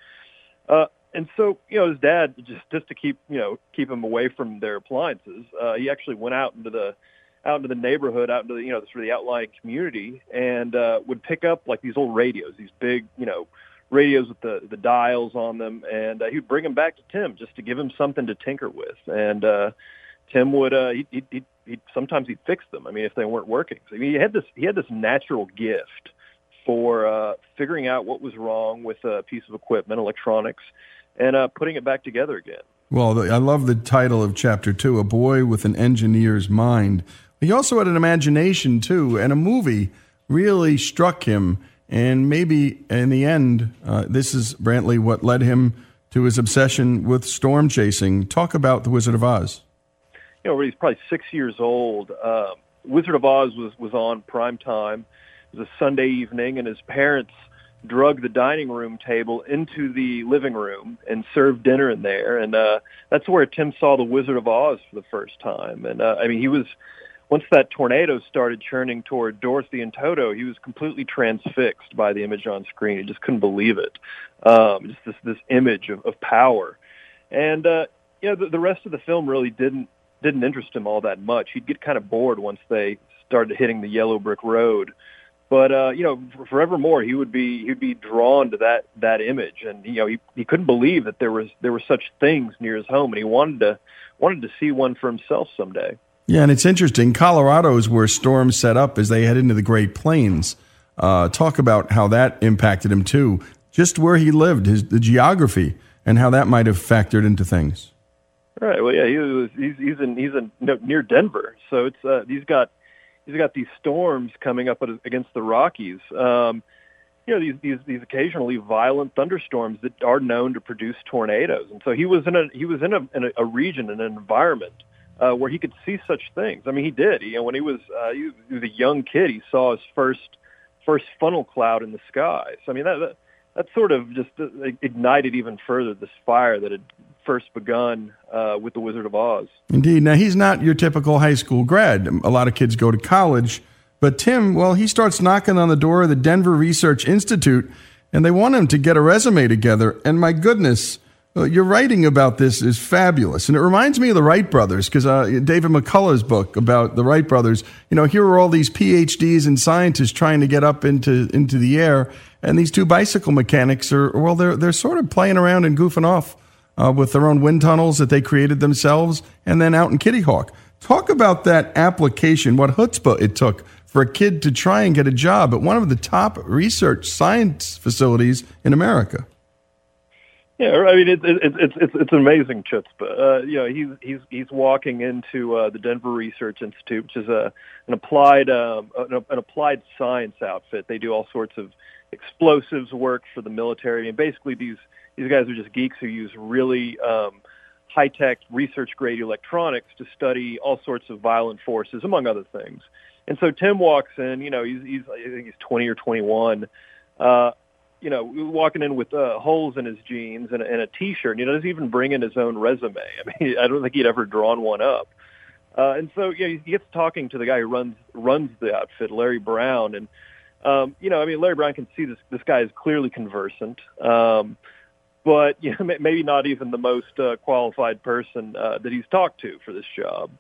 Uh, 0.69 0.87
and 1.13 1.29
so, 1.37 1.59
you 1.69 1.79
know, 1.79 1.91
his 1.91 1.99
dad 2.01 2.35
just 2.39 2.63
just 2.71 2.89
to 2.89 2.95
keep 2.95 3.19
you 3.29 3.39
know 3.39 3.59
keep 3.75 3.91
him 3.91 4.05
away 4.05 4.29
from 4.29 4.61
their 4.61 4.77
appliances, 4.77 5.45
uh, 5.61 5.75
he 5.75 5.91
actually 5.91 6.17
went 6.17 6.35
out 6.35 6.55
into 6.55 6.71
the 6.71 6.95
out 7.45 7.57
into 7.57 7.69
the 7.69 7.75
neighborhood, 7.75 8.31
out 8.31 8.43
into 8.43 8.55
the 8.55 8.63
you 8.63 8.71
know 8.71 8.81
sort 8.81 8.97
of 8.97 9.03
the 9.03 9.13
outlying 9.13 9.49
community, 9.61 10.23
and 10.33 10.75
uh, 10.75 11.01
would 11.07 11.23
pick 11.23 11.45
up 11.45 11.63
like 11.67 11.81
these 11.81 11.97
old 11.97 12.15
radios, 12.15 12.55
these 12.59 12.71
big 12.79 13.07
you 13.17 13.27
know 13.27 13.47
radios 13.91 14.29
with 14.29 14.41
the 14.41 14.61
the 14.69 14.77
dials 14.77 15.35
on 15.35 15.59
them, 15.59 15.85
and 15.91 16.23
uh, 16.23 16.27
he'd 16.27 16.47
bring 16.47 16.63
them 16.63 16.75
back 16.75 16.97
to 16.97 17.03
Tim 17.11 17.37
just 17.37 17.55
to 17.57 17.63
give 17.63 17.79
him 17.79 17.91
something 17.97 18.27
to 18.27 18.35
tinker 18.35 18.69
with, 18.69 18.99
and 19.07 19.45
uh, 19.45 19.71
Tim 20.33 20.53
would 20.53 20.75
uh, 20.75 20.91
he 20.91 21.07
he 21.31 21.43
he 21.67 21.79
sometimes 21.93 22.29
he'd 22.29 22.39
fix 22.47 22.65
them. 22.73 22.87
I 22.87 22.91
mean, 22.91 23.05
if 23.05 23.15
they 23.15 23.25
weren't 23.25 23.49
working, 23.49 23.79
so, 23.89 23.97
I 23.97 23.99
mean, 23.99 24.13
he 24.13 24.19
had 24.19 24.33
this 24.33 24.45
he 24.55 24.65
had 24.65 24.75
this 24.75 24.87
natural 24.91 25.47
gift 25.47 26.11
for 26.67 27.07
uh, 27.07 27.35
figuring 27.57 27.89
out 27.89 28.05
what 28.05 28.21
was 28.21 28.37
wrong 28.37 28.83
with 28.83 29.03
a 29.05 29.23
piece 29.23 29.43
of 29.49 29.55
equipment, 29.55 29.99
electronics, 29.99 30.63
and 31.17 31.35
uh, 31.35 31.49
putting 31.49 31.77
it 31.77 31.85
back 31.85 32.05
together 32.05 32.37
again. 32.37 32.61
Well, 32.91 33.33
I 33.33 33.39
love 33.39 33.67
the 33.67 33.75
title 33.75 34.23
of 34.23 34.35
chapter 34.35 34.73
two 34.73 34.99
A 34.99 35.05
Boy 35.05 35.45
with 35.45 35.65
an 35.65 35.77
Engineer's 35.77 36.49
Mind. 36.49 37.05
He 37.41 37.51
also 37.51 37.79
had 37.79 37.87
an 37.87 37.97
imagination, 37.97 38.81
too, 38.81 39.19
and 39.19 39.33
a 39.33 39.37
movie 39.37 39.91
really 40.29 40.77
struck 40.77 41.25
him. 41.25 41.59
And 41.89 42.29
maybe 42.29 42.85
in 42.91 43.09
the 43.09 43.25
end, 43.25 43.75
uh, 43.85 44.05
this 44.09 44.35
is 44.35 44.55
Brantley 44.55 44.99
what 44.99 45.25
led 45.25 45.41
him 45.41 45.75
to 46.11 46.25
his 46.25 46.37
obsession 46.37 47.05
with 47.05 47.25
storm 47.25 47.69
chasing. 47.69 48.27
Talk 48.27 48.55
about 48.55 48.85
The 48.85 48.91
Wizard 48.91 49.15
of 49.15 49.25
Oz. 49.25 49.63
You 50.45 50.51
know, 50.51 50.61
he's 50.61 50.75
probably 50.75 50.99
six 51.09 51.25
years 51.33 51.55
old. 51.59 52.11
Um, 52.11 52.55
Wizard 52.85 53.15
of 53.15 53.25
Oz 53.25 53.55
was, 53.57 53.73
was 53.79 53.93
on 53.93 54.23
prime 54.23 54.59
time. 54.59 55.05
It 55.53 55.59
was 55.59 55.69
a 55.69 55.71
Sunday 55.79 56.09
evening, 56.09 56.59
and 56.59 56.67
his 56.67 56.81
parents 56.87 57.33
drug 57.87 58.21
the 58.21 58.29
dining 58.29 58.71
room 58.71 58.99
table 58.99 59.41
into 59.43 59.93
the 59.93 60.25
living 60.25 60.53
room 60.53 60.99
and 61.09 61.25
served 61.35 61.63
dinner 61.63 61.91
in 61.91 62.03
there. 62.03 62.39
And 62.39 62.55
uh, 62.55 62.81
that's 63.09 63.29
where 63.29 63.47
Tim 63.47 63.73
saw 63.81 63.97
the 63.97 64.05
Wizard 64.05 64.37
of 64.37 64.47
Oz 64.47 64.79
for 64.89 64.97
the 64.97 65.05
first 65.11 65.41
time. 65.41 65.87
And 65.87 66.03
uh, 66.03 66.17
I 66.21 66.29
mean, 66.29 66.41
he 66.41 66.49
was 66.49 66.67
once 67.31 67.45
that 67.53 67.71
tornado 67.71 68.21
started 68.29 68.61
churning 68.61 69.03
toward 69.03 69.41
Dorothy 69.41 69.81
and 69.81 69.95
Toto, 69.95 70.33
he 70.33 70.45
was 70.45 70.57
completely 70.59 71.05
transfixed 71.05 71.97
by 71.97 72.13
the 72.13 72.25
image 72.25 72.47
on 72.47 72.65
screen. 72.65 72.99
He 72.99 73.05
just 73.05 73.21
couldn't 73.21 73.41
believe 73.41 73.79
it. 73.79 73.99
Um, 74.43 74.89
just 74.89 74.99
this 75.07 75.15
this 75.23 75.39
image 75.49 75.89
of, 75.89 76.05
of 76.05 76.21
power. 76.21 76.77
And 77.31 77.67
uh, 77.67 77.87
you 78.21 78.31
know, 78.31 78.35
the, 78.35 78.51
the 78.51 78.59
rest 78.59 78.85
of 78.85 78.93
the 78.93 78.99
film 78.99 79.29
really 79.29 79.51
didn't 79.51 79.89
didn't 80.23 80.45
interest 80.45 80.75
him 80.75 80.87
all 80.87 81.01
that 81.03 81.21
much. 81.21 81.51
He'd 81.53 81.67
get 81.67 81.81
kind 81.81 81.99
of 81.99 82.09
bored 82.11 82.39
once 82.39 82.61
they 82.69 82.99
started 83.27 83.57
hitting 83.57 83.81
the 83.81 83.89
yellow 83.89 84.19
brick 84.19 84.43
road. 84.43 84.93
But 85.49 85.73
uh, 85.73 85.91
you 85.91 86.05
know, 86.05 86.23
forevermore 86.49 87.03
he 87.03 87.15
would 87.15 87.33
be 87.33 87.67
he'd 87.67 87.81
be 87.81 87.95
drawn 87.95 88.53
to 88.53 88.59
that 88.59 88.85
that 88.97 89.21
image, 89.21 89.65
and 89.67 89.85
you 89.85 89.95
know 89.95 90.07
he 90.07 90.21
he 90.37 90.45
couldn't 90.45 90.67
believe 90.67 91.05
that 91.05 91.19
there 91.19 91.33
was 91.33 91.49
there 91.61 91.73
were 91.73 91.83
such 91.87 92.05
things 92.21 92.55
near 92.61 92.77
his 92.77 92.87
home, 92.87 93.13
and 93.13 93.19
he 93.19 93.25
wanted 93.25 93.61
to 93.61 93.79
wanted 94.21 94.43
to 94.43 94.49
see 94.61 94.71
one 94.71 94.95
for 94.95 95.09
himself 95.09 95.49
someday. 95.57 95.99
Yeah, 96.29 96.43
and 96.43 96.53
it's 96.53 96.65
interesting. 96.65 97.13
Colorado 97.13 97.77
is 97.77 97.89
where 97.89 98.07
storms 98.07 98.57
set 98.57 98.77
up 98.77 98.97
as 98.97 99.09
they 99.09 99.25
head 99.25 99.37
into 99.37 99.55
the 99.55 99.63
Great 99.63 99.97
Plains. 99.97 100.55
Uh, 100.97 101.29
talk 101.29 101.59
about 101.59 101.91
how 101.91 102.07
that 102.07 102.39
impacted 102.41 102.93
him 102.93 103.03
too. 103.03 103.41
Just 103.73 103.99
where 103.99 104.19
he 104.19 104.31
lived, 104.31 104.67
his 104.67 104.85
the 104.85 105.01
geography, 105.01 105.77
and 106.07 106.17
how 106.19 106.31
that 106.31 106.47
might 106.47 106.67
have 106.67 106.79
factored 106.79 107.27
into 107.27 107.45
things. 107.45 107.91
Right. 108.61 108.83
Well, 108.85 108.95
yeah, 108.95 109.07
he 109.07 109.17
was, 109.17 109.51
he's 109.57 109.75
he's 109.79 110.01
in 110.01 110.17
he's 110.19 110.33
in 110.35 110.53
near 110.87 111.03
Denver, 111.03 111.57
so 111.71 111.87
it's 111.87 112.05
uh, 112.05 112.25
he's 112.29 112.45
got 112.45 112.71
he's 113.25 113.37
got 113.37 113.55
these 113.55 113.67
storms 113.79 114.33
coming 114.41 114.69
up 114.69 114.83
against 114.83 115.33
the 115.33 115.41
Rockies. 115.41 116.01
Um, 116.17 116.63
you 117.27 117.35
know 117.35 117.41
these 117.41 117.55
these 117.63 117.79
these 117.87 118.03
occasionally 118.03 118.57
violent 118.57 119.15
thunderstorms 119.15 119.79
that 119.83 120.03
are 120.03 120.21
known 120.21 120.55
to 120.55 120.61
produce 120.61 120.97
tornadoes, 121.07 121.69
and 121.71 121.81
so 121.85 121.93
he 121.93 122.05
was 122.05 122.27
in 122.27 122.37
a 122.37 122.49
he 122.53 122.67
was 122.67 122.83
in 122.83 122.93
a 122.93 123.09
in 123.15 123.33
a, 123.35 123.45
region 123.45 123.89
in 123.89 123.99
an 123.99 124.13
environment 124.19 124.75
uh, 125.21 125.33
where 125.33 125.51
he 125.51 125.59
could 125.59 125.73
see 125.87 125.99
such 126.07 126.23
things. 126.35 126.65
I 126.67 126.73
mean, 126.73 126.85
he 126.85 126.91
did. 126.91 127.23
You 127.23 127.37
know, 127.37 127.43
when 127.43 127.55
he 127.55 127.63
was 127.63 127.81
uh, 127.99 128.13
he, 128.13 128.31
he 128.49 128.55
was 128.55 128.63
a 128.63 128.69
young 128.69 129.05
kid, 129.05 129.31
he 129.31 129.41
saw 129.51 129.73
his 129.73 129.81
first 129.95 130.37
first 130.85 131.05
funnel 131.19 131.45
cloud 131.45 131.83
in 131.83 131.93
the 131.93 132.01
sky. 132.09 132.57
So 132.67 132.73
I 132.73 132.75
mean, 132.75 132.85
that 132.85 132.99
that, 132.99 133.17
that 133.55 133.67
sort 133.75 133.93
of 133.93 134.13
just 134.13 134.31
uh, 134.39 134.49
ignited 134.83 135.35
even 135.35 135.59
further 135.67 135.95
this 135.95 136.11
fire 136.27 136.61
that 136.61 136.73
had 136.73 136.83
first 137.25 137.53
begun 137.55 138.13
uh, 138.33 138.57
with 138.61 138.75
the 138.75 138.81
Wizard 138.81 139.07
of 139.07 139.15
Oz. 139.15 139.49
Indeed. 139.69 140.03
Now 140.03 140.15
he's 140.15 140.37
not 140.37 140.63
your 140.63 140.75
typical 140.75 141.19
high 141.19 141.35
school 141.35 141.65
grad. 141.65 142.07
A 142.07 142.29
lot 142.29 142.49
of 142.49 142.55
kids 142.55 142.77
go 142.77 142.91
to 142.91 142.99
college, 142.99 143.63
but 144.01 144.19
Tim, 144.19 144.55
well, 144.55 144.75
he 144.75 144.87
starts 144.87 145.21
knocking 145.21 145.59
on 145.59 145.69
the 145.69 145.77
door 145.77 146.03
of 146.03 146.09
the 146.09 146.17
Denver 146.17 146.53
Research 146.53 147.07
Institute, 147.07 147.71
and 148.13 148.25
they 148.25 148.31
want 148.31 148.55
him 148.55 148.67
to 148.69 148.79
get 148.79 148.97
a 148.97 149.01
resume 149.01 149.49
together. 149.49 150.01
And 150.05 150.19
my 150.19 150.33
goodness 150.33 150.99
well, 151.35 151.47
your 151.47 151.63
writing 151.63 152.05
about 152.05 152.39
this 152.39 152.61
is 152.61 152.77
fabulous, 152.77 153.49
and 153.49 153.57
it 153.57 153.61
reminds 153.61 154.01
me 154.01 154.09
of 154.09 154.17
the 154.17 154.23
Wright 154.23 154.51
brothers 154.51 154.89
because 154.89 155.07
uh, 155.07 155.27
David 155.45 155.71
McCullough's 155.71 156.25
book 156.25 156.57
about 156.57 156.97
the 156.97 157.05
Wright 157.05 157.27
brothers. 157.27 157.63
You 157.89 157.95
know, 157.95 158.07
here 158.07 158.25
are 158.25 158.37
all 158.37 158.49
these 158.49 158.69
PhDs 158.69 159.47
and 159.47 159.59
scientists 159.59 160.11
trying 160.11 160.41
to 160.41 160.49
get 160.49 160.65
up 160.65 160.85
into 160.85 161.29
into 161.33 161.57
the 161.57 161.81
air, 161.81 162.11
and 162.43 162.59
these 162.59 162.73
two 162.73 162.85
bicycle 162.85 163.31
mechanics 163.31 163.93
are 163.93 164.11
well, 164.11 164.35
they're 164.35 164.57
they're 164.57 164.73
sort 164.73 164.99
of 164.99 165.09
playing 165.09 165.37
around 165.37 165.65
and 165.65 165.79
goofing 165.79 166.05
off 166.05 166.35
uh, 166.81 166.91
with 166.91 167.13
their 167.13 167.29
own 167.29 167.41
wind 167.41 167.61
tunnels 167.61 167.99
that 167.99 168.09
they 168.09 168.21
created 168.21 168.61
themselves, 168.61 169.23
and 169.45 169.61
then 169.61 169.75
out 169.75 169.91
in 169.91 169.99
Kitty 169.99 170.23
Hawk. 170.23 170.53
Talk 170.81 171.11
about 171.11 171.45
that 171.45 171.77
application, 171.77 172.57
what 172.57 172.71
chutzpah 172.71 173.21
it 173.21 173.37
took 173.37 173.67
for 173.85 174.03
a 174.03 174.11
kid 174.11 174.41
to 174.43 174.53
try 174.53 174.83
and 174.83 174.95
get 174.95 175.07
a 175.07 175.13
job 175.13 175.53
at 175.53 175.61
one 175.61 175.77
of 175.77 175.89
the 175.89 175.97
top 175.97 176.39
research 176.45 177.07
science 177.07 177.77
facilities 177.77 178.45
in 178.65 178.73
America. 178.73 179.27
Yeah, 180.59 180.77
I 180.77 180.95
mean 180.95 181.09
it's 181.09 181.23
it's 181.25 181.57
it's 181.59 181.75
it's 181.81 181.95
it's 181.95 182.13
amazing 182.13 182.65
chutzpah. 182.65 183.19
Uh, 183.19 183.43
you 183.47 183.57
know, 183.57 183.67
he's 183.67 183.89
he's 184.03 184.21
he's 184.29 184.51
walking 184.51 185.01
into 185.01 185.57
uh, 185.57 185.71
the 185.71 185.79
Denver 185.79 186.13
Research 186.13 186.61
Institute, 186.61 187.05
which 187.05 187.17
is 187.17 187.29
a 187.29 187.53
an 187.87 187.95
applied 187.95 188.51
um, 188.51 188.91
an, 188.97 189.25
an 189.31 189.39
applied 189.39 189.83
science 189.97 190.37
outfit. 190.43 190.87
They 190.87 190.99
do 190.99 191.13
all 191.13 191.27
sorts 191.33 191.57
of 191.57 191.73
explosives 192.13 192.93
work 192.93 193.23
for 193.35 193.41
the 193.41 193.51
military, 193.51 194.09
and 194.09 194.17
basically 194.17 194.55
these 194.55 194.77
these 195.17 195.31
guys 195.31 195.49
are 195.49 195.55
just 195.55 195.73
geeks 195.73 195.97
who 196.01 196.07
use 196.07 196.31
really 196.37 196.99
um, 197.01 197.41
high 197.89 198.09
tech 198.09 198.39
research 198.51 198.91
grade 198.97 199.21
electronics 199.21 199.89
to 199.99 200.07
study 200.17 200.59
all 200.59 200.81
sorts 200.85 201.11
of 201.11 201.21
violent 201.21 201.61
forces, 201.65 202.03
among 202.05 202.27
other 202.27 202.45
things. 202.53 202.83
And 203.29 203.39
so 203.39 203.51
Tim 203.51 203.79
walks 203.79 204.13
in. 204.19 204.41
You 204.41 204.51
know, 204.51 204.65
he's 204.65 204.83
he's 204.83 205.03
I 205.13 205.29
think 205.29 205.45
he's 205.45 205.55
20 205.61 205.89
or 205.89 205.95
21. 205.95 206.67
Uh, 207.19 207.53
you 208.01 208.09
know, 208.09 208.25
walking 208.25 208.83
in 208.83 208.97
with 208.97 209.13
uh, 209.13 209.39
holes 209.39 209.77
in 209.77 209.85
his 209.85 209.99
jeans 210.09 210.49
and, 210.53 210.63
and 210.63 210.81
a 210.81 210.87
T-shirt. 210.87 211.33
And 211.33 211.41
he 211.41 211.45
doesn't 211.45 211.69
even 211.69 211.89
bring 211.91 212.13
in 212.13 212.23
his 212.23 212.37
own 212.37 212.57
resume. 212.57 212.97
I 212.97 213.45
mean, 213.45 213.59
I 213.61 213.69
don't 213.69 213.83
think 213.83 213.95
he'd 213.95 214.07
ever 214.07 214.25
drawn 214.25 214.63
one 214.63 214.81
up. 214.81 215.09
Uh, 215.77 215.93
and 215.93 216.11
so, 216.15 216.31
yeah, 216.31 216.49
he 216.49 216.71
gets 216.71 216.85
talking 216.93 217.29
to 217.29 217.39
the 217.39 217.47
guy 217.47 217.61
who 217.61 217.67
runs 217.67 217.95
runs 218.13 218.51
the 218.59 218.75
outfit, 218.75 219.11
Larry 219.11 219.39
Brown, 219.39 219.95
and 219.95 220.09
um, 220.65 220.97
you 221.01 221.09
know, 221.09 221.23
I 221.23 221.27
mean, 221.27 221.41
Larry 221.41 221.55
Brown 221.55 221.75
can 221.75 221.87
see 221.97 222.05
this 222.05 222.19
this 222.31 222.43
guy 222.45 222.61
is 222.61 222.71
clearly 222.75 223.09
conversant, 223.09 223.81
um, 224.01 224.57
but 225.25 225.57
you 225.63 225.75
know, 225.79 225.97
maybe 225.99 226.23
not 226.23 226.47
even 226.47 226.71
the 226.71 226.79
most 226.79 227.19
uh, 227.19 227.37
qualified 227.37 228.03
person 228.03 228.57
uh, 228.57 228.79
that 228.79 228.93
he's 228.93 229.07
talked 229.11 229.41
to 229.43 229.59
for 229.65 229.73
this 229.73 229.85
job. 229.97 230.31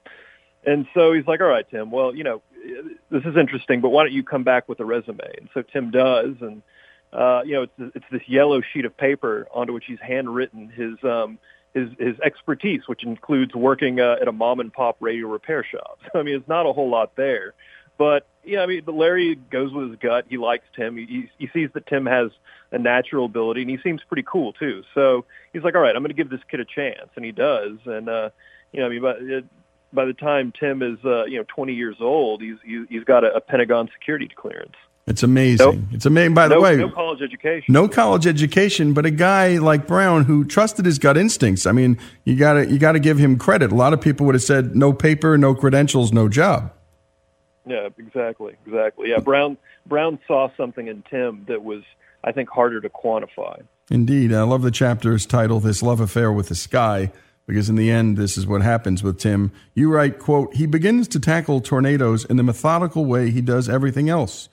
And 0.64 0.86
so 0.94 1.12
he's 1.12 1.26
like, 1.26 1.40
"All 1.40 1.46
right, 1.46 1.68
Tim. 1.70 1.90
Well, 1.90 2.14
you 2.14 2.24
know, 2.24 2.42
this 3.10 3.24
is 3.24 3.36
interesting, 3.36 3.80
but 3.80 3.88
why 3.88 4.04
don't 4.04 4.12
you 4.12 4.22
come 4.22 4.44
back 4.44 4.68
with 4.68 4.80
a 4.80 4.84
resume?" 4.84 5.18
And 5.38 5.48
so 5.54 5.62
Tim 5.62 5.90
does, 5.90 6.34
and 6.40 6.62
uh, 7.12 7.42
you 7.44 7.54
know, 7.54 7.62
it's, 7.62 7.96
it's 7.96 8.04
this 8.12 8.22
yellow 8.26 8.60
sheet 8.60 8.84
of 8.84 8.96
paper 8.96 9.48
onto 9.52 9.72
which 9.72 9.84
he's 9.86 10.00
handwritten 10.00 10.68
his 10.68 11.02
um, 11.02 11.38
his 11.74 11.88
his 11.98 12.18
expertise, 12.20 12.82
which 12.86 13.04
includes 13.04 13.54
working 13.54 14.00
uh, 14.00 14.16
at 14.20 14.28
a 14.28 14.32
mom 14.32 14.60
and 14.60 14.72
pop 14.72 14.96
radio 15.00 15.28
repair 15.28 15.64
shop. 15.64 15.98
So 16.12 16.18
I 16.20 16.22
mean, 16.22 16.36
it's 16.36 16.48
not 16.48 16.66
a 16.66 16.72
whole 16.72 16.90
lot 16.90 17.16
there, 17.16 17.54
but 17.98 18.26
yeah, 18.44 18.60
I 18.60 18.66
mean, 18.66 18.82
but 18.84 18.94
Larry 18.94 19.34
goes 19.34 19.72
with 19.72 19.90
his 19.90 19.98
gut. 19.98 20.24
He 20.28 20.38
likes 20.38 20.64
Tim. 20.74 20.96
He 20.96 21.30
he 21.38 21.48
sees 21.52 21.70
that 21.74 21.86
Tim 21.86 22.06
has 22.06 22.30
a 22.72 22.78
natural 22.78 23.26
ability, 23.26 23.62
and 23.62 23.70
he 23.70 23.78
seems 23.82 24.02
pretty 24.06 24.24
cool 24.26 24.52
too. 24.52 24.82
So 24.94 25.24
he's 25.52 25.62
like, 25.62 25.74
all 25.74 25.82
right, 25.82 25.94
I'm 25.94 26.02
going 26.02 26.14
to 26.14 26.14
give 26.14 26.30
this 26.30 26.40
kid 26.50 26.60
a 26.60 26.64
chance, 26.64 27.10
and 27.16 27.24
he 27.24 27.32
does. 27.32 27.78
And 27.84 28.08
uh, 28.08 28.30
you 28.72 28.80
know, 28.80 28.86
I 28.86 28.88
mean, 28.88 29.02
by, 29.02 29.48
by 29.92 30.04
the 30.04 30.14
time 30.14 30.52
Tim 30.58 30.82
is 30.82 30.98
uh, 31.04 31.24
you 31.24 31.38
know 31.38 31.44
20 31.54 31.74
years 31.74 31.96
old, 32.00 32.42
he's 32.42 32.56
he's 32.88 33.04
got 33.04 33.24
a, 33.24 33.34
a 33.34 33.40
Pentagon 33.40 33.88
security 33.92 34.28
clearance. 34.34 34.76
It's 35.06 35.22
amazing. 35.22 35.66
Nope. 35.66 35.84
It's 35.92 36.06
amazing. 36.06 36.34
By 36.34 36.46
the 36.46 36.54
no, 36.54 36.60
way, 36.60 36.76
no 36.76 36.90
college 36.90 37.20
education. 37.20 37.72
No 37.72 37.88
college 37.88 38.26
education, 38.26 38.94
but 38.94 39.04
a 39.06 39.10
guy 39.10 39.58
like 39.58 39.86
Brown 39.86 40.24
who 40.24 40.44
trusted 40.44 40.84
his 40.84 40.98
gut 40.98 41.16
instincts. 41.16 41.66
I 41.66 41.72
mean, 41.72 41.98
you 42.24 42.36
gotta 42.36 42.70
you 42.70 42.78
gotta 42.78 43.00
give 43.00 43.18
him 43.18 43.36
credit. 43.36 43.72
A 43.72 43.74
lot 43.74 43.92
of 43.92 44.00
people 44.00 44.24
would 44.26 44.34
have 44.34 44.42
said 44.42 44.76
no 44.76 44.92
paper, 44.92 45.36
no 45.36 45.54
credentials, 45.54 46.12
no 46.12 46.28
job. 46.28 46.72
Yeah, 47.66 47.88
exactly, 47.98 48.56
exactly. 48.66 49.10
Yeah, 49.10 49.18
Brown 49.18 49.56
Brown 49.86 50.18
saw 50.26 50.50
something 50.56 50.88
in 50.88 51.02
Tim 51.10 51.44
that 51.48 51.62
was, 51.62 51.82
I 52.24 52.32
think, 52.32 52.48
harder 52.48 52.80
to 52.80 52.88
quantify. 52.88 53.62
Indeed, 53.90 54.32
I 54.32 54.42
love 54.42 54.62
the 54.62 54.70
chapter's 54.70 55.26
title, 55.26 55.60
"This 55.60 55.82
Love 55.82 56.00
Affair 56.00 56.32
with 56.32 56.48
the 56.48 56.54
Sky." 56.54 57.12
Because 57.46 57.68
in 57.68 57.74
the 57.74 57.90
end, 57.90 58.16
this 58.16 58.38
is 58.38 58.46
what 58.46 58.62
happens 58.62 59.02
with 59.02 59.18
Tim. 59.18 59.50
You 59.74 59.90
write, 59.92 60.20
quote, 60.20 60.54
he 60.54 60.66
begins 60.66 61.08
to 61.08 61.18
tackle 61.18 61.60
tornadoes 61.60 62.24
in 62.24 62.36
the 62.36 62.44
methodical 62.44 63.06
way 63.06 63.30
he 63.30 63.40
does 63.40 63.68
everything 63.68 64.08
else 64.08 64.48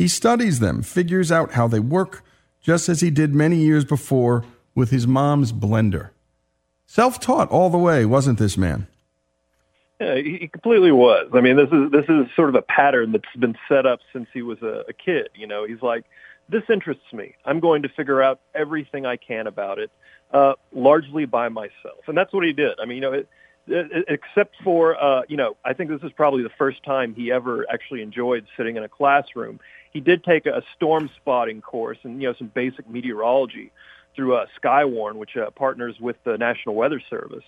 he 0.00 0.08
studies 0.08 0.60
them, 0.60 0.80
figures 0.80 1.30
out 1.30 1.52
how 1.52 1.68
they 1.68 1.78
work, 1.78 2.24
just 2.62 2.88
as 2.88 3.02
he 3.02 3.10
did 3.10 3.34
many 3.34 3.58
years 3.58 3.84
before 3.84 4.46
with 4.74 4.88
his 4.88 5.06
mom's 5.06 5.52
blender. 5.52 6.08
Self 6.86 7.20
taught 7.20 7.50
all 7.50 7.68
the 7.68 7.76
way, 7.76 8.06
wasn't 8.06 8.38
this 8.38 8.56
man? 8.56 8.86
Yeah, 10.00 10.14
he 10.16 10.48
completely 10.48 10.92
was. 10.92 11.30
I 11.34 11.40
mean, 11.40 11.56
this 11.56 11.68
is 11.70 11.90
this 11.90 12.06
is 12.08 12.26
sort 12.34 12.48
of 12.48 12.54
a 12.54 12.62
pattern 12.62 13.12
that's 13.12 13.36
been 13.38 13.56
set 13.68 13.84
up 13.84 14.00
since 14.12 14.28
he 14.32 14.42
was 14.42 14.62
a, 14.62 14.84
a 14.88 14.92
kid. 14.92 15.28
You 15.34 15.46
know, 15.46 15.66
he's 15.66 15.82
like, 15.82 16.04
this 16.48 16.62
interests 16.70 17.12
me. 17.12 17.34
I'm 17.44 17.60
going 17.60 17.82
to 17.82 17.88
figure 17.90 18.22
out 18.22 18.40
everything 18.54 19.04
I 19.04 19.16
can 19.16 19.46
about 19.46 19.78
it, 19.78 19.90
uh, 20.32 20.54
largely 20.72 21.26
by 21.26 21.50
myself, 21.50 22.08
and 22.08 22.16
that's 22.16 22.32
what 22.32 22.46
he 22.46 22.54
did. 22.54 22.80
I 22.80 22.86
mean, 22.86 22.96
you 22.96 23.02
know, 23.02 23.12
it, 23.12 23.28
except 24.08 24.56
for 24.64 24.96
uh, 25.02 25.22
you 25.28 25.36
know, 25.36 25.56
I 25.64 25.74
think 25.74 25.90
this 25.90 26.02
is 26.02 26.12
probably 26.12 26.42
the 26.42 26.52
first 26.56 26.82
time 26.82 27.14
he 27.14 27.30
ever 27.30 27.66
actually 27.70 28.00
enjoyed 28.00 28.46
sitting 28.56 28.76
in 28.76 28.82
a 28.82 28.88
classroom 28.88 29.60
he 29.92 30.00
did 30.00 30.24
take 30.24 30.46
a 30.46 30.62
storm 30.76 31.10
spotting 31.16 31.60
course 31.60 31.98
and 32.02 32.22
you 32.22 32.28
know 32.28 32.34
some 32.38 32.48
basic 32.48 32.88
meteorology 32.88 33.72
through 34.14 34.34
uh, 34.34 34.46
Skywarn, 34.60 35.14
which 35.14 35.36
uh, 35.36 35.50
partners 35.50 35.96
with 36.00 36.16
the 36.24 36.36
National 36.36 36.74
Weather 36.74 37.00
Service. 37.10 37.44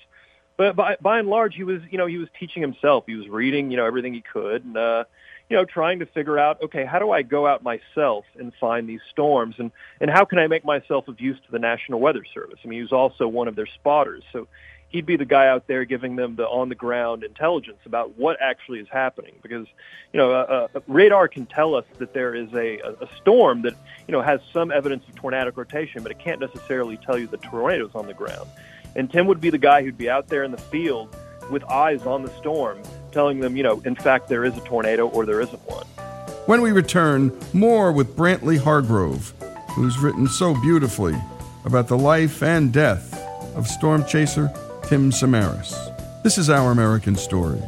But 0.62 0.76
by, 0.76 0.96
by 1.00 1.18
and 1.18 1.26
large, 1.26 1.56
he 1.56 1.64
was 1.64 1.82
you 1.90 1.98
know 1.98 2.06
he 2.06 2.18
was 2.18 2.28
teaching 2.38 2.62
himself. 2.62 3.02
He 3.06 3.16
was 3.16 3.28
reading 3.28 3.72
you 3.72 3.76
know 3.76 3.84
everything 3.84 4.14
he 4.14 4.20
could, 4.20 4.64
and 4.64 4.76
uh, 4.76 5.04
you 5.50 5.56
know 5.56 5.64
trying 5.64 5.98
to 5.98 6.06
figure 6.06 6.38
out 6.38 6.62
okay 6.62 6.84
how 6.84 7.00
do 7.00 7.10
I 7.10 7.22
go 7.22 7.48
out 7.48 7.64
myself 7.64 8.24
and 8.38 8.52
find 8.60 8.88
these 8.88 9.00
storms, 9.10 9.56
and 9.58 9.72
and 10.00 10.08
how 10.08 10.24
can 10.24 10.38
I 10.38 10.46
make 10.46 10.64
myself 10.64 11.08
of 11.08 11.20
use 11.20 11.36
to 11.46 11.50
the 11.50 11.58
National 11.58 11.98
Weather 11.98 12.24
Service? 12.32 12.60
I 12.64 12.68
mean, 12.68 12.78
he 12.78 12.82
was 12.82 12.92
also 12.92 13.26
one 13.26 13.48
of 13.48 13.56
their 13.56 13.66
spotters, 13.66 14.22
so 14.32 14.46
he'd 14.90 15.04
be 15.04 15.16
the 15.16 15.24
guy 15.24 15.48
out 15.48 15.66
there 15.66 15.84
giving 15.84 16.14
them 16.14 16.36
the 16.36 16.46
on 16.46 16.68
the 16.68 16.76
ground 16.76 17.24
intelligence 17.24 17.80
about 17.84 18.16
what 18.16 18.36
actually 18.40 18.78
is 18.78 18.88
happening 18.88 19.34
because 19.42 19.66
you 20.12 20.18
know 20.18 20.30
uh, 20.30 20.68
uh, 20.72 20.80
radar 20.86 21.26
can 21.26 21.44
tell 21.44 21.74
us 21.74 21.86
that 21.98 22.14
there 22.14 22.36
is 22.36 22.52
a, 22.54 22.78
a 22.78 23.08
storm 23.16 23.62
that 23.62 23.74
you 24.06 24.12
know 24.12 24.22
has 24.22 24.40
some 24.52 24.70
evidence 24.70 25.02
of 25.08 25.16
tornadic 25.16 25.56
rotation 25.56 26.04
but 26.04 26.12
it 26.12 26.20
can't 26.20 26.40
necessarily 26.40 26.96
tell 26.98 27.18
you 27.18 27.26
the 27.26 27.38
tornadoes 27.38 27.90
on 27.96 28.06
the 28.06 28.14
ground 28.14 28.48
and 28.96 29.10
tim 29.10 29.26
would 29.26 29.40
be 29.40 29.50
the 29.50 29.58
guy 29.58 29.82
who'd 29.82 29.98
be 29.98 30.08
out 30.08 30.28
there 30.28 30.44
in 30.44 30.50
the 30.50 30.58
field 30.58 31.14
with 31.50 31.64
eyes 31.64 32.06
on 32.06 32.22
the 32.22 32.30
storm 32.30 32.80
telling 33.10 33.40
them 33.40 33.56
you 33.56 33.62
know 33.62 33.80
in 33.84 33.94
fact 33.94 34.28
there 34.28 34.44
is 34.44 34.56
a 34.56 34.60
tornado 34.60 35.08
or 35.08 35.26
there 35.26 35.40
isn't 35.40 35.60
one 35.68 35.86
when 36.46 36.60
we 36.62 36.72
return 36.72 37.36
more 37.52 37.92
with 37.92 38.16
brantley 38.16 38.58
hargrove 38.58 39.32
who's 39.70 39.98
written 39.98 40.26
so 40.26 40.54
beautifully 40.60 41.14
about 41.64 41.88
the 41.88 41.96
life 41.96 42.42
and 42.42 42.72
death 42.72 43.14
of 43.54 43.66
storm 43.66 44.04
chaser 44.04 44.52
Tim 44.92 45.10
Samaras. 45.10 45.72
This 46.22 46.36
is 46.36 46.50
Our 46.50 46.70
American 46.70 47.16
Stories. 47.16 47.62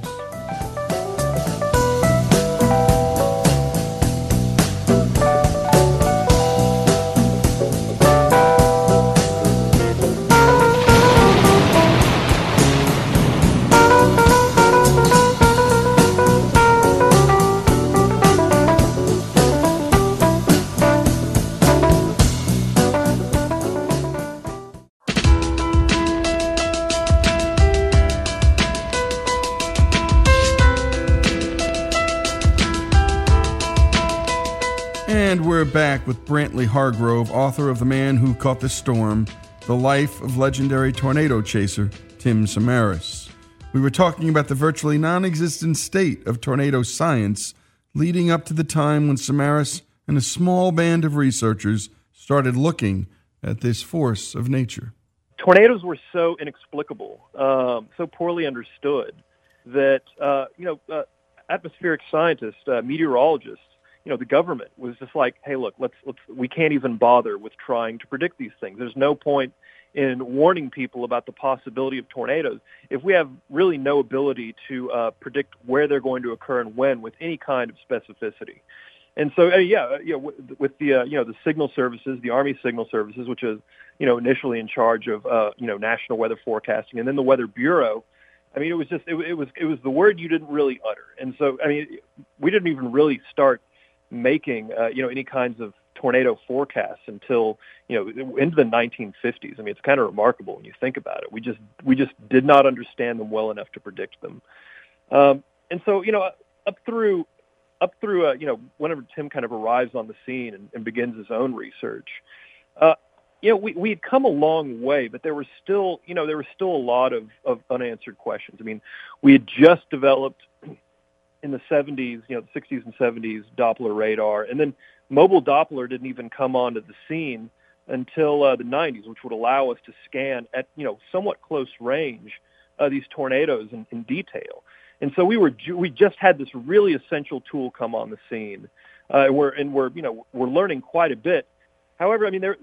With 36.15 36.27
Brantley 36.27 36.67
Hargrove, 36.67 37.33
author 37.33 37.69
of 37.69 37.81
The 37.81 37.85
Man 37.85 38.17
Who 38.17 38.35
Caught 38.35 38.61
the 38.61 38.69
Storm 38.69 39.27
The 39.67 39.75
Life 39.75 40.21
of 40.23 40.37
Legendary 40.37 40.93
Tornado 40.93 41.43
Chaser 41.43 41.91
Tim 42.21 42.45
Samaras. 42.45 43.31
We 43.73 43.81
were 43.81 43.91
talking 43.91 44.29
about 44.29 44.47
the 44.47 44.55
virtually 44.55 44.97
non 44.97 45.25
existent 45.25 45.77
state 45.77 46.25
of 46.25 46.41
tornado 46.41 46.85
science 46.85 47.53
leading 47.95 48.31
up 48.31 48.45
to 48.45 48.55
the 48.55 48.63
time 48.63 49.09
when 49.09 49.17
Samaras 49.17 49.83
and 50.07 50.17
a 50.17 50.21
small 50.21 50.71
band 50.71 51.05
of 51.05 51.17
researchers 51.17 51.91
started 52.13 52.57
looking 52.57 53.09
at 53.43 53.61
this 53.61 53.83
force 53.83 54.37
of 54.37 54.49
nature. 54.49 54.93
Tornadoes 55.39 55.83
were 55.83 55.99
so 56.13 56.37
inexplicable, 56.41 57.19
um, 57.35 57.89
so 57.97 58.07
poorly 58.07 58.47
understood, 58.47 59.17
that, 59.67 60.03
uh, 60.23 60.45
you 60.57 60.65
know, 60.65 60.81
uh, 60.95 61.03
atmospheric 61.51 62.03
scientists, 62.09 62.69
uh, 62.69 62.83
meteorologists, 62.83 63.65
you 64.05 64.11
know, 64.11 64.17
the 64.17 64.25
government 64.25 64.71
was 64.77 64.97
just 64.99 65.15
like, 65.15 65.37
hey, 65.43 65.57
look, 65.57 65.75
let's 65.79 65.95
let's 66.05 66.19
we 66.29 66.49
can't 66.49 66.73
even 66.73 66.97
bother 66.97 67.39
with 67.39 67.53
trying 67.57 67.99
to 67.99 68.07
predict 68.07 68.39
these 68.39 68.53
things. 68.61 68.79
There's 68.79 68.97
no 68.97 69.15
point 69.15 69.53
in 69.95 70.35
warning 70.35 70.71
people 70.71 71.05
about 71.05 71.25
the 71.25 71.33
possibility 71.33 71.99
of 71.99 72.09
tornadoes 72.09 72.59
if 72.91 73.03
we 73.03 73.13
have 73.13 73.31
really 73.49 73.79
no 73.79 74.01
ability 74.01 74.55
to 74.69 74.91
uh, 74.91 75.11
predict 75.13 75.55
where 75.65 75.87
they're 75.87 76.01
going 76.01 76.23
to 76.25 76.33
occur 76.33 76.61
and 76.61 76.77
when 76.77 77.01
with 77.01 77.15
any 77.21 77.37
kind 77.37 77.71
of 77.71 77.77
specificity. 77.89 78.61
And 79.17 79.31
so, 79.37 79.53
uh, 79.53 79.59
yeah, 79.59 79.85
uh, 79.85 79.99
you 79.99 80.13
know, 80.15 80.19
with, 80.19 80.35
with 80.59 80.79
the 80.79 80.95
uh, 80.95 81.05
you 81.05 81.17
know 81.17 81.25
the 81.25 81.35
signal 81.45 81.71
services, 81.75 82.19
the 82.23 82.31
Army 82.31 82.59
signal 82.63 82.89
services, 82.91 83.29
which 83.29 83.43
is 83.43 83.61
you 83.99 84.07
know 84.07 84.19
initially 84.19 84.59
in 84.59 84.69
charge 84.69 85.07
of 85.07 85.25
uh, 85.25 85.53
you 85.57 85.67
know 85.67 85.77
national 85.77 86.19
weather 86.19 86.39
forecasting, 86.45 86.99
and 86.99 87.09
then 87.09 87.17
the 87.17 87.23
Weather 87.23 87.47
Bureau. 87.47 88.05
I 88.57 88.61
mean, 88.61 88.71
it 88.71 88.75
was 88.75 88.89
just 88.89 89.05
it, 89.07 89.15
it 89.15 89.35
was 89.35 89.49
it 89.57 89.65
was 89.65 89.79
the 89.83 89.91
word 89.91 90.19
you 90.19 90.29
didn't 90.29 90.49
really 90.49 90.81
utter, 90.89 91.07
and 91.21 91.35
so 91.39 91.59
I 91.65 91.69
mean, 91.69 91.99
we 92.41 92.51
didn't 92.51 92.69
even 92.69 92.91
really 92.91 93.21
start 93.31 93.63
making 94.15 94.71
uh, 94.79 94.87
you 94.87 95.03
know 95.03 95.09
any 95.09 95.25
kinds 95.25 95.61
of 95.61 95.75
tornado 95.95 96.39
forecasts 96.47 97.03
until 97.07 97.59
you 97.89 97.97
know 97.97 98.37
into 98.37 98.57
the 98.57 98.63
1950s. 98.63 99.59
I 99.59 99.63
mean, 99.63 99.69
it's 99.69 99.81
kind 99.81 100.01
of 100.01 100.07
remarkable 100.07 100.57
when 100.57 100.65
you 100.65 100.73
think 100.81 100.97
about 100.97 101.23
it. 101.23 101.33
We 101.33 101.41
just 101.41 101.59
we 101.85 101.97
just 101.97 102.13
did 102.29 102.45
not 102.45 102.67
understand 102.67 103.21
them 103.21 103.31
well 103.31 103.51
enough 103.51 103.71
to 103.73 103.81
predict 103.81 104.21
them. 104.21 104.43
Um, 105.11 105.45
and 105.71 105.81
so 105.85 106.03
you 106.03 106.13
know 106.13 106.31
up 106.67 106.77
through 106.87 107.27
up 107.81 107.95
through 108.01 108.29
uh, 108.29 108.33
you 108.35 108.47
know 108.47 108.61
whenever 108.79 109.05
Tim 109.15 109.29
kind 109.29 109.45
of 109.45 109.53
arrives 109.53 109.95
on 109.95 110.07
the 110.07 110.15
scene 110.27 110.55
and, 110.55 110.69
and 110.75 110.85
begins 110.85 111.17
his 111.17 111.31
own 111.31 111.55
research, 111.55 112.09
uh, 112.81 112.95
you 113.41 113.51
know 113.51 113.57
we 113.57 113.73
we 113.75 113.91
had 113.91 114.03
come 114.03 114.25
a 114.25 114.29
long 114.29 114.83
way, 114.83 115.09
but 115.09 115.23
there 115.23 115.35
was 115.35 115.47
still 115.63 116.01
you 116.07 116.15
know 116.15 116.27
there 116.27 116.37
was 116.37 116.47
still 116.55 116.75
a 116.75 116.85
lot 116.85 117.13
of 117.13 117.29
of 117.45 117.61
unanswered 117.71 118.19
questions. 118.19 118.59
I 118.61 118.65
mean, 118.65 118.81
we 119.23 119.33
had 119.33 119.47
just 119.47 119.89
developed 119.91 120.43
in 121.45 121.51
the 121.51 121.61
70s, 121.71 122.23
you 122.27 122.35
know, 122.35 122.41
the 122.41 122.61
60s 122.61 122.85
and 122.85 122.97
70s 122.97 123.45
Doppler 123.57 123.95
radar, 123.95 124.43
and 124.43 124.59
then 124.59 124.75
mobile 125.11 125.43
Doppler 125.43 125.89
didn't 125.89 126.09
even 126.09 126.31
come 126.31 126.57
onto 126.57 126.81
the 126.81 126.95
scene 127.07 127.51
until 127.87 128.43
uh, 128.43 128.57
the 128.57 128.65
90s, 128.65 129.07
which 129.07 129.23
would 129.23 129.33
allow 129.33 129.71
us 129.71 129.79
to 129.85 129.93
scan 130.07 130.47
at 130.55 130.67
you 130.75 130.85
know 130.85 130.99
somewhat 131.13 131.43
close 131.43 131.69
range 131.79 132.33
uh, 132.79 132.89
these 132.89 133.05
tornadoes 133.11 133.69
in, 133.73 133.87
in 133.93 134.03
detail. 134.05 134.65
And 135.01 135.13
so 135.15 135.25
we 135.25 135.37
were 135.37 135.55
we 135.73 135.91
just 135.91 136.17
had 136.19 136.39
this 136.39 136.49
really 136.55 136.95
essential 136.95 137.43
tool 137.43 137.71
come 137.71 137.95
on 137.95 138.11
the 138.11 138.19
scene. 138.31 138.69
Uh, 139.11 139.27
we're 139.31 139.51
and 139.51 139.75
we're 139.75 139.91
you 139.91 140.03
know 140.03 140.27
we're 140.33 140.49
learning 140.49 140.81
quite 140.81 141.13
a 141.13 141.17
bit. 141.17 141.47
However, 141.99 142.27
I 142.27 142.31
mean 142.31 142.41
there, 142.41 142.57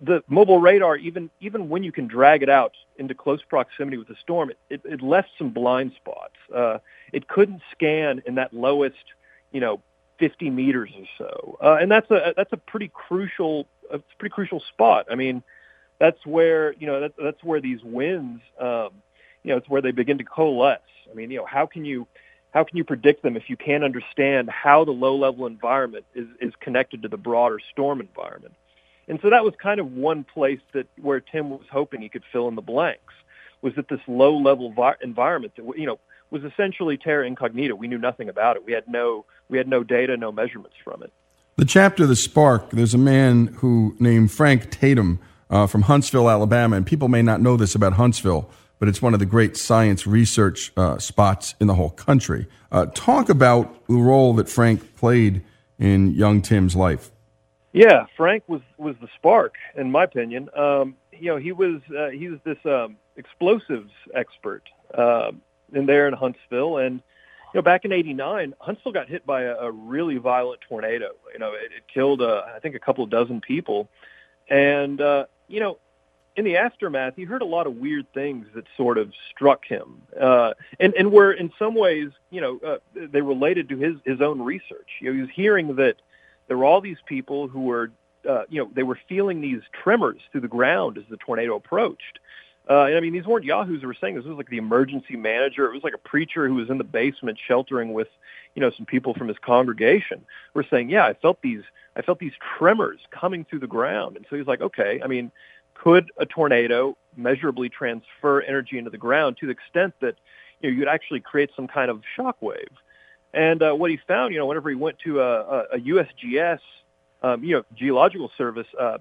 the 0.00 0.22
mobile 0.28 0.60
radar 0.60 0.96
even 0.96 1.30
even 1.40 1.68
when 1.68 1.82
you 1.82 1.92
can 1.92 2.06
drag 2.06 2.42
it 2.42 2.48
out 2.48 2.72
into 2.98 3.14
close 3.14 3.40
proximity 3.48 3.96
with 3.96 4.08
the 4.08 4.16
storm, 4.20 4.50
it, 4.50 4.58
it, 4.70 4.80
it 4.84 5.02
left 5.02 5.28
some 5.38 5.50
blind 5.50 5.92
spots. 5.96 6.34
Uh, 6.54 6.78
it 7.12 7.28
couldn't 7.28 7.62
scan 7.72 8.22
in 8.26 8.36
that 8.36 8.52
lowest 8.52 8.96
you 9.52 9.60
know 9.60 9.80
50 10.18 10.50
meters 10.50 10.90
or 10.96 11.04
so, 11.18 11.58
uh, 11.62 11.78
and 11.80 11.90
that's 11.90 12.10
a 12.10 12.32
that's 12.36 12.52
a 12.52 12.56
pretty 12.56 12.90
crucial 12.92 13.66
a 13.90 13.98
pretty 14.18 14.32
crucial 14.32 14.60
spot. 14.72 15.06
I 15.10 15.14
mean, 15.14 15.42
that's 15.98 16.24
where 16.24 16.72
you 16.74 16.86
know 16.86 17.00
that, 17.00 17.12
that's 17.22 17.42
where 17.42 17.60
these 17.60 17.82
winds, 17.82 18.42
um, 18.60 18.90
you 19.42 19.50
know, 19.50 19.56
it's 19.56 19.68
where 19.68 19.82
they 19.82 19.90
begin 19.90 20.18
to 20.18 20.24
coalesce. 20.24 20.80
I 21.10 21.14
mean, 21.14 21.30
you 21.30 21.38
know, 21.38 21.46
how 21.46 21.66
can 21.66 21.84
you 21.84 22.06
how 22.52 22.64
can 22.64 22.76
you 22.76 22.84
predict 22.84 23.22
them 23.22 23.36
if 23.36 23.50
you 23.50 23.56
can't 23.56 23.84
understand 23.84 24.48
how 24.48 24.84
the 24.84 24.92
low 24.92 25.16
level 25.16 25.46
environment 25.46 26.04
is 26.14 26.26
is 26.40 26.52
connected 26.60 27.02
to 27.02 27.08
the 27.08 27.16
broader 27.16 27.58
storm 27.72 28.00
environment? 28.00 28.54
And 29.08 29.20
so 29.22 29.30
that 29.30 29.44
was 29.44 29.54
kind 29.62 29.80
of 29.80 29.92
one 29.92 30.24
place 30.24 30.60
that 30.72 30.86
where 31.00 31.20
Tim 31.20 31.50
was 31.50 31.66
hoping 31.70 32.02
he 32.02 32.08
could 32.08 32.24
fill 32.32 32.48
in 32.48 32.54
the 32.54 32.62
blanks 32.62 33.14
was 33.62 33.74
that 33.76 33.88
this 33.88 34.00
low 34.06 34.36
level 34.36 34.72
vi- 34.72 34.96
environment 35.02 35.54
that 35.56 35.64
you 35.78 35.86
know 35.86 35.98
was 36.30 36.42
essentially 36.44 36.96
terra 36.96 37.26
incognita. 37.26 37.76
We 37.76 37.88
knew 37.88 37.98
nothing 37.98 38.28
about 38.28 38.56
it. 38.56 38.64
We 38.64 38.72
had 38.72 38.88
no 38.88 39.24
we 39.48 39.58
had 39.58 39.68
no 39.68 39.84
data, 39.84 40.16
no 40.16 40.32
measurements 40.32 40.76
from 40.82 41.02
it. 41.02 41.12
The 41.56 41.64
chapter, 41.64 42.04
The 42.06 42.16
Spark, 42.16 42.70
there's 42.70 42.92
a 42.92 42.98
man 42.98 43.46
who 43.46 43.96
named 43.98 44.30
Frank 44.30 44.70
Tatom 44.70 45.18
uh, 45.48 45.66
from 45.66 45.82
Huntsville, 45.82 46.28
Alabama, 46.28 46.76
and 46.76 46.86
people 46.86 47.08
may 47.08 47.22
not 47.22 47.40
know 47.40 47.56
this 47.56 47.74
about 47.74 47.94
Huntsville, 47.94 48.50
but 48.78 48.88
it's 48.88 49.00
one 49.00 49.14
of 49.14 49.20
the 49.20 49.26
great 49.26 49.56
science 49.56 50.06
research 50.06 50.72
uh, 50.76 50.98
spots 50.98 51.54
in 51.58 51.66
the 51.66 51.74
whole 51.74 51.90
country. 51.90 52.46
Uh, 52.70 52.86
talk 52.94 53.30
about 53.30 53.86
the 53.86 53.94
role 53.94 54.34
that 54.34 54.50
Frank 54.50 54.96
played 54.96 55.42
in 55.78 56.12
young 56.12 56.42
Tim's 56.42 56.76
life. 56.76 57.10
Yeah, 57.76 58.06
Frank 58.16 58.44
was 58.48 58.62
was 58.78 58.96
the 59.02 59.08
spark, 59.16 59.56
in 59.76 59.90
my 59.90 60.04
opinion. 60.04 60.48
Um, 60.56 60.96
you 61.12 61.26
know, 61.26 61.36
he 61.36 61.52
was 61.52 61.82
uh, 61.94 62.08
he 62.08 62.28
was 62.30 62.40
this 62.42 62.56
um, 62.64 62.96
explosives 63.18 63.90
expert 64.14 64.62
uh, 64.94 65.32
in 65.74 65.84
there 65.84 66.08
in 66.08 66.14
Huntsville, 66.14 66.78
and 66.78 66.94
you 67.52 67.58
know, 67.58 67.60
back 67.62 67.84
in 67.84 67.92
'89, 67.92 68.54
Huntsville 68.60 68.92
got 68.92 69.10
hit 69.10 69.26
by 69.26 69.42
a, 69.42 69.56
a 69.56 69.70
really 69.70 70.16
violent 70.16 70.62
tornado. 70.66 71.10
You 71.34 71.38
know, 71.38 71.52
it, 71.52 71.70
it 71.76 71.82
killed 71.92 72.22
uh, 72.22 72.44
I 72.56 72.60
think 72.60 72.76
a 72.76 72.78
couple 72.78 73.04
dozen 73.04 73.42
people, 73.42 73.90
and 74.48 74.98
uh, 75.02 75.26
you 75.46 75.60
know, 75.60 75.76
in 76.34 76.46
the 76.46 76.56
aftermath, 76.56 77.12
he 77.14 77.24
heard 77.24 77.42
a 77.42 77.46
lot 77.46 77.66
of 77.66 77.76
weird 77.76 78.06
things 78.14 78.46
that 78.54 78.64
sort 78.78 78.96
of 78.96 79.12
struck 79.34 79.66
him, 79.66 80.00
uh, 80.18 80.54
and 80.80 80.94
and 80.94 81.12
were 81.12 81.30
in 81.34 81.52
some 81.58 81.74
ways, 81.74 82.08
you 82.30 82.40
know, 82.40 82.58
uh, 82.66 82.78
they 82.94 83.20
related 83.20 83.68
to 83.68 83.76
his 83.76 83.96
his 84.06 84.22
own 84.22 84.40
research. 84.40 84.88
You 85.02 85.10
know, 85.10 85.14
he 85.16 85.20
was 85.20 85.30
hearing 85.36 85.76
that 85.76 85.96
there 86.48 86.56
were 86.56 86.64
all 86.64 86.80
these 86.80 86.98
people 87.06 87.48
who 87.48 87.62
were, 87.62 87.90
uh, 88.28 88.42
you 88.48 88.62
know, 88.62 88.70
they 88.74 88.82
were 88.82 88.98
feeling 89.08 89.40
these 89.40 89.60
tremors 89.82 90.20
through 90.30 90.42
the 90.42 90.48
ground 90.48 90.98
as 90.98 91.04
the 91.10 91.16
tornado 91.16 91.56
approached. 91.56 92.18
Uh, 92.68 92.84
and 92.84 92.96
I 92.96 93.00
mean, 93.00 93.12
these 93.12 93.26
weren't 93.26 93.44
yahoos 93.44 93.80
who 93.80 93.86
were 93.86 93.94
saying 93.94 94.16
this. 94.16 94.24
This 94.24 94.30
was 94.30 94.38
like 94.38 94.48
the 94.48 94.56
emergency 94.56 95.16
manager. 95.16 95.66
It 95.66 95.72
was 95.72 95.84
like 95.84 95.94
a 95.94 95.98
preacher 95.98 96.48
who 96.48 96.54
was 96.54 96.68
in 96.68 96.78
the 96.78 96.84
basement 96.84 97.38
sheltering 97.46 97.92
with, 97.92 98.08
you 98.54 98.60
know, 98.60 98.72
some 98.76 98.86
people 98.86 99.14
from 99.14 99.28
his 99.28 99.36
congregation. 99.38 100.24
Were 100.54 100.66
saying, 100.68 100.90
yeah, 100.90 101.04
I 101.04 101.14
felt 101.14 101.40
these, 101.42 101.62
I 101.94 102.02
felt 102.02 102.18
these 102.18 102.32
tremors 102.58 102.98
coming 103.12 103.44
through 103.44 103.60
the 103.60 103.68
ground. 103.68 104.16
And 104.16 104.26
so 104.28 104.36
he's 104.36 104.48
like, 104.48 104.60
okay, 104.60 105.00
I 105.02 105.06
mean, 105.06 105.30
could 105.74 106.10
a 106.18 106.26
tornado 106.26 106.96
measurably 107.16 107.68
transfer 107.68 108.42
energy 108.42 108.78
into 108.78 108.90
the 108.90 108.98
ground 108.98 109.36
to 109.38 109.46
the 109.46 109.52
extent 109.52 109.94
that, 110.00 110.16
you 110.60 110.70
know, 110.70 110.76
you'd 110.76 110.88
actually 110.88 111.20
create 111.20 111.50
some 111.54 111.68
kind 111.68 111.90
of 111.90 112.02
shock 112.16 112.40
wave? 112.42 112.68
And 113.34 113.62
uh, 113.62 113.72
what 113.72 113.90
he 113.90 113.98
found, 114.08 114.32
you 114.32 114.38
know, 114.38 114.46
whenever 114.46 114.70
he 114.70 114.76
went 114.76 114.98
to 115.00 115.20
a, 115.20 115.60
a, 115.72 115.78
USGS, 115.78 116.60
um, 117.22 117.44
you 117.44 117.56
know, 117.56 117.64
geological 117.74 118.30
service 118.38 118.66
uh, 118.78 118.98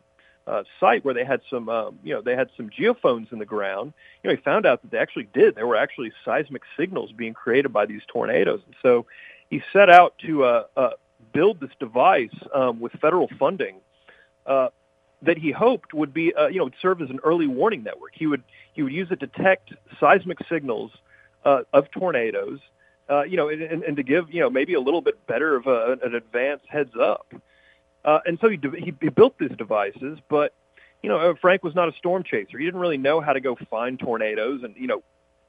uh, 0.47 0.63
site 0.80 1.03
where 1.05 1.13
they 1.13 1.26
had 1.26 1.41
some, 1.49 1.69
um, 1.69 1.99
you 2.03 2.13
know, 2.13 2.21
they 2.21 2.36
had 2.36 2.49
some 2.57 2.69
geophones 2.69 3.32
in 3.32 3.39
the 3.39 3.45
ground, 3.45 3.93
you 4.23 4.30
know, 4.30 4.36
he 4.36 4.41
found 4.41 4.65
out 4.65 4.82
that 4.82 4.91
they 4.91 4.97
actually 4.97 5.28
did. 5.34 5.55
There 5.55 5.67
were 5.67 5.76
actually 5.76 6.11
seismic 6.23 6.63
signals 6.78 7.11
being 7.11 7.34
created 7.34 7.71
by 7.71 7.86
these 7.86 8.01
tornadoes. 8.07 8.61
And 8.65 8.76
so 8.82 9.05
he 9.49 9.63
set 9.71 9.89
out 9.89 10.15
to 10.19 10.43
uh, 10.43 10.63
uh, 10.76 10.89
build 11.34 11.59
this 11.59 11.71
device 11.80 12.36
um, 12.53 12.80
with 12.80 12.91
federal 12.93 13.30
funding 13.39 13.78
uh, 14.45 14.69
that 15.21 15.38
he 15.38 15.51
hoped 15.51 15.93
would 15.93 16.13
be, 16.13 16.34
uh, 16.34 16.47
you 16.47 16.59
know, 16.59 16.65
would 16.65 16.76
serve 16.82 17.01
as 17.01 17.09
an 17.09 17.19
early 17.23 17.47
warning 17.47 17.84
network. 17.84 18.11
He 18.13 18.28
would 18.28 18.43
he 18.73 18.84
would 18.84 18.93
use 18.93 19.09
it 19.09 19.19
to 19.21 19.28
detect 19.28 19.73
seismic 19.99 20.38
signals 20.49 20.91
uh, 21.45 21.61
of 21.73 21.89
tornadoes 21.91 22.59
uh, 23.10 23.24
you 23.24 23.38
know, 23.38 23.49
and, 23.49 23.84
and 23.84 23.97
to 23.97 24.03
give, 24.03 24.34
you 24.34 24.41
know, 24.41 24.49
maybe 24.49 24.74
a 24.74 24.80
little 24.80 25.01
bit 25.01 25.26
better 25.28 25.56
of 25.56 25.68
a, 25.68 25.97
an 26.03 26.16
advanced 26.16 26.66
heads 26.68 26.93
up. 26.99 27.34
Uh, 28.03 28.20
and 28.26 28.38
so 28.39 28.49
he, 28.49 28.60
he, 28.78 28.93
he 29.01 29.10
built 29.10 29.38
these 29.39 29.56
devices, 29.58 30.20
but, 30.30 30.53
you 31.01 31.10
know, 31.10 31.18
uh, 31.18 31.34
Frank 31.41 31.64
was 31.64 31.76
not 31.76 31.89
a 31.89 31.93
storm 31.93 32.24
chaser. 32.24 32.58
He 32.58 32.66
didn't 32.66 32.80
really 32.80 32.97
know 32.97 33.20
how 33.22 33.34
to 33.34 33.41
go 33.41 33.58
find 33.70 33.99
tornadoes 33.99 34.62
and, 34.64 34.76
you 34.76 34.88
know, 34.88 35.03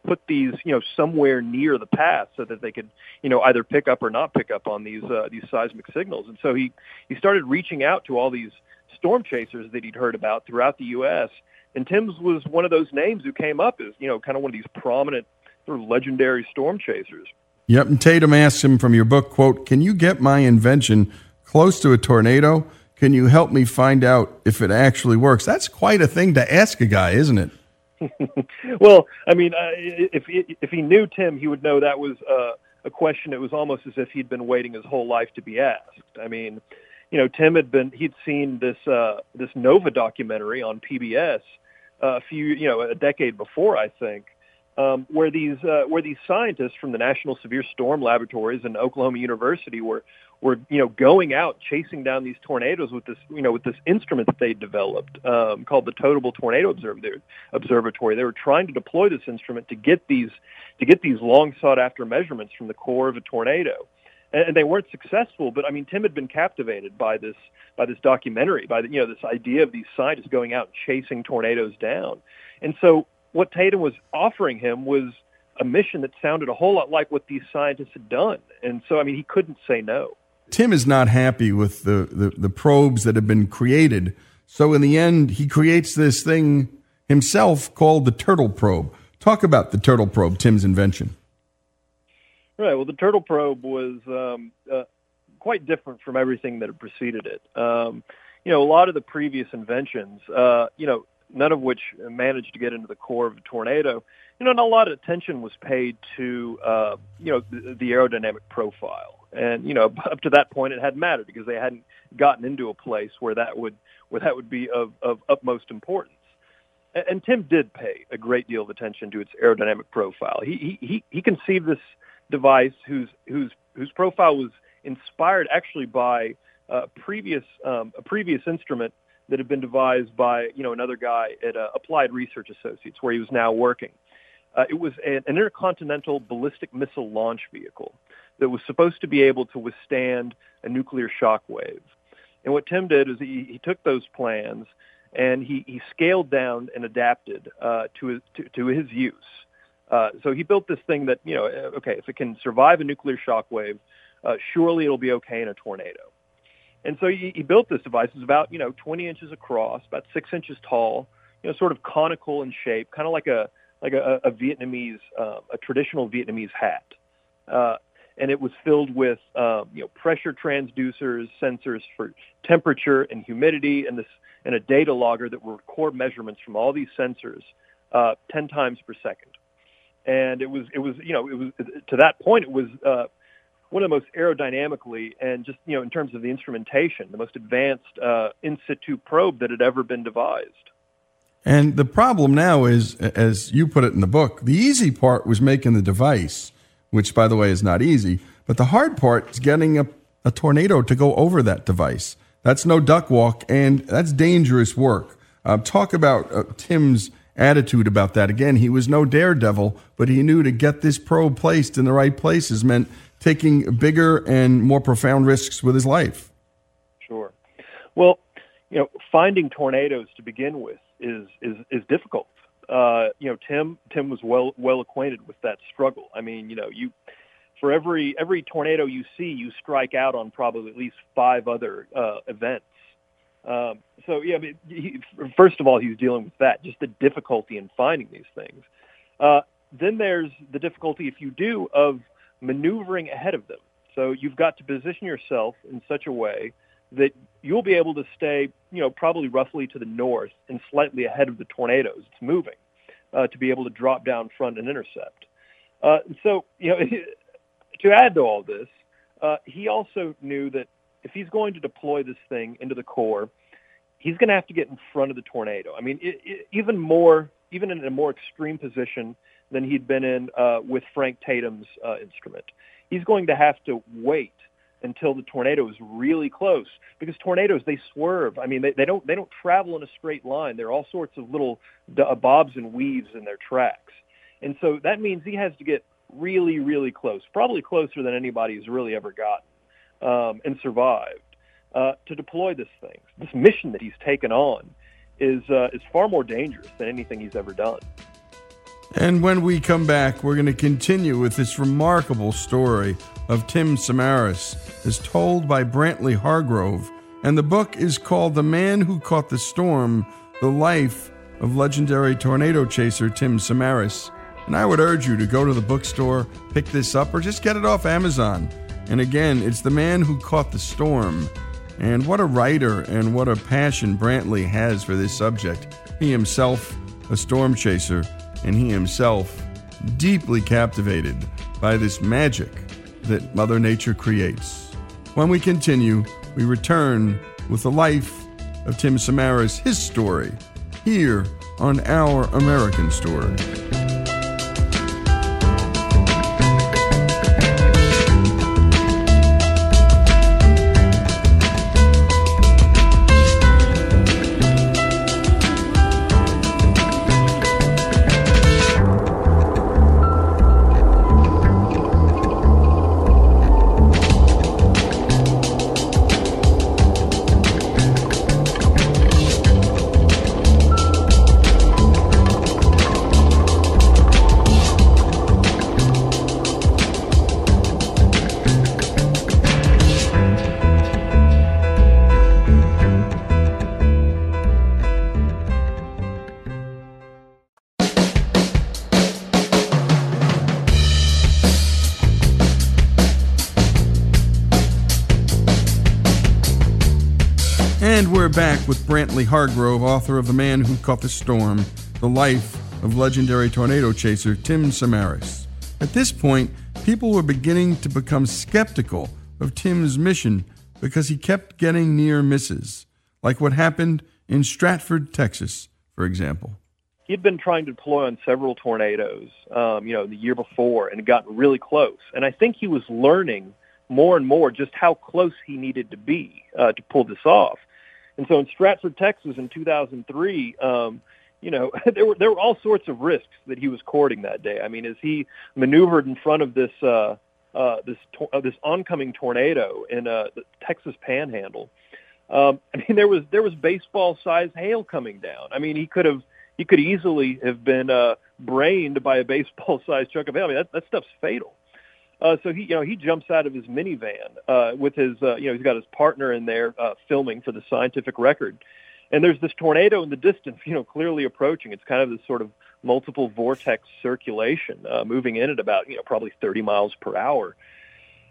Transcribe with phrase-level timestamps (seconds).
[0.06, 2.88] put these, you know, somewhere near the path so that they could,
[3.22, 6.26] you know, either pick up or not pick up on these, uh, these seismic signals.
[6.28, 6.72] And so he,
[7.08, 8.52] he started reaching out to all these
[8.96, 11.28] storm chasers that he'd heard about throughout the U.S.
[11.74, 14.42] And Tim's was one of those names who came up as, you know, kind of
[14.42, 15.26] one of these prominent
[15.66, 17.28] sort of legendary storm chasers.
[17.68, 21.12] Yep, and Tatom asks him from your book, quote, Can you get my invention
[21.44, 22.66] close to a tornado?
[22.94, 25.44] Can you help me find out if it actually works?
[25.44, 27.50] That's quite a thing to ask a guy, isn't it?
[28.80, 32.52] well, I mean, uh, if if he knew Tim, he would know that was uh,
[32.84, 33.32] a question.
[33.32, 36.02] It was almost as if he'd been waiting his whole life to be asked.
[36.20, 36.60] I mean,
[37.10, 41.40] you know, Tim had been he'd seen this uh, this Nova documentary on PBS
[42.02, 44.26] uh, a few you know a decade before, I think,
[44.78, 49.18] um, where these uh, where these scientists from the National Severe Storm Laboratories and Oklahoma
[49.18, 50.04] University were
[50.40, 53.76] were you know going out chasing down these tornadoes with this you know with this
[53.86, 56.70] instrument that they developed um, called the Totable Tornado
[57.52, 58.16] Observatory.
[58.16, 60.30] They were trying to deploy this instrument to get these
[60.78, 63.86] to get these long sought after measurements from the core of a tornado.
[64.32, 67.36] And, they weren't successful, but I mean, Tim had been captivated by this
[67.76, 70.74] by this documentary, by the, you know this idea of these scientists going out and
[70.84, 72.20] chasing tornadoes down.
[72.60, 73.06] And so
[73.36, 75.12] what Tatom was offering him was
[75.60, 78.38] a mission that sounded a whole lot like what these scientists had done.
[78.62, 80.16] And so, I mean, he couldn't say no.
[80.50, 84.16] Tim is not happy with the, the, the, probes that have been created.
[84.46, 86.68] So, in the end, he creates this thing
[87.08, 88.92] himself called the turtle probe.
[89.18, 91.16] Talk about the turtle probe, Tim's invention.
[92.58, 92.74] Right.
[92.74, 94.84] Well, the turtle probe was um, uh,
[95.40, 97.42] quite different from everything that had preceded it.
[97.60, 98.02] Um,
[98.44, 102.52] you know, a lot of the previous inventions, uh, you know, none of which managed
[102.52, 104.02] to get into the core of a tornado,
[104.38, 107.90] you know, and a lot of attention was paid to, uh, you know, the, the
[107.92, 109.26] aerodynamic profile.
[109.32, 111.84] And, you know, up to that point, it hadn't mattered because they hadn't
[112.16, 113.76] gotten into a place where that would,
[114.08, 116.12] where that would be of, of utmost importance.
[116.94, 120.40] And, and Tim did pay a great deal of attention to its aerodynamic profile.
[120.44, 121.78] He, he, he conceived this
[122.30, 124.50] device whose, whose, whose profile was
[124.84, 126.34] inspired actually by
[126.68, 128.92] uh, previous, um, a previous instrument
[129.28, 133.12] that had been devised by you know another guy at uh, Applied Research Associates, where
[133.12, 133.92] he was now working.
[134.56, 137.94] Uh, it was an, an intercontinental ballistic missile launch vehicle
[138.38, 141.82] that was supposed to be able to withstand a nuclear shock wave.
[142.44, 144.66] And what Tim did is he, he took those plans
[145.12, 149.14] and he, he scaled down and adapted uh, to, his, to, to his use.
[149.90, 152.80] Uh, so he built this thing that, you know, uh, okay, if it can survive
[152.80, 153.78] a nuclear shock wave,
[154.24, 156.00] uh, surely it'll be okay in a tornado.
[156.86, 158.08] And so he, he built this device.
[158.14, 161.08] It's about, you know, 20 inches across, about six inches tall,
[161.42, 163.50] you know, sort of conical in shape, kind of like a,
[163.82, 166.84] like a, a Vietnamese, uh, a traditional Vietnamese hat.
[167.48, 167.76] Uh,
[168.18, 172.12] and it was filled with, um, you know, pressure transducers, sensors for
[172.44, 174.06] temperature and humidity, and this,
[174.44, 177.42] and a data logger that would record measurements from all these sensors,
[177.90, 179.32] uh, 10 times per second.
[180.06, 181.52] And it was, it was, you know, it was
[181.88, 183.06] to that point, it was, uh,
[183.70, 187.18] one of the most aerodynamically and just you know in terms of the instrumentation, the
[187.18, 190.50] most advanced uh, in situ probe that had ever been devised.
[191.44, 195.26] And the problem now is, as you put it in the book, the easy part
[195.26, 196.50] was making the device,
[196.90, 198.18] which by the way is not easy.
[198.46, 199.86] But the hard part is getting a,
[200.24, 202.16] a tornado to go over that device.
[202.42, 205.18] That's no duck walk, and that's dangerous work.
[205.44, 208.30] Uh, talk about uh, Tim's attitude about that.
[208.30, 211.92] Again, he was no daredevil, but he knew to get this probe placed in the
[211.92, 212.88] right places meant
[213.20, 216.30] taking bigger and more profound risks with his life.
[217.06, 217.32] Sure.
[217.94, 218.18] Well,
[218.70, 222.26] you know, finding tornadoes to begin with is is is difficult.
[222.68, 226.08] Uh, you know, Tim Tim was well well acquainted with that struggle.
[226.14, 226.92] I mean, you know, you
[227.60, 231.86] for every every tornado you see, you strike out on probably at least five other
[231.94, 232.66] uh, events.
[233.44, 235.00] Um, so yeah, I mean, he,
[235.36, 238.64] first of all, he's dealing with that, just the difficulty in finding these things.
[239.20, 239.42] Uh,
[239.72, 242.00] then there's the difficulty, if you do, of
[242.40, 243.58] maneuvering ahead of them.
[243.94, 246.52] So you've got to position yourself in such a way
[246.92, 247.10] that
[247.42, 251.28] you'll be able to stay, you know, probably roughly to the north and slightly ahead
[251.28, 252.54] of the tornadoes it's moving
[253.12, 255.24] uh, to be able to drop down front and intercept.
[255.82, 256.78] Uh, so, you know,
[257.80, 258.68] to add to all this,
[259.22, 260.68] uh, he also knew that
[261.02, 263.28] if he's going to deploy this thing into the core,
[263.98, 265.74] he's going to have to get in front of the tornado.
[265.76, 269.16] I mean, it, it, even more, even in a more extreme position
[269.50, 272.44] than he'd been in uh, with Frank Tatom's uh, instrument.
[272.90, 274.32] He's going to have to wait
[274.82, 276.66] until the tornado is really close
[276.98, 278.38] because tornadoes they swerve.
[278.38, 280.56] I mean, they, they don't they don't travel in a straight line.
[280.56, 281.60] There are all sorts of little
[281.98, 283.92] uh, bobs and weaves in their tracks,
[284.42, 288.68] and so that means he has to get really really close, probably closer than anybody's
[288.68, 291.20] really ever gotten, um, and survived
[291.74, 292.98] uh, to deploy this thing.
[293.18, 294.70] This mission that he's taken on
[295.18, 297.80] is uh, is far more dangerous than anything he's ever done.
[298.94, 302.96] And when we come back, we're going to continue with this remarkable story
[303.28, 304.56] of Tim Samaras,
[304.86, 306.90] as told by Brantley Hargrove.
[307.22, 310.06] And the book is called The Man Who Caught the Storm
[310.40, 311.10] The Life
[311.40, 314.10] of Legendary Tornado Chaser Tim Samaras.
[314.46, 317.42] And I would urge you to go to the bookstore, pick this up, or just
[317.42, 318.48] get it off Amazon.
[318.88, 321.28] And again, it's The Man Who Caught the Storm.
[321.78, 325.76] And what a writer and what a passion Brantley has for this subject.
[325.98, 326.74] He himself,
[327.10, 328.04] a storm chaser,
[328.44, 329.42] and he himself
[329.96, 331.16] deeply captivated
[331.60, 332.50] by this magic
[333.02, 334.72] that Mother Nature creates.
[335.14, 337.18] When we continue, we return
[337.48, 338.12] with the life
[338.66, 340.32] of Tim Samaras, his story,
[340.84, 341.26] here
[341.58, 343.36] on Our American Story.
[399.16, 401.64] Brantley Hargrove, author of The Man Who Caught the Storm
[402.00, 402.54] The Life
[402.84, 405.46] of Legendary Tornado Chaser Tim Samaras.
[405.80, 406.50] At this point,
[406.84, 409.08] people were beginning to become skeptical
[409.40, 410.44] of Tim's mission
[410.82, 412.84] because he kept getting near misses,
[413.22, 416.58] like what happened in Stratford, Texas, for example.
[417.04, 421.06] He'd been trying to deploy on several tornadoes, um, you know, the year before, and
[421.06, 421.96] gotten really close.
[422.12, 423.54] And I think he was learning
[423.88, 427.58] more and more just how close he needed to be uh, to pull this off.
[428.18, 431.00] And so in Stratford, Texas, in 2003, um,
[431.40, 434.42] you know, there were there were all sorts of risks that he was courting that
[434.42, 434.60] day.
[434.60, 437.16] I mean, as he maneuvered in front of this uh,
[437.54, 441.70] uh, this to- uh, this oncoming tornado in uh, the Texas Panhandle,
[442.30, 445.48] um, I mean, there was there was baseball sized hail coming down.
[445.52, 446.22] I mean, he could have
[446.56, 450.44] he could easily have been uh, brained by a baseball sized chunk of hail.
[450.44, 451.52] I mean, that, that stuff's fatal.
[452.20, 455.36] Uh, so he, you know, he jumps out of his minivan uh, with his, uh,
[455.36, 458.56] you know, he's got his partner in there uh, filming for the scientific record,
[459.10, 461.72] and there's this tornado in the distance, you know, clearly approaching.
[461.72, 462.50] It's kind of this sort of
[462.82, 467.54] multiple vortex circulation uh, moving in at about, you know, probably 30 miles per hour.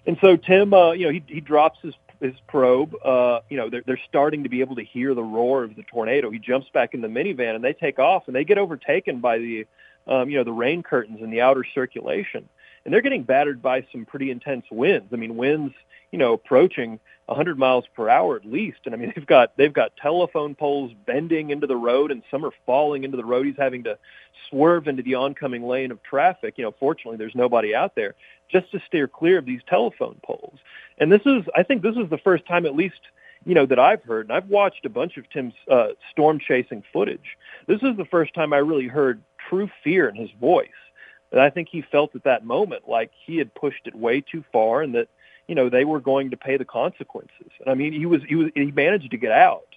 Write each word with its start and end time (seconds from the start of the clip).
And 0.07 0.17
so 0.21 0.35
Tim, 0.35 0.73
uh, 0.73 0.91
you 0.91 1.05
know, 1.05 1.11
he, 1.11 1.23
he 1.27 1.41
drops 1.41 1.79
his 1.81 1.93
his 2.21 2.33
probe. 2.47 2.95
Uh, 3.03 3.41
you 3.49 3.57
know, 3.57 3.69
they're, 3.69 3.83
they're 3.85 3.99
starting 4.07 4.43
to 4.43 4.49
be 4.49 4.61
able 4.61 4.75
to 4.75 4.83
hear 4.83 5.13
the 5.13 5.23
roar 5.23 5.63
of 5.63 5.75
the 5.75 5.83
tornado. 5.83 6.29
He 6.29 6.39
jumps 6.39 6.67
back 6.73 6.93
in 6.93 7.01
the 7.01 7.07
minivan 7.07 7.55
and 7.55 7.63
they 7.63 7.73
take 7.73 7.99
off 7.99 8.23
and 8.27 8.35
they 8.35 8.45
get 8.45 8.57
overtaken 8.57 9.19
by 9.19 9.37
the, 9.37 9.67
um, 10.07 10.29
you 10.29 10.37
know, 10.37 10.43
the 10.43 10.51
rain 10.51 10.81
curtains 10.81 11.19
and 11.21 11.31
the 11.31 11.41
outer 11.41 11.65
circulation. 11.73 12.47
And 12.85 12.93
they're 12.93 13.01
getting 13.01 13.23
battered 13.23 13.61
by 13.61 13.85
some 13.91 14.05
pretty 14.05 14.31
intense 14.31 14.65
winds. 14.71 15.07
I 15.11 15.15
mean, 15.15 15.35
winds, 15.35 15.73
you 16.11 16.19
know, 16.19 16.33
approaching 16.33 16.99
100 17.25 17.57
miles 17.57 17.85
per 17.95 18.07
hour 18.09 18.35
at 18.35 18.45
least. 18.45 18.79
And 18.85 18.93
I 18.93 18.97
mean, 18.97 19.11
they've 19.15 19.25
got 19.25 19.57
they've 19.57 19.73
got 19.73 19.97
telephone 19.97 20.55
poles 20.55 20.91
bending 21.05 21.49
into 21.49 21.67
the 21.67 21.75
road, 21.75 22.11
and 22.11 22.21
some 22.29 22.45
are 22.45 22.53
falling 22.65 23.03
into 23.03 23.17
the 23.17 23.25
road. 23.25 23.45
He's 23.45 23.57
having 23.57 23.83
to 23.85 23.97
swerve 24.49 24.87
into 24.87 25.03
the 25.03 25.15
oncoming 25.15 25.63
lane 25.63 25.91
of 25.91 26.01
traffic. 26.03 26.57
You 26.57 26.65
know, 26.65 26.73
fortunately, 26.79 27.17
there's 27.17 27.35
nobody 27.35 27.73
out 27.73 27.95
there 27.95 28.15
just 28.51 28.71
to 28.71 28.79
steer 28.87 29.07
clear 29.07 29.39
of 29.39 29.45
these 29.45 29.61
telephone 29.67 30.19
poles. 30.23 30.59
And 30.97 31.11
this 31.11 31.21
is, 31.25 31.43
I 31.55 31.63
think, 31.63 31.81
this 31.81 31.95
is 31.95 32.09
the 32.09 32.17
first 32.17 32.45
time, 32.45 32.65
at 32.65 32.75
least, 32.75 32.99
you 33.45 33.53
know, 33.53 33.65
that 33.65 33.79
I've 33.79 34.03
heard, 34.03 34.27
and 34.27 34.37
I've 34.37 34.47
watched 34.47 34.85
a 34.85 34.89
bunch 34.89 35.17
of 35.17 35.29
Tim's 35.29 35.53
uh, 35.69 35.89
storm 36.11 36.39
chasing 36.39 36.83
footage. 36.93 37.37
This 37.67 37.81
is 37.81 37.97
the 37.97 38.05
first 38.05 38.33
time 38.33 38.53
I 38.53 38.57
really 38.57 38.87
heard 38.87 39.21
true 39.49 39.69
fear 39.83 40.07
in 40.07 40.15
his 40.15 40.29
voice. 40.39 40.69
And 41.35 41.43
I 41.43 41.51
think 41.51 41.67
he 41.71 41.83
felt 41.83 42.15
at 42.15 42.23
that 42.23 42.43
moment 42.43 42.87
like 42.87 43.11
he 43.25 43.37
had 43.37 43.53
pushed 43.53 43.85
it 43.85 43.93
way 43.93 44.21
too 44.21 44.43
far, 44.51 44.81
and 44.81 44.95
that 44.95 45.09
you 45.47 45.53
know 45.53 45.69
they 45.69 45.85
were 45.85 45.99
going 45.99 46.31
to 46.31 46.37
pay 46.37 46.57
the 46.57 46.65
consequences. 46.65 47.51
And 47.59 47.69
I 47.69 47.75
mean, 47.75 47.93
he 47.93 48.07
was 48.07 48.23
he 48.27 48.35
was 48.35 48.49
he 48.55 48.71
managed 48.71 49.11
to 49.11 49.17
get 49.17 49.31
out, 49.31 49.67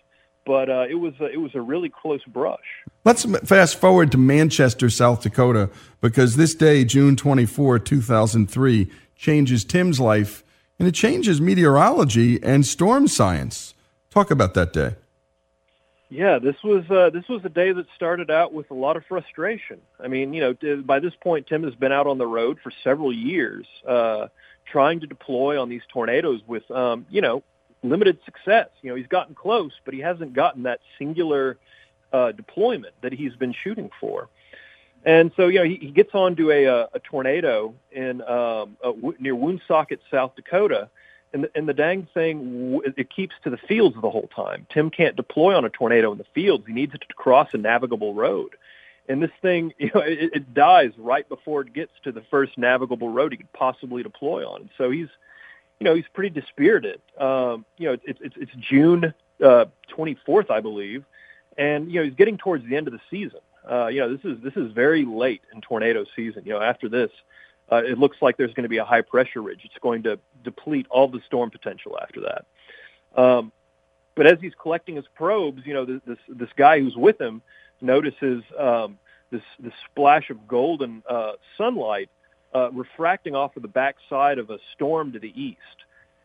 but 0.46 0.70
uh, 0.70 0.86
it 0.88 0.94
was 0.94 1.12
a, 1.20 1.26
it 1.26 1.40
was 1.40 1.54
a 1.54 1.60
really 1.60 1.90
close 1.90 2.24
brush. 2.24 2.64
Let's 3.04 3.24
fast 3.44 3.76
forward 3.76 4.10
to 4.12 4.18
Manchester, 4.18 4.88
South 4.88 5.20
Dakota, 5.20 5.68
because 6.00 6.36
this 6.36 6.54
day, 6.54 6.84
June 6.84 7.16
24, 7.16 7.80
2003, 7.80 8.90
changes 9.16 9.64
Tim's 9.64 10.00
life 10.00 10.44
and 10.78 10.86
it 10.86 10.94
changes 10.94 11.40
meteorology 11.40 12.42
and 12.42 12.64
storm 12.64 13.08
science. 13.08 13.74
Talk 14.10 14.30
about 14.30 14.54
that 14.54 14.72
day. 14.72 14.94
Yeah, 16.10 16.38
this 16.38 16.56
was 16.64 16.84
uh, 16.90 17.10
this 17.10 17.28
was 17.28 17.42
a 17.44 17.50
day 17.50 17.70
that 17.72 17.84
started 17.94 18.30
out 18.30 18.54
with 18.54 18.70
a 18.70 18.74
lot 18.74 18.96
of 18.96 19.04
frustration. 19.06 19.78
I 20.02 20.08
mean, 20.08 20.32
you 20.32 20.40
know, 20.40 20.82
by 20.82 21.00
this 21.00 21.12
point, 21.22 21.46
Tim 21.46 21.62
has 21.64 21.74
been 21.74 21.92
out 21.92 22.06
on 22.06 22.16
the 22.16 22.26
road 22.26 22.58
for 22.62 22.72
several 22.82 23.12
years, 23.12 23.66
uh, 23.86 24.28
trying 24.64 25.00
to 25.00 25.06
deploy 25.06 25.60
on 25.60 25.68
these 25.68 25.82
tornadoes 25.92 26.40
with, 26.46 26.68
um, 26.70 27.04
you 27.10 27.20
know, 27.20 27.42
limited 27.82 28.18
success. 28.24 28.68
You 28.80 28.90
know, 28.90 28.96
he's 28.96 29.06
gotten 29.06 29.34
close, 29.34 29.72
but 29.84 29.92
he 29.92 30.00
hasn't 30.00 30.32
gotten 30.32 30.62
that 30.62 30.80
singular 30.98 31.58
uh, 32.12 32.32
deployment 32.32 32.94
that 33.02 33.12
he's 33.12 33.36
been 33.36 33.52
shooting 33.52 33.90
for. 34.00 34.28
And 35.04 35.30
so, 35.36 35.48
you 35.48 35.58
know, 35.58 35.64
he, 35.64 35.76
he 35.76 35.90
gets 35.90 36.10
onto 36.14 36.50
a, 36.50 36.64
a, 36.64 36.88
a 36.94 36.98
tornado 37.00 37.74
in 37.92 38.22
um, 38.22 38.76
uh, 38.82 38.92
near 39.18 39.34
Woonsocket, 39.34 40.00
South 40.10 40.34
Dakota, 40.36 40.88
and 41.32 41.44
the, 41.44 41.50
and 41.54 41.68
the 41.68 41.74
dang 41.74 42.08
thing 42.14 42.80
it 42.96 43.10
keeps 43.14 43.34
to 43.44 43.50
the 43.50 43.56
fields 43.56 43.96
the 44.00 44.10
whole 44.10 44.28
time. 44.34 44.66
Tim 44.72 44.90
can't 44.90 45.16
deploy 45.16 45.54
on 45.54 45.64
a 45.64 45.70
tornado 45.70 46.12
in 46.12 46.18
the 46.18 46.26
fields. 46.34 46.64
He 46.66 46.72
needs 46.72 46.94
it 46.94 47.02
to 47.06 47.14
cross 47.14 47.48
a 47.52 47.58
navigable 47.58 48.14
road. 48.14 48.56
And 49.08 49.22
this 49.22 49.30
thing, 49.40 49.72
you 49.78 49.90
know, 49.94 50.00
it, 50.00 50.30
it 50.34 50.54
dies 50.54 50.92
right 50.96 51.28
before 51.28 51.62
it 51.62 51.72
gets 51.72 51.92
to 52.04 52.12
the 52.12 52.22
first 52.30 52.56
navigable 52.56 53.10
road 53.10 53.32
he 53.32 53.38
could 53.38 53.52
possibly 53.52 54.02
deploy 54.02 54.46
on. 54.48 54.62
And 54.62 54.70
so 54.78 54.90
he's, 54.90 55.08
you 55.80 55.84
know, 55.84 55.94
he's 55.94 56.08
pretty 56.12 56.30
dispirited. 56.30 57.00
Um, 57.18 57.64
you 57.76 57.88
know, 57.88 57.96
it's 58.04 58.20
it's, 58.20 58.36
it's 58.36 58.52
June 58.68 59.14
uh, 59.44 59.66
24th, 59.96 60.50
I 60.50 60.60
believe, 60.60 61.04
and 61.56 61.90
you 61.90 62.00
know 62.00 62.04
he's 62.04 62.16
getting 62.16 62.36
towards 62.36 62.66
the 62.68 62.76
end 62.76 62.88
of 62.88 62.92
the 62.92 63.00
season. 63.10 63.40
Uh, 63.70 63.86
you 63.86 64.00
know, 64.00 64.16
this 64.16 64.24
is 64.24 64.42
this 64.42 64.56
is 64.56 64.72
very 64.72 65.04
late 65.04 65.42
in 65.54 65.60
tornado 65.60 66.04
season. 66.16 66.42
You 66.44 66.54
know, 66.54 66.60
after 66.60 66.88
this, 66.88 67.10
uh, 67.70 67.82
it 67.84 67.98
looks 67.98 68.16
like 68.20 68.36
there's 68.36 68.54
going 68.54 68.64
to 68.64 68.68
be 68.68 68.78
a 68.78 68.84
high 68.84 69.02
pressure 69.02 69.42
ridge. 69.42 69.60
It's 69.64 69.74
going 69.80 70.02
to 70.04 70.18
deplete 70.42 70.86
all 70.90 71.08
the 71.08 71.20
storm 71.26 71.50
potential 71.50 71.98
after 72.00 72.20
that. 72.22 73.20
Um, 73.20 73.52
but 74.14 74.26
as 74.26 74.38
he's 74.40 74.54
collecting 74.60 74.96
his 74.96 75.06
probes, 75.14 75.62
you 75.64 75.74
know, 75.74 75.84
this 75.84 76.00
this, 76.06 76.18
this 76.28 76.48
guy 76.56 76.80
who's 76.80 76.96
with 76.96 77.20
him 77.20 77.42
notices 77.80 78.42
um, 78.58 78.98
this 79.30 79.42
this 79.60 79.72
splash 79.90 80.30
of 80.30 80.48
golden 80.48 81.02
uh, 81.08 81.32
sunlight 81.56 82.10
uh, 82.54 82.70
refracting 82.72 83.34
off 83.34 83.56
of 83.56 83.62
the 83.62 83.68
backside 83.68 84.38
of 84.38 84.50
a 84.50 84.58
storm 84.74 85.12
to 85.12 85.18
the 85.18 85.32
east. 85.40 85.58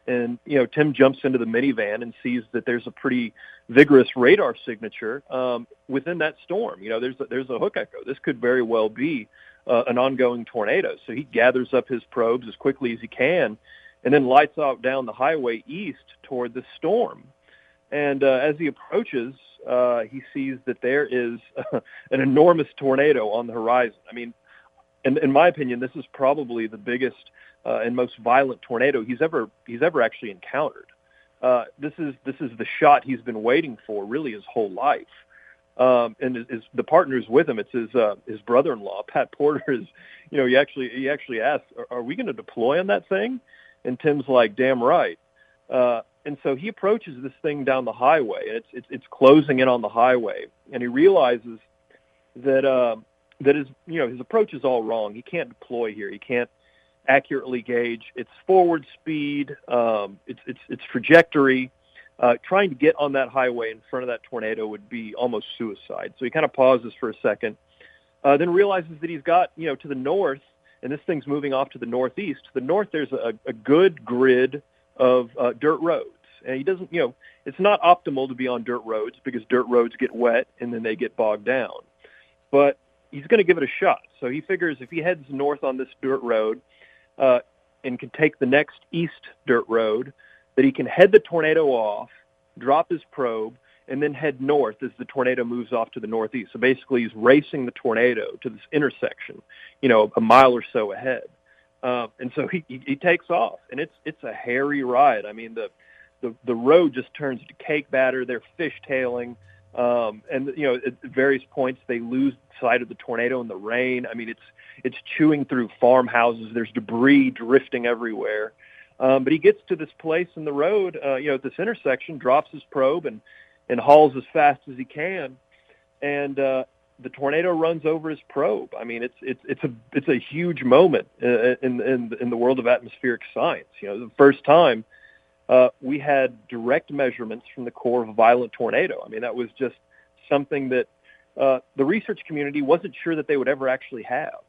And 0.07 0.37
you 0.45 0.57
know, 0.57 0.65
Tim 0.65 0.93
jumps 0.93 1.19
into 1.23 1.37
the 1.37 1.45
minivan 1.45 2.01
and 2.01 2.13
sees 2.21 2.43
that 2.51 2.65
there's 2.65 2.87
a 2.87 2.91
pretty 2.91 3.33
vigorous 3.69 4.09
radar 4.15 4.55
signature 4.65 5.23
um, 5.29 5.67
within 5.87 6.17
that 6.17 6.35
storm. 6.43 6.81
You 6.81 6.89
know, 6.89 6.99
there's 6.99 7.19
a, 7.19 7.25
there's 7.25 7.49
a 7.49 7.59
hook 7.59 7.77
echo. 7.77 7.97
This 8.05 8.19
could 8.19 8.41
very 8.41 8.61
well 8.61 8.89
be 8.89 9.27
uh, 9.67 9.83
an 9.87 9.97
ongoing 9.97 10.45
tornado. 10.45 10.95
So 11.05 11.13
he 11.13 11.23
gathers 11.23 11.73
up 11.73 11.87
his 11.87 12.03
probes 12.05 12.47
as 12.47 12.55
quickly 12.55 12.93
as 12.93 12.99
he 12.99 13.07
can, 13.07 13.57
and 14.03 14.13
then 14.13 14.27
lights 14.27 14.57
off 14.57 14.81
down 14.81 15.05
the 15.05 15.13
highway 15.13 15.63
east 15.67 16.03
toward 16.23 16.53
the 16.53 16.63
storm. 16.77 17.23
And 17.91 18.23
uh, 18.23 18.39
as 18.41 18.57
he 18.57 18.67
approaches, 18.67 19.35
uh, 19.67 20.01
he 20.01 20.23
sees 20.33 20.57
that 20.65 20.81
there 20.81 21.05
is 21.05 21.39
an 22.11 22.21
enormous 22.21 22.67
tornado 22.75 23.29
on 23.29 23.47
the 23.47 23.53
horizon. 23.53 23.99
I 24.09 24.13
mean, 24.13 24.33
in, 25.05 25.17
in 25.17 25.31
my 25.31 25.47
opinion, 25.47 25.79
this 25.79 25.91
is 25.95 26.05
probably 26.13 26.67
the 26.67 26.77
biggest 26.77 27.31
uh, 27.65 27.79
and 27.83 27.95
most 27.95 28.17
violent 28.17 28.61
tornado 28.61 29.03
he's 29.03 29.21
ever 29.21 29.49
he's 29.65 29.81
ever 29.81 30.01
actually 30.01 30.31
encountered. 30.31 30.87
Uh, 31.41 31.65
this 31.77 31.93
is 31.97 32.13
this 32.25 32.35
is 32.39 32.51
the 32.57 32.65
shot 32.79 33.03
he's 33.03 33.21
been 33.21 33.43
waiting 33.43 33.77
for 33.85 34.05
really 34.05 34.31
his 34.31 34.43
whole 34.51 34.71
life. 34.71 35.07
Um, 35.77 36.15
and 36.19 36.35
his, 36.35 36.45
his, 36.49 36.63
the 36.75 36.83
partner 36.83 37.15
who's 37.15 37.27
with 37.27 37.49
him, 37.49 37.57
it's 37.57 37.71
his 37.71 37.93
uh, 37.95 38.15
his 38.27 38.39
brother-in-law, 38.41 39.03
Pat 39.07 39.31
Porter. 39.31 39.63
Is 39.67 39.85
you 40.29 40.37
know 40.37 40.45
he 40.45 40.55
actually 40.55 40.89
he 40.89 41.09
actually 41.09 41.41
asked, 41.41 41.65
"Are, 41.77 41.97
are 41.97 42.03
we 42.03 42.15
going 42.15 42.27
to 42.27 42.33
deploy 42.33 42.79
on 42.79 42.87
that 42.87 43.07
thing?" 43.09 43.39
And 43.83 43.99
Tim's 43.99 44.27
like, 44.27 44.55
"Damn 44.55 44.83
right." 44.83 45.17
Uh, 45.69 46.01
and 46.25 46.37
so 46.43 46.55
he 46.55 46.67
approaches 46.67 47.21
this 47.21 47.33
thing 47.41 47.63
down 47.63 47.85
the 47.85 47.91
highway, 47.91 48.43
and 48.47 48.57
it's 48.57 48.67
it's, 48.71 48.87
it's 48.89 49.05
closing 49.09 49.59
in 49.59 49.67
on 49.67 49.81
the 49.81 49.89
highway, 49.89 50.45
and 50.71 50.81
he 50.81 50.87
realizes 50.87 51.59
that 52.37 52.65
uh, 52.65 52.95
that 53.41 53.55
his 53.55 53.67
you 53.87 53.99
know 53.99 54.07
his 54.07 54.19
approach 54.19 54.53
is 54.53 54.63
all 54.63 54.83
wrong. 54.83 55.13
He 55.13 55.21
can't 55.21 55.49
deploy 55.49 55.93
here. 55.93 56.09
He 56.11 56.19
can't 56.19 56.49
accurately 57.07 57.61
gauge 57.61 58.03
its 58.15 58.29
forward 58.47 58.85
speed, 58.93 59.55
um, 59.67 60.19
its 60.27 60.39
its 60.45 60.59
its 60.69 60.83
trajectory. 60.91 61.71
Uh, 62.23 62.37
trying 62.41 62.69
to 62.69 62.75
get 62.75 62.95
on 62.97 63.11
that 63.11 63.27
highway 63.27 63.69
in 63.69 63.81
front 63.89 64.01
of 64.01 64.07
that 64.07 64.23
tornado 64.23 64.65
would 64.65 64.87
be 64.87 65.13
almost 65.15 65.45
suicide. 65.57 66.13
So 66.17 66.23
he 66.23 66.31
kind 66.31 66.45
of 66.45 66.53
pauses 66.53 66.93
for 66.97 67.09
a 67.09 67.13
second, 67.21 67.57
uh, 68.23 68.37
then 68.37 68.49
realizes 68.49 68.91
that 69.01 69.09
he's 69.09 69.21
got 69.21 69.51
you 69.57 69.67
know 69.67 69.75
to 69.75 69.89
the 69.89 69.95
north, 69.95 70.39
and 70.81 70.89
this 70.89 71.01
thing's 71.05 71.27
moving 71.27 71.53
off 71.53 71.71
to 71.71 71.77
the 71.77 71.85
northeast. 71.85 72.39
To 72.45 72.51
the 72.53 72.65
north, 72.65 72.87
there's 72.93 73.11
a, 73.11 73.33
a 73.45 73.51
good 73.51 74.05
grid 74.05 74.63
of 74.95 75.31
uh, 75.37 75.51
dirt 75.59 75.81
roads, 75.81 76.07
and 76.47 76.55
he 76.55 76.63
doesn't 76.63 76.93
you 76.93 77.01
know 77.01 77.13
it's 77.45 77.59
not 77.59 77.81
optimal 77.81 78.29
to 78.29 78.35
be 78.35 78.47
on 78.47 78.63
dirt 78.63 78.83
roads 78.85 79.17
because 79.25 79.41
dirt 79.49 79.67
roads 79.67 79.93
get 79.97 80.15
wet 80.15 80.47
and 80.61 80.73
then 80.73 80.81
they 80.81 80.95
get 80.95 81.17
bogged 81.17 81.43
down. 81.43 81.81
But 82.51 82.77
he's 83.11 83.27
going 83.27 83.39
to 83.39 83.43
give 83.43 83.57
it 83.57 83.63
a 83.63 83.73
shot. 83.81 83.99
So 84.21 84.29
he 84.29 84.39
figures 84.39 84.77
if 84.79 84.89
he 84.89 84.99
heads 84.99 85.25
north 85.27 85.65
on 85.65 85.75
this 85.75 85.89
dirt 86.01 86.23
road 86.23 86.61
uh, 87.17 87.39
and 87.83 87.99
can 87.99 88.11
take 88.11 88.39
the 88.39 88.45
next 88.45 88.79
east 88.93 89.11
dirt 89.45 89.65
road, 89.67 90.13
that 90.55 90.65
he 90.65 90.71
can 90.71 90.85
head 90.85 91.11
the 91.11 91.19
tornado 91.19 91.67
off 91.67 92.09
drop 92.57 92.89
his 92.89 93.01
probe, 93.11 93.55
and 93.87 94.01
then 94.01 94.13
head 94.13 94.41
north 94.41 94.81
as 94.81 94.91
the 94.97 95.05
tornado 95.05 95.43
moves 95.43 95.73
off 95.73 95.91
to 95.91 95.99
the 95.99 96.07
northeast. 96.07 96.51
So 96.53 96.59
basically, 96.59 97.01
he's 97.03 97.15
racing 97.15 97.65
the 97.65 97.71
tornado 97.71 98.37
to 98.41 98.49
this 98.49 98.61
intersection, 98.71 99.41
you 99.81 99.89
know, 99.89 100.11
a 100.15 100.21
mile 100.21 100.53
or 100.53 100.63
so 100.71 100.93
ahead. 100.93 101.23
Um, 101.81 102.09
and 102.19 102.31
so 102.33 102.47
he, 102.47 102.63
he 102.67 102.81
he 102.85 102.95
takes 102.95 103.29
off, 103.29 103.59
and 103.69 103.79
it's 103.79 103.93
it's 104.05 104.23
a 104.23 104.31
hairy 104.31 104.83
ride. 104.83 105.25
I 105.25 105.33
mean, 105.33 105.53
the 105.53 105.69
the 106.21 106.33
the 106.45 106.55
road 106.55 106.93
just 106.93 107.13
turns 107.13 107.41
to 107.47 107.53
cake 107.55 107.91
batter. 107.91 108.23
They're 108.25 108.41
fishtailing, 108.57 109.35
um, 109.75 110.23
and 110.31 110.53
you 110.55 110.63
know, 110.63 110.75
at 110.75 111.01
various 111.03 111.43
points 111.51 111.81
they 111.87 111.99
lose 111.99 112.35
sight 112.61 112.81
of 112.81 112.87
the 112.87 112.95
tornado 112.95 113.41
in 113.41 113.49
the 113.49 113.57
rain. 113.57 114.07
I 114.09 114.13
mean, 114.13 114.29
it's 114.29 114.39
it's 114.85 114.95
chewing 115.17 115.43
through 115.43 115.69
farmhouses. 115.81 116.51
There's 116.53 116.71
debris 116.71 117.31
drifting 117.31 117.85
everywhere. 117.85 118.53
Um, 119.03 119.25
but 119.25 119.33
he 119.33 119.39
gets 119.39 119.59
to 119.67 119.75
this 119.75 119.89
place 119.99 120.29
in 120.37 120.45
the 120.45 120.53
road, 120.53 120.97
uh, 121.03 121.15
you 121.15 121.27
know, 121.27 121.35
at 121.35 121.43
this 121.43 121.59
intersection, 121.59 122.17
drops 122.17 122.49
his 122.51 122.63
probe 122.71 123.05
and 123.05 123.19
and 123.67 123.79
hauls 123.79 124.13
as 124.15 124.23
fast 124.31 124.61
as 124.71 124.77
he 124.77 124.85
can, 124.85 125.37
and 126.01 126.39
uh, 126.39 126.63
the 126.99 127.09
tornado 127.09 127.51
runs 127.51 127.85
over 127.85 128.09
his 128.09 128.19
probe. 128.29 128.73
I 128.79 128.85
mean, 128.85 129.03
it's 129.03 129.15
it's 129.21 129.41
it's 129.43 129.63
a 129.65 129.71
it's 129.91 130.07
a 130.07 130.17
huge 130.17 130.63
moment 130.63 131.09
uh, 131.21 131.55
in 131.61 131.81
in 131.81 132.13
in 132.21 132.29
the 132.29 132.37
world 132.37 132.59
of 132.59 132.67
atmospheric 132.67 133.21
science. 133.33 133.67
You 133.81 133.89
know, 133.89 133.99
the 133.99 134.11
first 134.17 134.45
time 134.45 134.85
uh, 135.49 135.69
we 135.81 135.99
had 135.99 136.47
direct 136.47 136.89
measurements 136.89 137.45
from 137.53 137.65
the 137.65 137.71
core 137.71 138.03
of 138.03 138.09
a 138.09 138.13
violent 138.13 138.53
tornado. 138.53 139.03
I 139.05 139.09
mean, 139.09 139.21
that 139.21 139.35
was 139.35 139.49
just 139.59 139.75
something 140.29 140.69
that 140.69 140.87
uh, 141.37 141.59
the 141.75 141.83
research 141.83 142.21
community 142.25 142.61
wasn't 142.61 142.95
sure 143.03 143.17
that 143.17 143.27
they 143.27 143.35
would 143.35 143.49
ever 143.49 143.67
actually 143.67 144.03
have. 144.03 144.39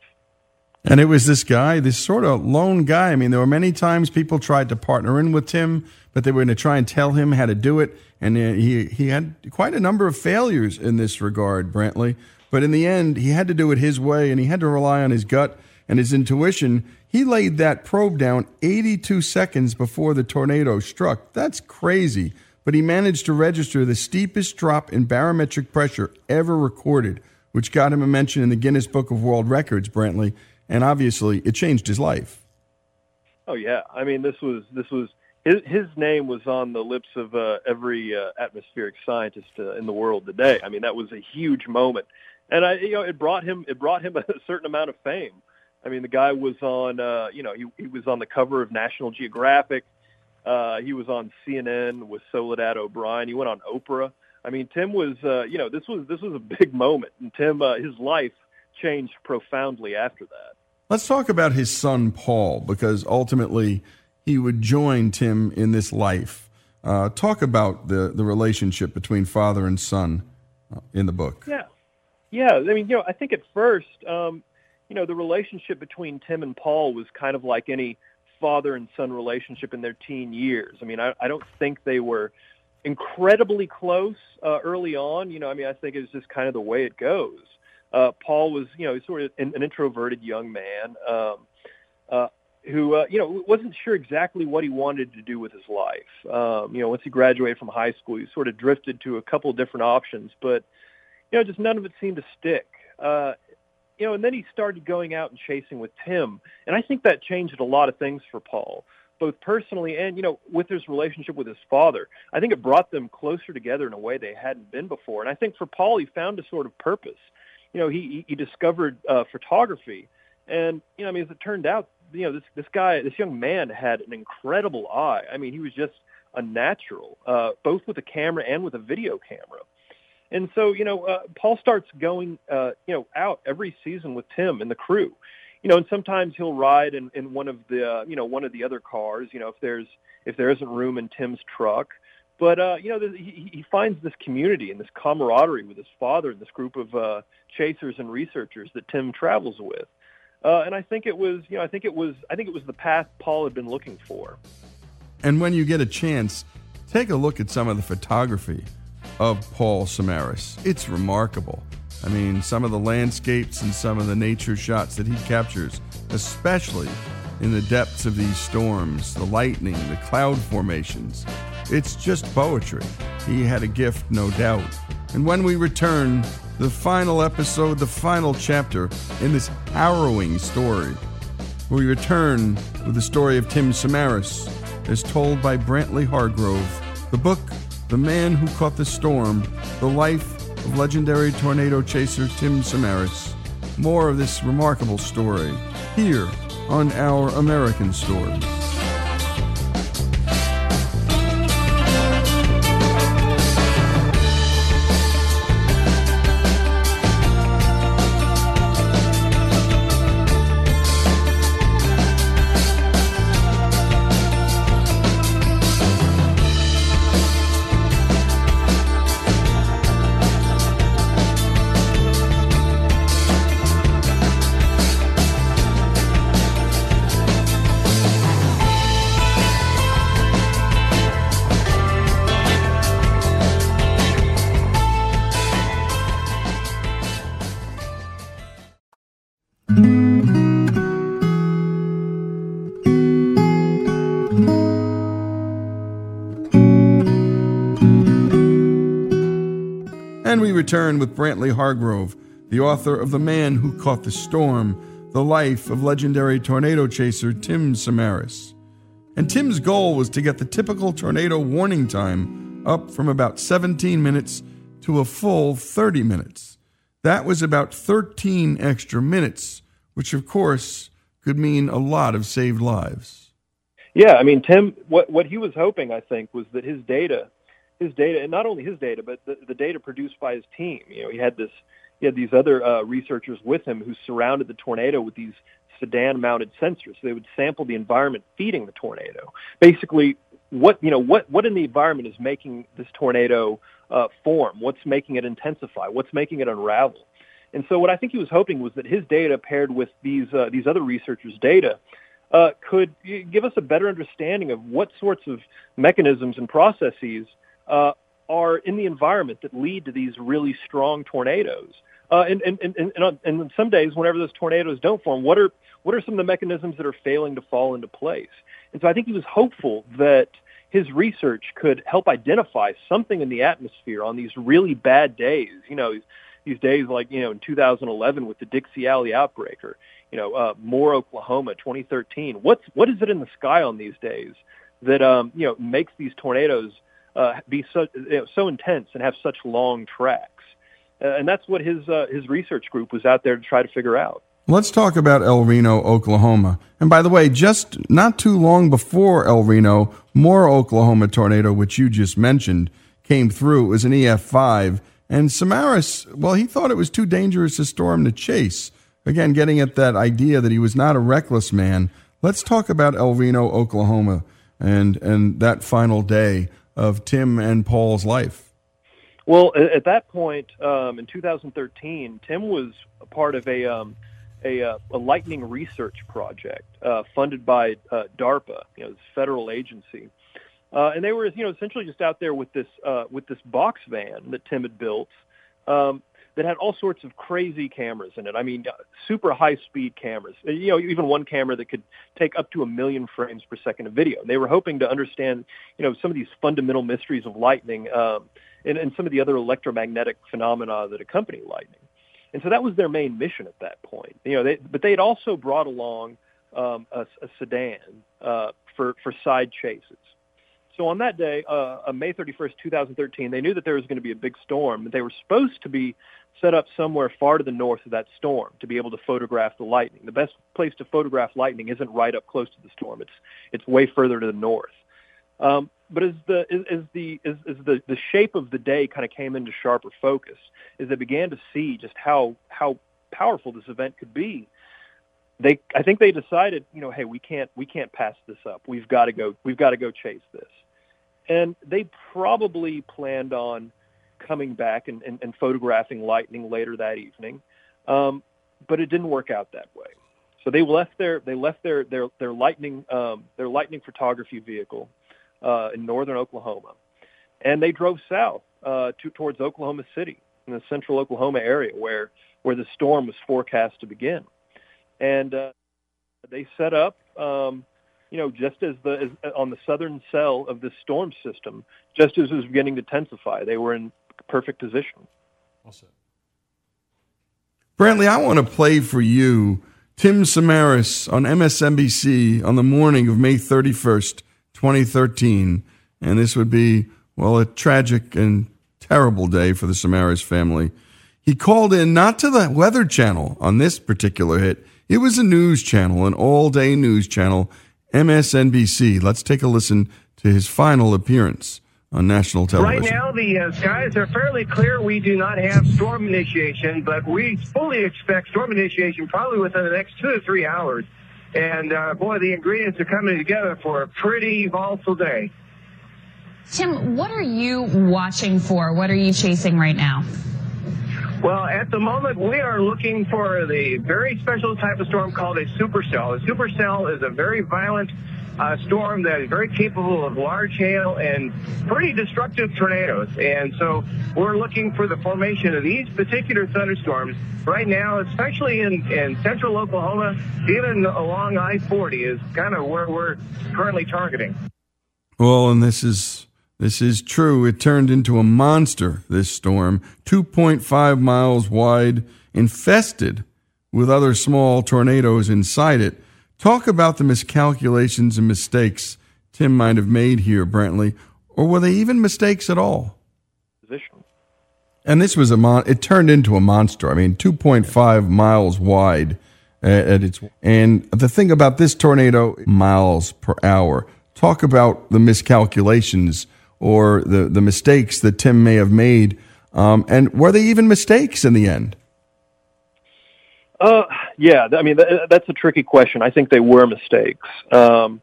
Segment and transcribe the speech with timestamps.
[0.85, 3.13] And it was this guy, this sort of lone guy.
[3.13, 6.31] I mean, there were many times people tried to partner in with Tim, but they
[6.31, 7.97] were going to try and tell him how to do it.
[8.21, 12.17] And uh, he, he had quite a number of failures in this regard, Brantley.
[12.51, 14.69] But in the end, he had to do it his way and he had to
[14.69, 15.59] rely on his gut
[15.89, 16.85] and his intuition.
[17.09, 21.33] He laid that probe down 82 seconds before the tornado struck.
[21.33, 22.35] That's crazy.
[22.63, 27.23] But he managed to register the steepest drop in barometric pressure ever recorded,
[27.53, 30.35] which got him a mention in the Guinness Book of World Records, Brantley
[30.69, 32.43] and obviously it changed his life.
[33.47, 35.09] Oh yeah, I mean this was this was
[35.45, 39.87] his his name was on the lips of uh, every uh, atmospheric scientist uh, in
[39.87, 40.61] the world today.
[40.63, 42.07] I mean that was a huge moment,
[42.51, 45.43] and I you know it brought him it brought him a certain amount of fame.
[45.85, 48.63] I mean the guy was on uh, you know he he was on the cover
[48.63, 49.85] of National Geographic.
[50.47, 53.29] Uh, he was on CNN with Soledad O'Brien.
[53.29, 54.13] He went on Oprah.
[54.45, 57.33] I mean Tim was uh, you know this was this was a big moment, and
[57.35, 58.33] Tim uh, his life
[58.81, 60.57] changed profoundly after that.
[60.91, 63.83] Let's talk about his son, Paul, because ultimately
[64.25, 66.51] he would join Tim in this life.
[66.83, 70.23] Uh, talk about the, the relationship between father and son
[70.75, 71.45] uh, in the book.
[71.49, 71.63] Yeah.
[72.31, 72.53] Yeah.
[72.53, 74.43] I mean, you know, I think at first, um,
[74.89, 77.97] you know, the relationship between Tim and Paul was kind of like any
[78.41, 80.77] father and son relationship in their teen years.
[80.83, 82.33] I mean, I, I don't think they were
[82.85, 85.31] incredibly close uh, early on.
[85.31, 87.39] You know, I mean, I think it was just kind of the way it goes.
[87.95, 91.37] Uh, Paul was, you know, sort of an, an introverted young man um,
[92.11, 92.27] uh,
[92.69, 96.33] who, uh, you know, wasn't sure exactly what he wanted to do with his life.
[96.33, 99.23] Um, you know, once he graduated from high school, he sort of drifted to a
[99.23, 100.65] couple of different options, but,
[101.31, 102.67] you know, just none of it seemed to stick.
[102.99, 103.35] Uh,
[103.99, 107.05] you know, and then he started going out and chasing with Tim, and I think
[107.05, 108.85] that changed a lot of things for Paul
[109.21, 112.91] both personally and you know with his relationship with his father i think it brought
[112.91, 115.99] them closer together in a way they hadn't been before and i think for paul
[115.99, 117.13] he found a sort of purpose
[117.75, 120.09] you know, he he discovered uh, photography,
[120.49, 123.19] and you know, I mean, as it turned out, you know, this this guy, this
[123.19, 125.23] young man had an incredible eye.
[125.31, 125.93] I mean, he was just
[126.35, 129.61] a natural, uh, both with a camera and with a video camera.
[130.31, 134.25] And so, you know, uh, Paul starts going, uh, you know, out every season with
[134.35, 135.13] Tim and the crew.
[135.63, 138.45] You know, and sometimes he'll ride in, in one of the, uh, you know, one
[138.45, 139.29] of the other cars.
[139.33, 139.87] You know, if there's
[140.27, 141.89] if there isn't room in Tim's truck,
[142.39, 146.31] but uh, you know, he, he finds this community and this camaraderie with his father
[146.31, 147.23] and this group of uh,
[147.57, 149.87] chasers and researchers that Tim travels with.
[150.45, 152.55] Uh, and I think it was, you know, I think it was, I think it
[152.55, 154.37] was the path Paul had been looking for.
[155.23, 156.45] And when you get a chance,
[156.91, 158.63] take a look at some of the photography
[159.19, 160.65] of Paul Samaras.
[160.67, 161.63] It's remarkable.
[162.05, 165.81] I mean, some of the landscapes and some of the nature shots that he captures,
[166.11, 166.89] especially
[167.41, 171.25] in the depths of these storms, the lightning, the cloud formations.
[171.71, 172.83] It's just poetry.
[173.27, 174.79] He had a gift, no doubt.
[175.15, 176.23] And when we return,
[176.59, 178.89] the final episode, the final chapter
[179.21, 180.95] in this harrowing story,
[181.71, 182.55] we return
[182.85, 184.49] with the story of Tim Samaras,
[184.89, 187.09] as told by Brantley Hargrove.
[187.11, 187.41] The book,
[187.89, 189.43] The Man Who Caught the Storm,
[189.81, 193.35] The Life of legendary tornado chaser Tim Samaras.
[193.79, 195.53] More of this remarkable story
[195.97, 196.29] here
[196.69, 198.54] on Our American Stories.
[250.65, 252.17] Return with Brantley Hargrove,
[252.49, 257.35] the author of The Man Who Caught the Storm, the life of legendary tornado chaser
[257.35, 258.55] Tim Samaras.
[259.15, 264.03] And Tim's goal was to get the typical tornado warning time up from about 17
[264.03, 264.43] minutes
[264.81, 266.57] to a full 30 minutes.
[267.03, 269.61] That was about 13 extra minutes,
[269.93, 270.89] which of course
[271.21, 273.33] could mean a lot of saved lives.
[273.93, 277.29] Yeah, I mean, Tim, what what he was hoping, I think, was that his data,
[277.85, 280.81] his data, and not only his data, but the, the data produced by his team.
[280.89, 281.51] You know, he had this,
[282.01, 285.35] he had these other uh, researchers with him who surrounded the tornado with these
[285.81, 286.95] sedan-mounted sensors.
[286.95, 289.33] So they would sample the environment feeding the tornado.
[289.61, 290.17] Basically,
[290.51, 294.61] what you know, what what in the environment is making this tornado uh, form?
[294.61, 295.89] What's making it intensify?
[295.89, 297.07] What's making it unravel?
[297.53, 300.27] And so, what I think he was hoping was that his data paired with these
[300.33, 301.79] uh, these other researchers' data
[302.33, 302.95] uh, could
[303.31, 305.41] give us a better understanding of what sorts of
[305.77, 307.27] mechanisms and processes
[307.67, 307.93] uh,
[308.29, 311.73] are in the environment that lead to these really strong tornadoes.
[312.11, 315.51] Uh, and, and, and, and, and some days, whenever those tornadoes don't form, what are
[315.83, 318.29] what are some of the mechanisms that are failing to fall into place?
[318.73, 320.29] And so I think he was hopeful that
[320.71, 325.53] his research could help identify something in the atmosphere on these really bad days.
[325.69, 325.95] You know,
[326.45, 329.77] these days like you know in 2011 with the Dixie Alley outbreak, or
[330.11, 332.37] you know uh, Moore, Oklahoma, 2013.
[332.37, 334.33] What's what is it in the sky on these days
[334.83, 336.73] that um, you know makes these tornadoes
[337.17, 340.31] uh, be so you know, so intense and have such long tracks?
[341.03, 343.69] Uh, and that's what his uh, his research group was out there to try to
[343.69, 344.23] figure out.
[344.47, 346.59] Let's talk about El Reno, Oklahoma.
[346.79, 351.79] And by the way, just not too long before El Reno, Moore Oklahoma tornado, which
[351.79, 352.71] you just mentioned,
[353.05, 353.67] came through.
[353.67, 354.81] It was an EF5.
[355.09, 358.71] And Samaras, well, he thought it was too dangerous a storm to chase.
[359.07, 361.91] Again, getting at that idea that he was not a reckless man.
[362.21, 364.25] Let's talk about El Reno, Oklahoma,
[364.61, 368.53] and and that final day of Tim and Paul's life.
[369.27, 373.97] Well, at that point um, in 2013, Tim was a part of a um,
[374.45, 379.51] a, uh, a lightning research project uh, funded by uh, DARPA, you know, this federal
[379.51, 380.11] agency.
[380.73, 383.39] Uh, and they were, you know, essentially just out there with this uh, with this
[383.45, 385.09] box van that Tim had built
[385.67, 386.03] um,
[386.37, 388.35] that had all sorts of crazy cameras in it.
[388.37, 388.73] I mean, uh,
[389.07, 390.35] super high speed cameras.
[390.45, 391.83] You know, even one camera that could
[392.19, 394.21] take up to a million frames per second of video.
[394.21, 395.45] And they were hoping to understand,
[395.79, 398.25] you know, some of these fundamental mysteries of lightning um,
[398.65, 401.81] and, and some of the other electromagnetic phenomena that accompany lightning.
[402.33, 404.21] And so that was their main mission at that point.
[404.25, 406.17] You know, they, but they had also brought along
[406.57, 407.79] um, a, a sedan
[408.21, 409.99] uh, for for side chases.
[410.77, 414.03] So on that day, uh, May 31st, 2013, they knew that there was going to
[414.03, 414.89] be a big storm.
[414.93, 415.95] They were supposed to be
[416.41, 419.57] set up somewhere far to the north of that storm to be able to photograph
[419.59, 420.03] the lightning.
[420.05, 423.01] The best place to photograph lightning isn't right up close to the storm.
[423.03, 423.11] It's
[423.53, 424.73] it's way further to the north.
[425.41, 429.05] Um, but as the as, the as, as the the shape of the day kind
[429.05, 430.39] of came into sharper focus,
[430.79, 432.79] as they began to see just how how
[433.11, 434.49] powerful this event could be,
[435.41, 438.63] they I think they decided, you know, hey, we can't we can't pass this up.
[438.67, 440.49] We've got to go we've got to go chase this.
[441.29, 443.73] And they probably planned on
[444.19, 447.43] coming back and, and, and photographing lightning later that evening,
[447.89, 448.23] um,
[448.69, 449.87] but it didn't work out that way.
[450.45, 454.91] So they left their they left their their their lightning um, their lightning photography vehicle
[455.43, 456.73] uh, in northern Oklahoma,
[457.41, 462.11] and they drove south uh, to, towards Oklahoma City in the central Oklahoma area where
[462.43, 464.25] where the storm was forecast to begin,
[465.01, 465.53] and uh,
[466.31, 466.99] they set up.
[467.19, 467.65] Um,
[468.11, 471.65] you know, just as the as, on the southern cell of this storm system,
[471.99, 473.91] just as it was beginning to intensify, they were in
[474.29, 475.07] perfect position.
[475.67, 475.89] Awesome.
[477.79, 479.63] Brantley, I want to play for you
[479.97, 484.23] Tim Samaras on MSNBC on the morning of May 31st,
[484.53, 485.65] 2013.
[486.01, 486.87] And this would be,
[487.17, 488.49] well, a tragic and
[488.81, 490.71] terrible day for the Samaras family.
[491.21, 495.25] He called in not to the Weather Channel on this particular hit, it was a
[495.25, 497.51] news channel, an all day news channel,
[497.95, 499.03] MSNBC.
[499.03, 501.61] Let's take a listen to his final appearance
[501.95, 502.83] on national television.
[502.83, 504.83] Right now, the uh, skies are fairly clear.
[504.83, 509.71] We do not have storm initiation, but we fully expect storm initiation probably within the
[509.71, 510.85] next two to three hours.
[511.35, 515.31] And uh, boy, the ingredients are coming together for a pretty volatile day.
[516.51, 518.75] Tim, what are you watching for?
[518.75, 520.05] What are you chasing right now?
[521.23, 525.39] Well, at the moment, we are looking for the very special type of storm called
[525.39, 526.21] a supercell.
[526.21, 527.91] A supercell is a very violent
[528.39, 531.33] uh, storm that is very capable of large hail and
[531.67, 533.09] pretty destructive tornadoes.
[533.19, 533.85] And so
[534.17, 539.57] we're looking for the formation of these particular thunderstorms right now, especially in, in central
[539.57, 540.17] Oklahoma,
[540.49, 543.17] even along I-40 is kind of where we're
[543.55, 544.35] currently targeting.
[545.19, 546.27] Well, and this is
[546.59, 547.45] This is true.
[547.45, 553.25] It turned into a monster, this storm, 2.5 miles wide, infested
[553.73, 556.01] with other small tornadoes inside it.
[556.39, 558.99] Talk about the miscalculations and mistakes
[559.33, 560.95] Tim might have made here, Brantley,
[561.29, 562.97] or were they even mistakes at all?
[563.61, 564.05] Position.
[564.85, 566.91] And this was a mon- it turned into a monster.
[566.91, 569.19] I mean, 2.5 miles wide
[569.63, 573.87] at, at its and the thing about this tornado miles per hour.
[574.15, 576.27] Talk about the miscalculations
[576.61, 579.19] or the the mistakes that Tim may have made.
[579.53, 581.77] Um, and were they even mistakes in the end?
[583.61, 583.85] Uh,
[584.17, 586.03] yeah, I mean th- that's a tricky question.
[586.03, 587.29] I think they were mistakes.
[587.53, 588.03] Um,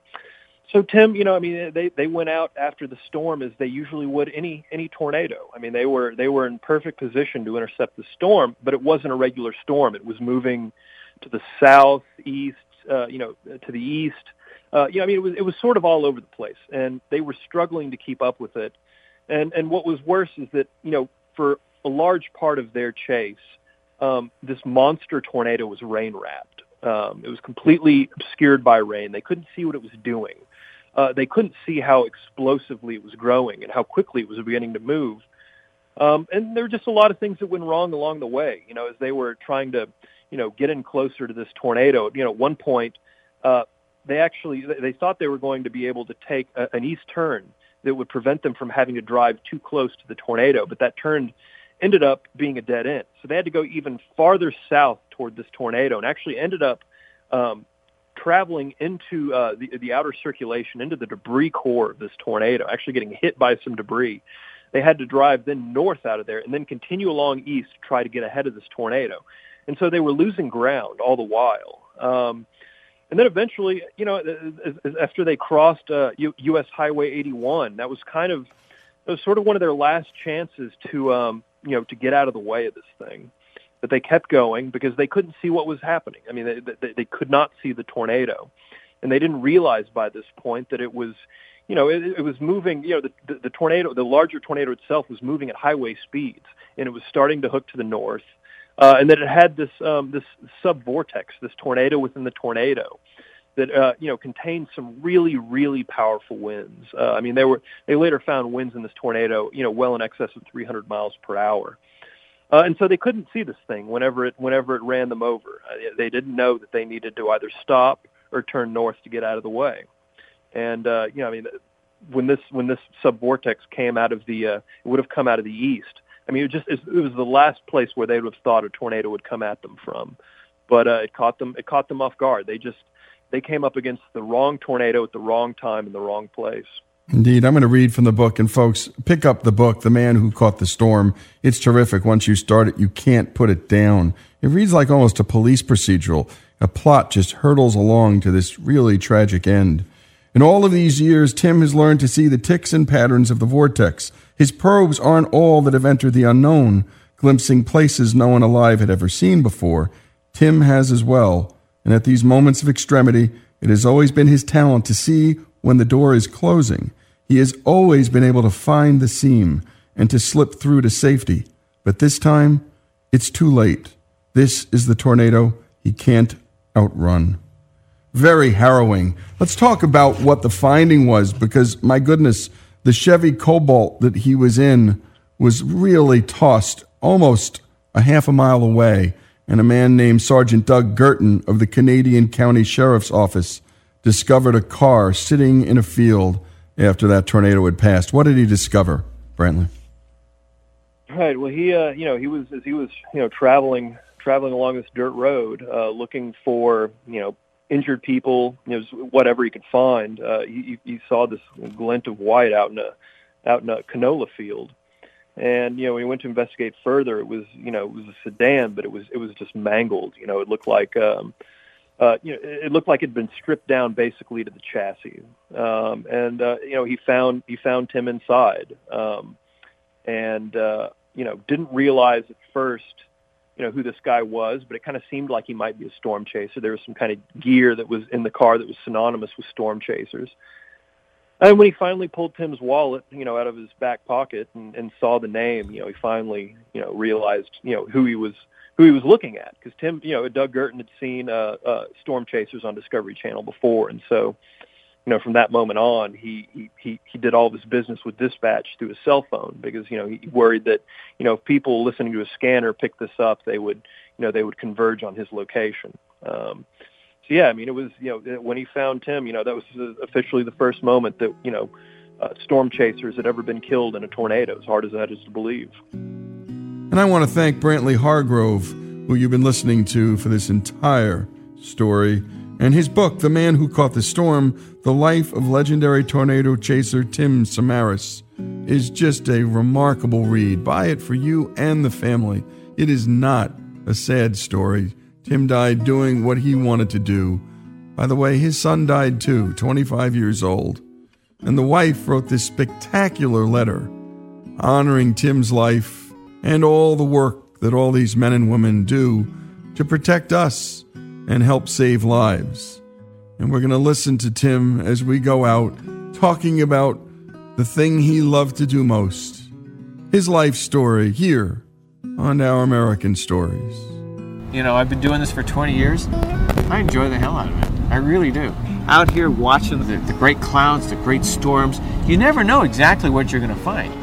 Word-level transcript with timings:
so 0.72 0.82
Tim, 0.82 1.16
you 1.16 1.26
know, 1.26 1.36
I 1.36 1.40
mean, 1.40 1.72
they 1.74 1.90
they 1.90 2.08
went 2.08 2.30
out 2.30 2.52
after 2.56 2.88
the 2.88 2.98
storm 3.08 3.42
as 3.42 3.52
they 3.58 3.66
usually 3.66 4.06
would 4.06 4.32
any 4.34 4.66
any 4.72 4.88
tornado. 4.88 5.50
I 5.54 5.60
mean, 5.60 5.74
they 5.74 5.86
were 5.86 6.16
they 6.16 6.30
were 6.30 6.48
in 6.48 6.60
perfect 6.60 6.98
position 6.98 7.44
to 7.46 7.58
intercept 7.58 7.98
the 7.98 8.04
storm, 8.14 8.56
but 8.64 8.74
it 8.74 8.82
wasn't 8.82 9.12
a 9.12 9.16
regular 9.16 9.54
storm. 9.64 9.96
It 9.96 10.06
was 10.06 10.20
moving 10.22 10.72
to 11.22 11.30
the 11.30 11.42
south, 11.60 12.04
east, 12.24 12.58
uh, 12.90 13.08
you 13.08 13.18
know, 13.18 13.36
to 13.46 13.72
the 13.72 13.82
east. 13.82 14.16
Uh, 14.74 14.88
you 14.88 14.98
know, 14.98 15.04
I 15.04 15.08
mean, 15.08 15.18
it 15.18 15.22
was 15.22 15.34
it 15.38 15.42
was 15.42 15.56
sort 15.60 15.76
of 15.76 15.84
all 15.84 16.06
over 16.06 16.22
the 16.22 16.28
place, 16.28 16.56
and 16.72 17.02
they 17.10 17.20
were 17.20 17.36
struggling 17.46 17.92
to 17.92 17.98
keep 17.98 18.22
up 18.22 18.40
with 18.40 18.56
it. 18.56 18.74
And 19.28 19.52
and 19.54 19.70
what 19.70 19.86
was 19.86 20.02
worse 20.06 20.32
is 20.38 20.48
that 20.54 20.68
you 20.84 20.92
know, 20.92 21.10
for 21.36 21.60
a 21.84 21.90
large 21.90 22.32
part 22.34 22.60
of 22.60 22.72
their 22.72 22.94
chase, 22.94 23.36
um, 24.02 24.32
this 24.44 24.60
monster 24.66 25.22
tornado 25.22 25.66
was 25.68 25.82
rain 25.82 26.16
wrapped. 26.16 26.64
Um, 26.84 27.22
it 27.24 27.30
was 27.30 27.40
completely 27.42 28.10
obscured 28.16 28.64
by 28.64 28.78
rain. 28.78 29.12
They 29.12 29.22
couldn't 29.22 29.48
see 29.56 29.66
what 29.66 29.76
it 29.76 29.84
was 29.84 29.92
doing. 30.04 30.36
Uh, 30.96 31.14
they 31.14 31.26
couldn't 31.26 31.54
see 31.66 31.80
how 31.80 32.04
explosively 32.06 32.96
it 32.96 33.04
was 33.04 33.14
growing 33.14 33.64
and 33.64 33.72
how 33.72 33.84
quickly 33.84 34.22
it 34.22 34.28
was 34.28 34.40
beginning 34.40 34.74
to 34.74 34.80
move. 34.80 35.20
Um, 35.98 36.28
and 36.32 36.56
there 36.56 36.64
were 36.64 36.70
just 36.70 36.88
a 36.88 36.92
lot 36.92 37.12
of 37.12 37.20
things 37.20 37.38
that 37.40 37.48
went 37.48 37.64
wrong 37.64 37.94
along 37.94 38.20
the 38.20 38.28
way. 38.28 38.64
You 38.68 38.74
know, 38.74 38.88
as 38.88 38.96
they 39.00 39.12
were 39.12 39.36
trying 39.36 39.72
to, 39.74 39.88
you 40.32 40.38
know, 40.38 40.50
get 40.50 40.70
in 40.70 40.84
closer 40.84 41.28
to 41.28 41.34
this 41.34 41.48
tornado. 41.56 42.10
You 42.14 42.24
know, 42.24 42.32
at 42.32 42.38
one 42.38 42.56
point, 42.56 42.98
uh, 43.44 43.64
they 44.06 44.18
actually 44.18 44.66
they 44.82 44.94
thought 44.94 45.20
they 45.20 45.28
were 45.28 45.38
going 45.38 45.64
to 45.64 45.70
be 45.70 45.88
able 45.88 46.06
to 46.06 46.16
take 46.28 46.48
a, 46.56 46.68
an 46.74 46.84
east 46.84 47.04
turn 47.14 47.46
that 47.84 47.96
would 47.96 48.10
prevent 48.10 48.44
them 48.44 48.54
from 48.54 48.70
having 48.70 48.96
to 48.96 49.02
drive 49.02 49.40
too 49.50 49.60
close 49.60 49.92
to 49.92 50.08
the 50.08 50.16
tornado, 50.16 50.66
but 50.66 50.80
that 50.80 50.96
turn 50.98 51.34
ended 51.82 52.04
up 52.04 52.28
being 52.36 52.58
a 52.58 52.62
dead 52.62 52.86
end. 52.88 53.06
So 53.22 53.28
they 53.28 53.36
had 53.36 53.46
to 53.46 53.52
go 53.52 53.64
even 53.64 54.00
farther 54.16 54.54
south 54.70 55.00
toward 55.12 55.36
this 55.36 55.48
tornado, 55.52 55.98
and 55.98 56.06
actually 56.06 56.38
ended 56.38 56.62
up 56.62 56.84
um, 57.32 57.66
traveling 58.16 58.74
into 58.80 59.34
uh, 59.34 59.56
the, 59.56 59.78
the 59.78 59.94
outer 59.94 60.14
circulation, 60.24 60.82
into 60.82 60.96
the 60.96 61.08
debris 61.08 61.50
core 61.50 61.92
of 61.92 62.00
this 62.00 62.12
tornado, 62.20 62.66
actually 62.72 62.94
getting 62.94 63.18
hit 63.20 63.38
by 63.38 63.58
some 63.64 63.76
debris. 63.76 64.22
They 64.72 64.82
had 64.82 65.00
to 65.00 65.06
drive 65.06 65.46
then 65.46 65.74
north 65.74 66.06
out 66.06 66.20
of 66.20 66.28
there 66.28 66.40
and 66.40 66.54
then 66.54 66.66
continue 66.66 67.12
along 67.12 67.44
east 67.46 67.70
to 67.74 67.88
try 67.88 68.04
to 68.04 68.10
get 68.10 68.24
ahead 68.24 68.48
of 68.48 68.56
this 68.56 68.64
tornado. 68.76 69.26
And 69.68 69.78
so 69.80 69.90
they 69.90 70.00
were 70.00 70.12
losing 70.12 70.50
ground 70.50 71.02
all 71.02 71.18
the 71.18 71.24
while. 71.24 71.82
Um, 72.00 72.46
and 73.10 73.20
then 73.20 73.28
eventually, 73.28 73.84
you 73.98 74.06
know, 74.06 74.22
after 75.00 75.26
they 75.26 75.36
crossed 75.36 75.90
uh, 75.92 76.12
U.S. 76.18 76.66
Highway 76.74 77.12
81, 77.12 77.76
that 77.76 77.90
was 77.90 78.00
kind 78.12 78.32
of, 78.32 78.46
it 79.06 79.12
was 79.12 79.20
sort 79.24 79.38
of 79.38 79.44
one 79.44 79.58
of 79.58 79.60
their 79.60 79.74
last 79.74 80.08
chances 80.24 80.72
to, 80.92 81.14
um, 81.14 81.44
you 81.64 81.72
know, 81.72 81.84
to 81.86 81.96
get 81.96 82.14
out 82.14 82.28
of 82.28 82.34
the 82.34 82.40
way 82.40 82.66
of 82.66 82.74
this 82.74 83.08
thing 83.08 83.32
but 83.82 83.90
they 83.90 84.00
kept 84.00 84.30
going 84.30 84.70
because 84.70 84.96
they 84.96 85.08
couldn't 85.08 85.36
see 85.42 85.50
what 85.50 85.68
was 85.68 85.80
happening. 85.82 86.22
I 86.30 86.34
mean, 86.34 86.46
they, 86.46 86.76
they, 86.80 86.94
they 86.94 87.06
could 87.06 87.30
not 87.30 87.52
see 87.62 87.74
the 87.74 87.84
tornado, 87.84 88.50
and 89.02 89.12
they 89.12 89.20
didn't 89.20 89.42
realize 89.42 89.86
by 89.94 90.10
this 90.10 90.26
point 90.38 90.70
that 90.70 90.80
it 90.80 90.94
was, 90.94 91.16
you 91.68 91.76
know, 91.76 91.90
it, 91.90 92.04
it 92.04 92.22
was 92.22 92.40
moving. 92.40 92.84
You 92.84 92.92
know, 92.92 93.02
the, 93.02 93.12
the, 93.28 93.40
the 93.44 93.50
tornado, 93.50 93.94
the 93.94 94.06
larger 94.06 94.40
tornado 94.40 94.72
itself, 94.72 95.10
was 95.10 95.22
moving 95.22 95.50
at 95.50 95.56
highway 95.56 95.98
speeds, 96.04 96.46
and 96.78 96.88
it 96.88 96.92
was 96.92 97.02
starting 97.10 97.42
to 97.42 97.50
hook 97.50 97.68
to 97.70 97.78
the 97.78 97.84
north, 97.84 98.24
uh, 98.78 98.96
and 99.00 99.10
that 99.10 99.20
it 99.20 99.28
had 99.28 99.58
this 99.58 99.72
um, 99.84 100.12
this 100.12 100.24
sub 100.62 100.84
vortex, 100.84 101.34
this 101.42 101.52
tornado 101.58 101.98
within 101.98 102.24
the 102.24 102.32
tornado. 102.32 103.00
That 103.58 103.70
uh, 103.70 103.94
you 104.00 104.08
know 104.08 104.18
contained 104.18 104.68
some 104.76 105.02
really 105.02 105.36
really 105.36 105.84
powerful 105.84 106.38
winds. 106.38 106.88
Uh, 106.98 107.12
I 107.12 107.22
mean, 107.22 107.36
they 107.36 107.44
were 107.44 107.62
they 107.86 107.96
later 107.96 108.20
found 108.20 108.54
winds 108.54 108.76
in 108.76 108.82
this 108.82 108.94
tornado, 108.96 109.50
you 109.54 109.62
know, 109.64 109.72
well 109.72 109.94
in 109.96 110.02
excess 110.02 110.30
of 110.36 110.44
300 110.52 110.88
miles 110.88 111.14
per 111.22 111.36
hour. 111.36 111.78
Uh, 112.52 112.64
and 112.66 112.76
so 112.78 112.88
they 112.88 112.98
couldn't 112.98 113.28
see 113.32 113.44
this 113.44 113.56
thing 113.68 113.88
whenever 113.88 114.26
it 114.26 114.36
whenever 114.38 114.76
it 114.76 114.84
ran 114.84 115.10
them 115.10 115.24
over. 115.24 115.62
Uh, 115.70 115.76
they 115.98 116.10
didn't 116.10 116.36
know 116.36 116.58
that 116.58 116.72
they 116.72 116.86
needed 116.86 117.16
to 117.16 117.30
either 117.30 117.50
stop 117.62 118.08
or 118.32 118.42
turn 118.42 118.74
north 118.74 118.98
to 119.04 119.10
get 119.10 119.24
out 119.24 119.38
of 119.38 119.44
the 119.44 119.50
way. 119.50 119.84
And 120.54 120.86
uh, 120.86 121.08
you 121.14 121.22
know, 121.22 121.28
I 121.28 121.32
mean, 121.32 121.48
when 122.10 122.28
this 122.28 122.40
when 122.50 122.68
this 122.68 122.80
subvortex 123.04 123.58
came 123.70 123.98
out 123.98 124.12
of 124.12 124.26
the, 124.26 124.48
uh, 124.48 124.56
it 124.58 124.64
would 124.86 125.00
have 125.00 125.10
come 125.10 125.28
out 125.28 125.40
of 125.40 125.46
the 125.46 125.52
east. 125.52 126.02
I 126.28 126.32
mean, 126.32 126.44
it 126.44 126.52
just 126.52 126.68
it 126.68 126.86
was 126.88 127.14
the 127.14 127.24
last 127.24 127.66
place 127.68 127.90
where 127.96 128.08
they 128.08 128.20
would 128.20 128.34
have 128.34 128.44
thought 128.44 128.66
a 128.66 128.70
tornado 128.70 129.10
would 129.10 129.24
come 129.24 129.44
at 129.44 129.62
them 129.62 129.78
from, 129.84 130.18
but 130.70 130.88
uh, 130.88 131.00
it 131.04 131.14
caught 131.14 131.40
them 131.40 131.56
it 131.58 131.66
caught 131.66 131.88
them 131.88 132.02
off 132.02 132.18
guard. 132.18 132.48
They 132.48 132.58
just 132.58 132.78
they 133.32 133.42
came 133.42 133.64
up 133.64 133.76
against 133.76 134.04
the 134.14 134.22
wrong 134.22 134.58
tornado 134.58 135.04
at 135.04 135.12
the 135.12 135.20
wrong 135.20 135.54
time 135.54 135.88
in 135.88 135.94
the 135.94 136.00
wrong 136.00 136.28
place. 136.28 136.66
Indeed. 137.12 137.44
I'm 137.44 137.54
going 137.54 137.62
to 137.62 137.68
read 137.68 137.94
from 137.94 138.06
the 138.06 138.14
book. 138.14 138.40
And 138.40 138.50
folks, 138.50 138.90
pick 139.06 139.26
up 139.26 139.44
the 139.44 139.52
book, 139.52 139.82
The 139.82 139.90
Man 139.90 140.16
Who 140.16 140.32
Caught 140.32 140.60
the 140.60 140.66
Storm. 140.66 141.14
It's 141.44 141.60
terrific. 141.60 142.06
Once 142.06 142.28
you 142.28 142.36
start 142.36 142.70
it, 142.70 142.80
you 142.80 142.88
can't 142.88 143.34
put 143.34 143.50
it 143.50 143.68
down. 143.68 144.14
It 144.42 144.48
reads 144.48 144.72
like 144.72 144.90
almost 144.90 145.20
a 145.20 145.26
police 145.26 145.62
procedural. 145.62 146.30
A 146.62 146.68
plot 146.68 147.12
just 147.12 147.32
hurtles 147.34 147.76
along 147.76 148.22
to 148.22 148.32
this 148.32 148.58
really 148.60 148.98
tragic 148.98 149.46
end. 149.46 149.84
In 150.34 150.42
all 150.42 150.64
of 150.64 150.72
these 150.72 151.02
years, 151.02 151.34
Tim 151.34 151.60
has 151.60 151.76
learned 151.76 152.00
to 152.00 152.08
see 152.08 152.30
the 152.30 152.38
ticks 152.38 152.72
and 152.72 152.88
patterns 152.88 153.30
of 153.30 153.40
the 153.40 153.46
vortex. 153.46 154.14
His 154.38 154.52
probes 154.52 155.00
aren't 155.00 155.34
all 155.34 155.62
that 155.64 155.74
have 155.74 155.86
entered 155.86 156.14
the 156.14 156.24
unknown, 156.24 156.86
glimpsing 157.18 157.66
places 157.66 158.16
no 158.16 158.30
one 158.30 158.42
alive 158.42 158.80
had 158.80 158.90
ever 158.90 159.10
seen 159.10 159.44
before. 159.44 159.92
Tim 160.32 160.62
has 160.62 160.92
as 160.92 161.04
well. 161.04 161.58
And 161.84 161.94
at 161.94 162.04
these 162.04 162.24
moments 162.24 162.62
of 162.62 162.70
extremity, 162.70 163.32
it 163.60 163.70
has 163.70 163.86
always 163.86 164.12
been 164.12 164.28
his 164.28 164.44
talent 164.44 164.86
to 164.86 164.94
see 164.94 165.34
when 165.62 165.78
the 165.78 165.86
door 165.86 166.14
is 166.14 166.28
closing. 166.28 166.92
He 167.28 167.38
has 167.38 167.56
always 167.66 168.10
been 168.10 168.24
able 168.24 168.42
to 168.42 168.50
find 168.50 169.00
the 169.00 169.08
seam 169.08 169.64
and 169.96 170.10
to 170.10 170.20
slip 170.20 170.60
through 170.60 170.82
to 170.82 170.90
safety. 170.90 171.46
But 171.84 172.00
this 172.00 172.20
time, 172.20 172.66
it's 173.12 173.30
too 173.30 173.52
late. 173.52 173.96
This 174.34 174.68
is 174.72 174.86
the 174.86 174.96
tornado 174.96 175.54
he 175.84 175.92
can't 175.92 176.36
outrun. 176.76 177.40
Very 178.14 178.52
harrowing. 178.52 179.16
Let's 179.40 179.56
talk 179.56 179.84
about 179.84 180.20
what 180.20 180.42
the 180.42 180.50
finding 180.50 181.08
was 181.08 181.34
because, 181.34 181.82
my 181.82 182.00
goodness, 182.00 182.50
the 182.84 182.94
Chevy 182.94 183.32
Cobalt 183.32 184.02
that 184.02 184.18
he 184.18 184.36
was 184.36 184.60
in 184.60 185.02
was 185.38 185.64
really 185.64 186.22
tossed 186.22 186.84
almost 187.02 187.62
a 187.94 188.02
half 188.02 188.28
a 188.28 188.32
mile 188.32 188.64
away. 188.64 189.14
And 189.52 189.60
a 189.60 189.66
man 189.66 189.98
named 189.98 190.22
Sergeant 190.22 190.66
Doug 190.66 190.96
Gurton 190.96 191.46
of 191.46 191.60
the 191.60 191.68
Canadian 191.68 192.30
County 192.30 192.64
Sheriff's 192.64 193.12
Office 193.12 193.62
discovered 194.02 194.56
a 194.56 194.62
car 194.62 195.12
sitting 195.12 195.66
in 195.66 195.78
a 195.78 195.84
field 195.84 196.40
after 196.78 197.06
that 197.10 197.28
tornado 197.28 197.66
had 197.66 197.78
passed. 197.78 198.14
What 198.14 198.24
did 198.24 198.38
he 198.38 198.46
discover, 198.46 199.04
Brantley? 199.36 199.68
Right. 201.10 201.38
Well, 201.38 201.52
he, 201.52 201.74
uh, 201.74 201.90
you 201.90 202.06
know, 202.06 202.16
he 202.16 202.28
was 202.28 202.46
as 202.56 202.64
he 202.64 202.72
was, 202.72 202.92
you 203.14 203.20
know, 203.20 203.28
traveling 203.28 203.98
traveling 204.20 204.54
along 204.54 204.78
this 204.78 204.86
dirt 204.96 205.12
road, 205.12 205.68
uh, 205.70 205.90
looking 205.90 206.34
for, 206.46 206.90
you 207.06 207.20
know, 207.20 207.36
injured 207.70 208.02
people, 208.04 208.58
you 208.66 208.80
know, 208.80 208.86
whatever 209.08 209.44
he 209.44 209.50
could 209.50 209.66
find. 209.70 210.22
Uh, 210.22 210.44
he, 210.44 210.80
he 210.86 211.02
saw 211.10 211.28
this 211.28 211.42
glint 211.76 212.08
of 212.08 212.20
white 212.20 212.54
out 212.54 212.72
in 212.72 212.78
a 212.78 212.92
out 213.46 213.64
in 213.64 213.70
a 213.70 213.84
canola 213.84 214.28
field, 214.38 214.72
and 215.38 215.80
you 215.80 215.88
know, 215.88 215.98
he 215.98 216.04
went 216.04 216.22
to 216.22 216.28
investigate 216.28 216.74
further, 216.84 217.20
it 217.20 217.28
was, 217.28 217.46
you 217.54 217.72
know, 217.72 217.86
it 217.86 217.92
was 217.92 218.06
a 218.06 218.16
sedan, 218.24 218.74
but 218.74 218.86
it 218.86 218.92
was 218.92 219.06
it 219.12 219.18
was 219.18 219.32
just 219.36 219.56
mangled. 219.56 220.14
You 220.20 220.28
know, 220.28 220.40
it 220.40 220.50
looked 220.50 220.68
like. 220.68 220.96
Um, 220.98 221.34
uh, 222.00 222.18
you 222.24 222.34
know, 222.34 222.40
it 222.42 222.72
looked 222.72 222.88
like 222.88 223.04
it 223.04 223.08
had 223.08 223.14
been 223.14 223.30
stripped 223.40 223.68
down 223.68 223.94
basically 223.94 224.44
to 224.44 224.50
the 224.50 224.60
chassis. 224.60 225.22
Um, 225.56 226.08
and 226.10 226.42
uh, 226.42 226.58
you 226.64 226.74
know, 226.74 226.84
he 226.84 226.98
found 226.98 227.44
he 227.46 227.58
found 227.58 227.90
Tim 227.90 228.08
inside, 228.08 228.76
um, 228.92 229.38
and 230.06 230.56
uh, 230.56 230.90
you 231.14 231.24
know, 231.24 231.40
didn't 231.48 231.70
realize 231.72 232.24
at 232.28 232.38
first, 232.54 232.96
you 233.56 233.64
know, 233.64 233.72
who 233.72 233.84
this 233.84 233.96
guy 234.04 234.24
was, 234.24 234.64
but 234.68 234.76
it 234.76 234.84
kind 234.84 234.98
of 234.98 235.04
seemed 235.12 235.30
like 235.30 235.46
he 235.46 235.54
might 235.54 235.78
be 235.78 235.86
a 235.86 235.92
storm 235.92 236.26
chaser. 236.26 236.60
There 236.60 236.72
was 236.72 236.82
some 236.86 236.96
kind 236.96 237.12
of 237.12 237.20
gear 237.40 237.76
that 237.76 237.88
was 237.88 238.02
in 238.12 238.24
the 238.24 238.32
car 238.32 238.58
that 238.58 238.68
was 238.68 238.78
synonymous 238.84 239.30
with 239.38 239.46
storm 239.52 239.80
chasers. 239.80 240.32
And 241.42 241.58
when 241.58 241.66
he 241.66 241.72
finally 241.72 242.08
pulled 242.08 242.36
Tim's 242.36 242.62
wallet, 242.62 243.04
you 243.10 243.26
know, 243.26 243.38
out 243.38 243.48
of 243.48 243.58
his 243.58 243.70
back 243.80 244.06
pocket 244.06 244.48
and, 244.54 244.76
and 244.76 244.92
saw 245.00 245.20
the 245.20 245.28
name, 245.28 245.72
you 245.72 245.82
know, 245.82 245.88
he 245.88 245.94
finally, 246.00 246.56
you 246.74 246.82
know, 246.82 246.94
realized, 246.94 247.50
you 247.64 247.76
know, 247.76 247.86
who 247.86 248.06
he 248.06 248.16
was 248.16 248.34
who 248.78 248.86
he 248.86 248.92
was 248.92 249.04
looking 249.04 249.38
at 249.38 249.56
because 249.60 249.78
Tim, 249.80 250.00
you 250.04 250.14
know, 250.14 250.28
Doug 250.30 250.54
Gurton 250.54 250.78
had 250.78 250.88
seen 251.00 251.30
uh, 251.30 251.58
uh, 251.66 251.86
Storm 252.02 252.26
Chasers 252.26 252.64
on 252.64 252.74
Discovery 252.74 253.16
Channel 253.16 253.44
before, 253.44 253.90
and 253.90 254.02
so 254.08 254.36
you 255.06 255.10
know, 255.12 255.20
from 255.20 255.34
that 255.34 255.52
moment 255.52 255.80
on, 255.80 256.14
he, 256.14 256.48
he, 256.54 256.70
he, 256.78 257.00
he 257.06 257.18
did 257.18 257.34
all 257.34 257.48
of 257.48 257.54
his 257.54 257.66
business 257.66 258.00
with 258.06 258.18
dispatch 258.18 258.68
through 258.78 258.90
his 258.90 258.98
cell 259.04 259.26
phone 259.32 259.58
because, 259.60 259.90
you 259.90 259.98
know, 259.98 260.08
he 260.08 260.20
worried 260.32 260.66
that, 260.66 260.82
you 261.18 261.26
know, 261.26 261.34
if 261.34 261.44
people 261.44 261.84
listening 261.84 262.14
to 262.14 262.22
a 262.22 262.26
scanner 262.36 262.72
picked 262.72 263.00
this 263.00 263.10
up, 263.18 263.44
they 263.44 263.58
would, 263.58 263.82
you 264.18 264.26
know, 264.26 264.32
they 264.32 264.44
would 264.44 264.58
converge 264.58 265.02
on 265.02 265.16
his 265.16 265.28
location. 265.32 265.98
Um, 266.24 266.66
so 267.32 267.36
yeah, 267.36 267.48
I 267.48 267.54
mean, 267.54 267.70
it 267.70 267.72
was, 267.72 267.92
you 268.02 268.10
know, 268.10 268.42
when 268.42 268.58
he 268.58 268.66
found 268.74 269.04
Tim, 269.04 269.26
you 269.26 269.32
know, 269.32 269.42
that 269.42 269.56
was 269.56 269.64
officially 270.04 270.44
the 270.44 270.52
first 270.52 270.84
moment 270.84 271.20
that, 271.20 271.34
you 271.46 271.52
know, 271.52 271.70
uh, 272.20 272.34
storm 272.44 272.70
chasers 272.70 273.16
had 273.16 273.26
ever 273.26 273.42
been 273.42 273.62
killed 273.62 273.96
in 273.96 274.04
a 274.04 274.08
tornado, 274.10 274.60
as 274.60 274.66
hard 274.66 274.84
as 274.84 274.92
that 274.92 275.12
is 275.14 275.18
to 275.24 275.32
believe. 275.32 275.72
And 275.94 277.00
I 277.00 277.06
want 277.06 277.24
to 277.24 277.34
thank 277.34 277.62
Brantley 277.62 277.96
Hargrove, 277.96 278.68
who 278.68 279.16
you've 279.16 279.32
been 279.32 279.46
listening 279.46 279.86
to 279.86 280.18
for 280.18 280.28
this 280.28 280.50
entire 280.50 281.26
story, 281.62 282.22
and 282.60 282.74
his 282.74 282.90
book, 282.90 283.20
The 283.20 283.30
Man 283.30 283.56
Who 283.56 283.70
Caught 283.70 283.94
the 283.94 284.02
Storm 284.02 284.80
The 284.84 284.92
Life 284.92 285.32
of 285.32 285.48
Legendary 285.48 286.04
Tornado 286.04 286.58
Chaser 286.58 287.06
Tim 287.06 287.46
Samaras, 287.46 288.24
is 288.70 288.90
just 288.90 289.30
a 289.30 289.46
remarkable 289.46 290.26
read. 290.26 290.66
Buy 290.66 290.88
it 290.88 291.02
for 291.02 291.14
you 291.14 291.54
and 291.56 291.86
the 291.86 291.92
family. 291.92 292.44
It 292.76 292.90
is 292.90 293.08
not 293.08 293.58
a 293.88 293.94
sad 293.94 294.36
story. 294.36 294.94
Tim 295.32 295.48
died 295.48 295.86
doing 295.86 296.26
what 296.26 296.40
he 296.40 296.56
wanted 296.56 296.90
to 296.90 297.00
do. 297.00 297.40
By 297.96 298.06
the 298.06 298.18
way, 298.18 298.38
his 298.38 298.60
son 298.60 298.86
died 298.86 299.22
too, 299.22 299.54
25 299.54 300.14
years 300.14 300.44
old. 300.44 300.82
And 301.40 301.58
the 301.58 301.62
wife 301.62 302.06
wrote 302.06 302.28
this 302.28 302.44
spectacular 302.44 303.46
letter 303.46 303.90
honoring 304.60 305.16
Tim's 305.16 305.50
life 305.50 306.12
and 306.44 306.66
all 306.66 306.98
the 306.98 307.06
work 307.06 307.62
that 307.62 307.74
all 307.74 307.94
these 307.94 308.18
men 308.18 308.34
and 308.34 308.52
women 308.52 308.84
do 308.84 309.26
to 309.76 309.86
protect 309.86 310.34
us 310.34 310.84
and 310.96 311.42
help 311.42 311.70
save 311.70 312.04
lives. 312.04 312.82
And 313.40 313.54
we're 313.54 313.62
going 313.62 313.70
to 313.70 313.78
listen 313.78 314.18
to 314.18 314.32
Tim 314.32 314.82
as 314.82 315.02
we 315.02 315.18
go 315.18 315.46
out 315.46 315.74
talking 316.14 316.62
about 316.62 317.00
the 317.56 317.64
thing 317.64 318.00
he 318.00 318.22
loved 318.22 318.58
to 318.58 318.68
do 318.68 318.84
most 318.84 319.50
his 320.12 320.28
life 320.28 320.56
story 320.56 321.14
here 321.14 321.64
on 322.18 322.42
Our 322.42 322.64
American 322.64 323.16
Stories. 323.16 323.91
You 324.52 324.64
know, 324.64 324.76
I've 324.76 324.90
been 324.90 325.00
doing 325.00 325.22
this 325.22 325.32
for 325.32 325.44
20 325.44 325.74
years. 325.74 326.08
I 326.70 326.80
enjoy 326.80 327.08
the 327.08 327.18
hell 327.18 327.38
out 327.38 327.50
of 327.50 327.64
it. 327.64 327.92
I 327.92 327.96
really 327.96 328.32
do. 328.32 328.54
Out 328.88 329.10
here 329.10 329.30
watching 329.30 329.80
the, 329.80 329.96
the 329.98 330.14
great 330.14 330.42
clouds, 330.42 330.90
the 330.90 330.98
great 330.98 331.24
storms, 331.24 331.80
you 332.06 332.18
never 332.18 332.44
know 332.44 332.64
exactly 332.64 333.10
what 333.10 333.32
you're 333.32 333.40
going 333.40 333.56
to 333.56 333.62
find. 333.62 334.02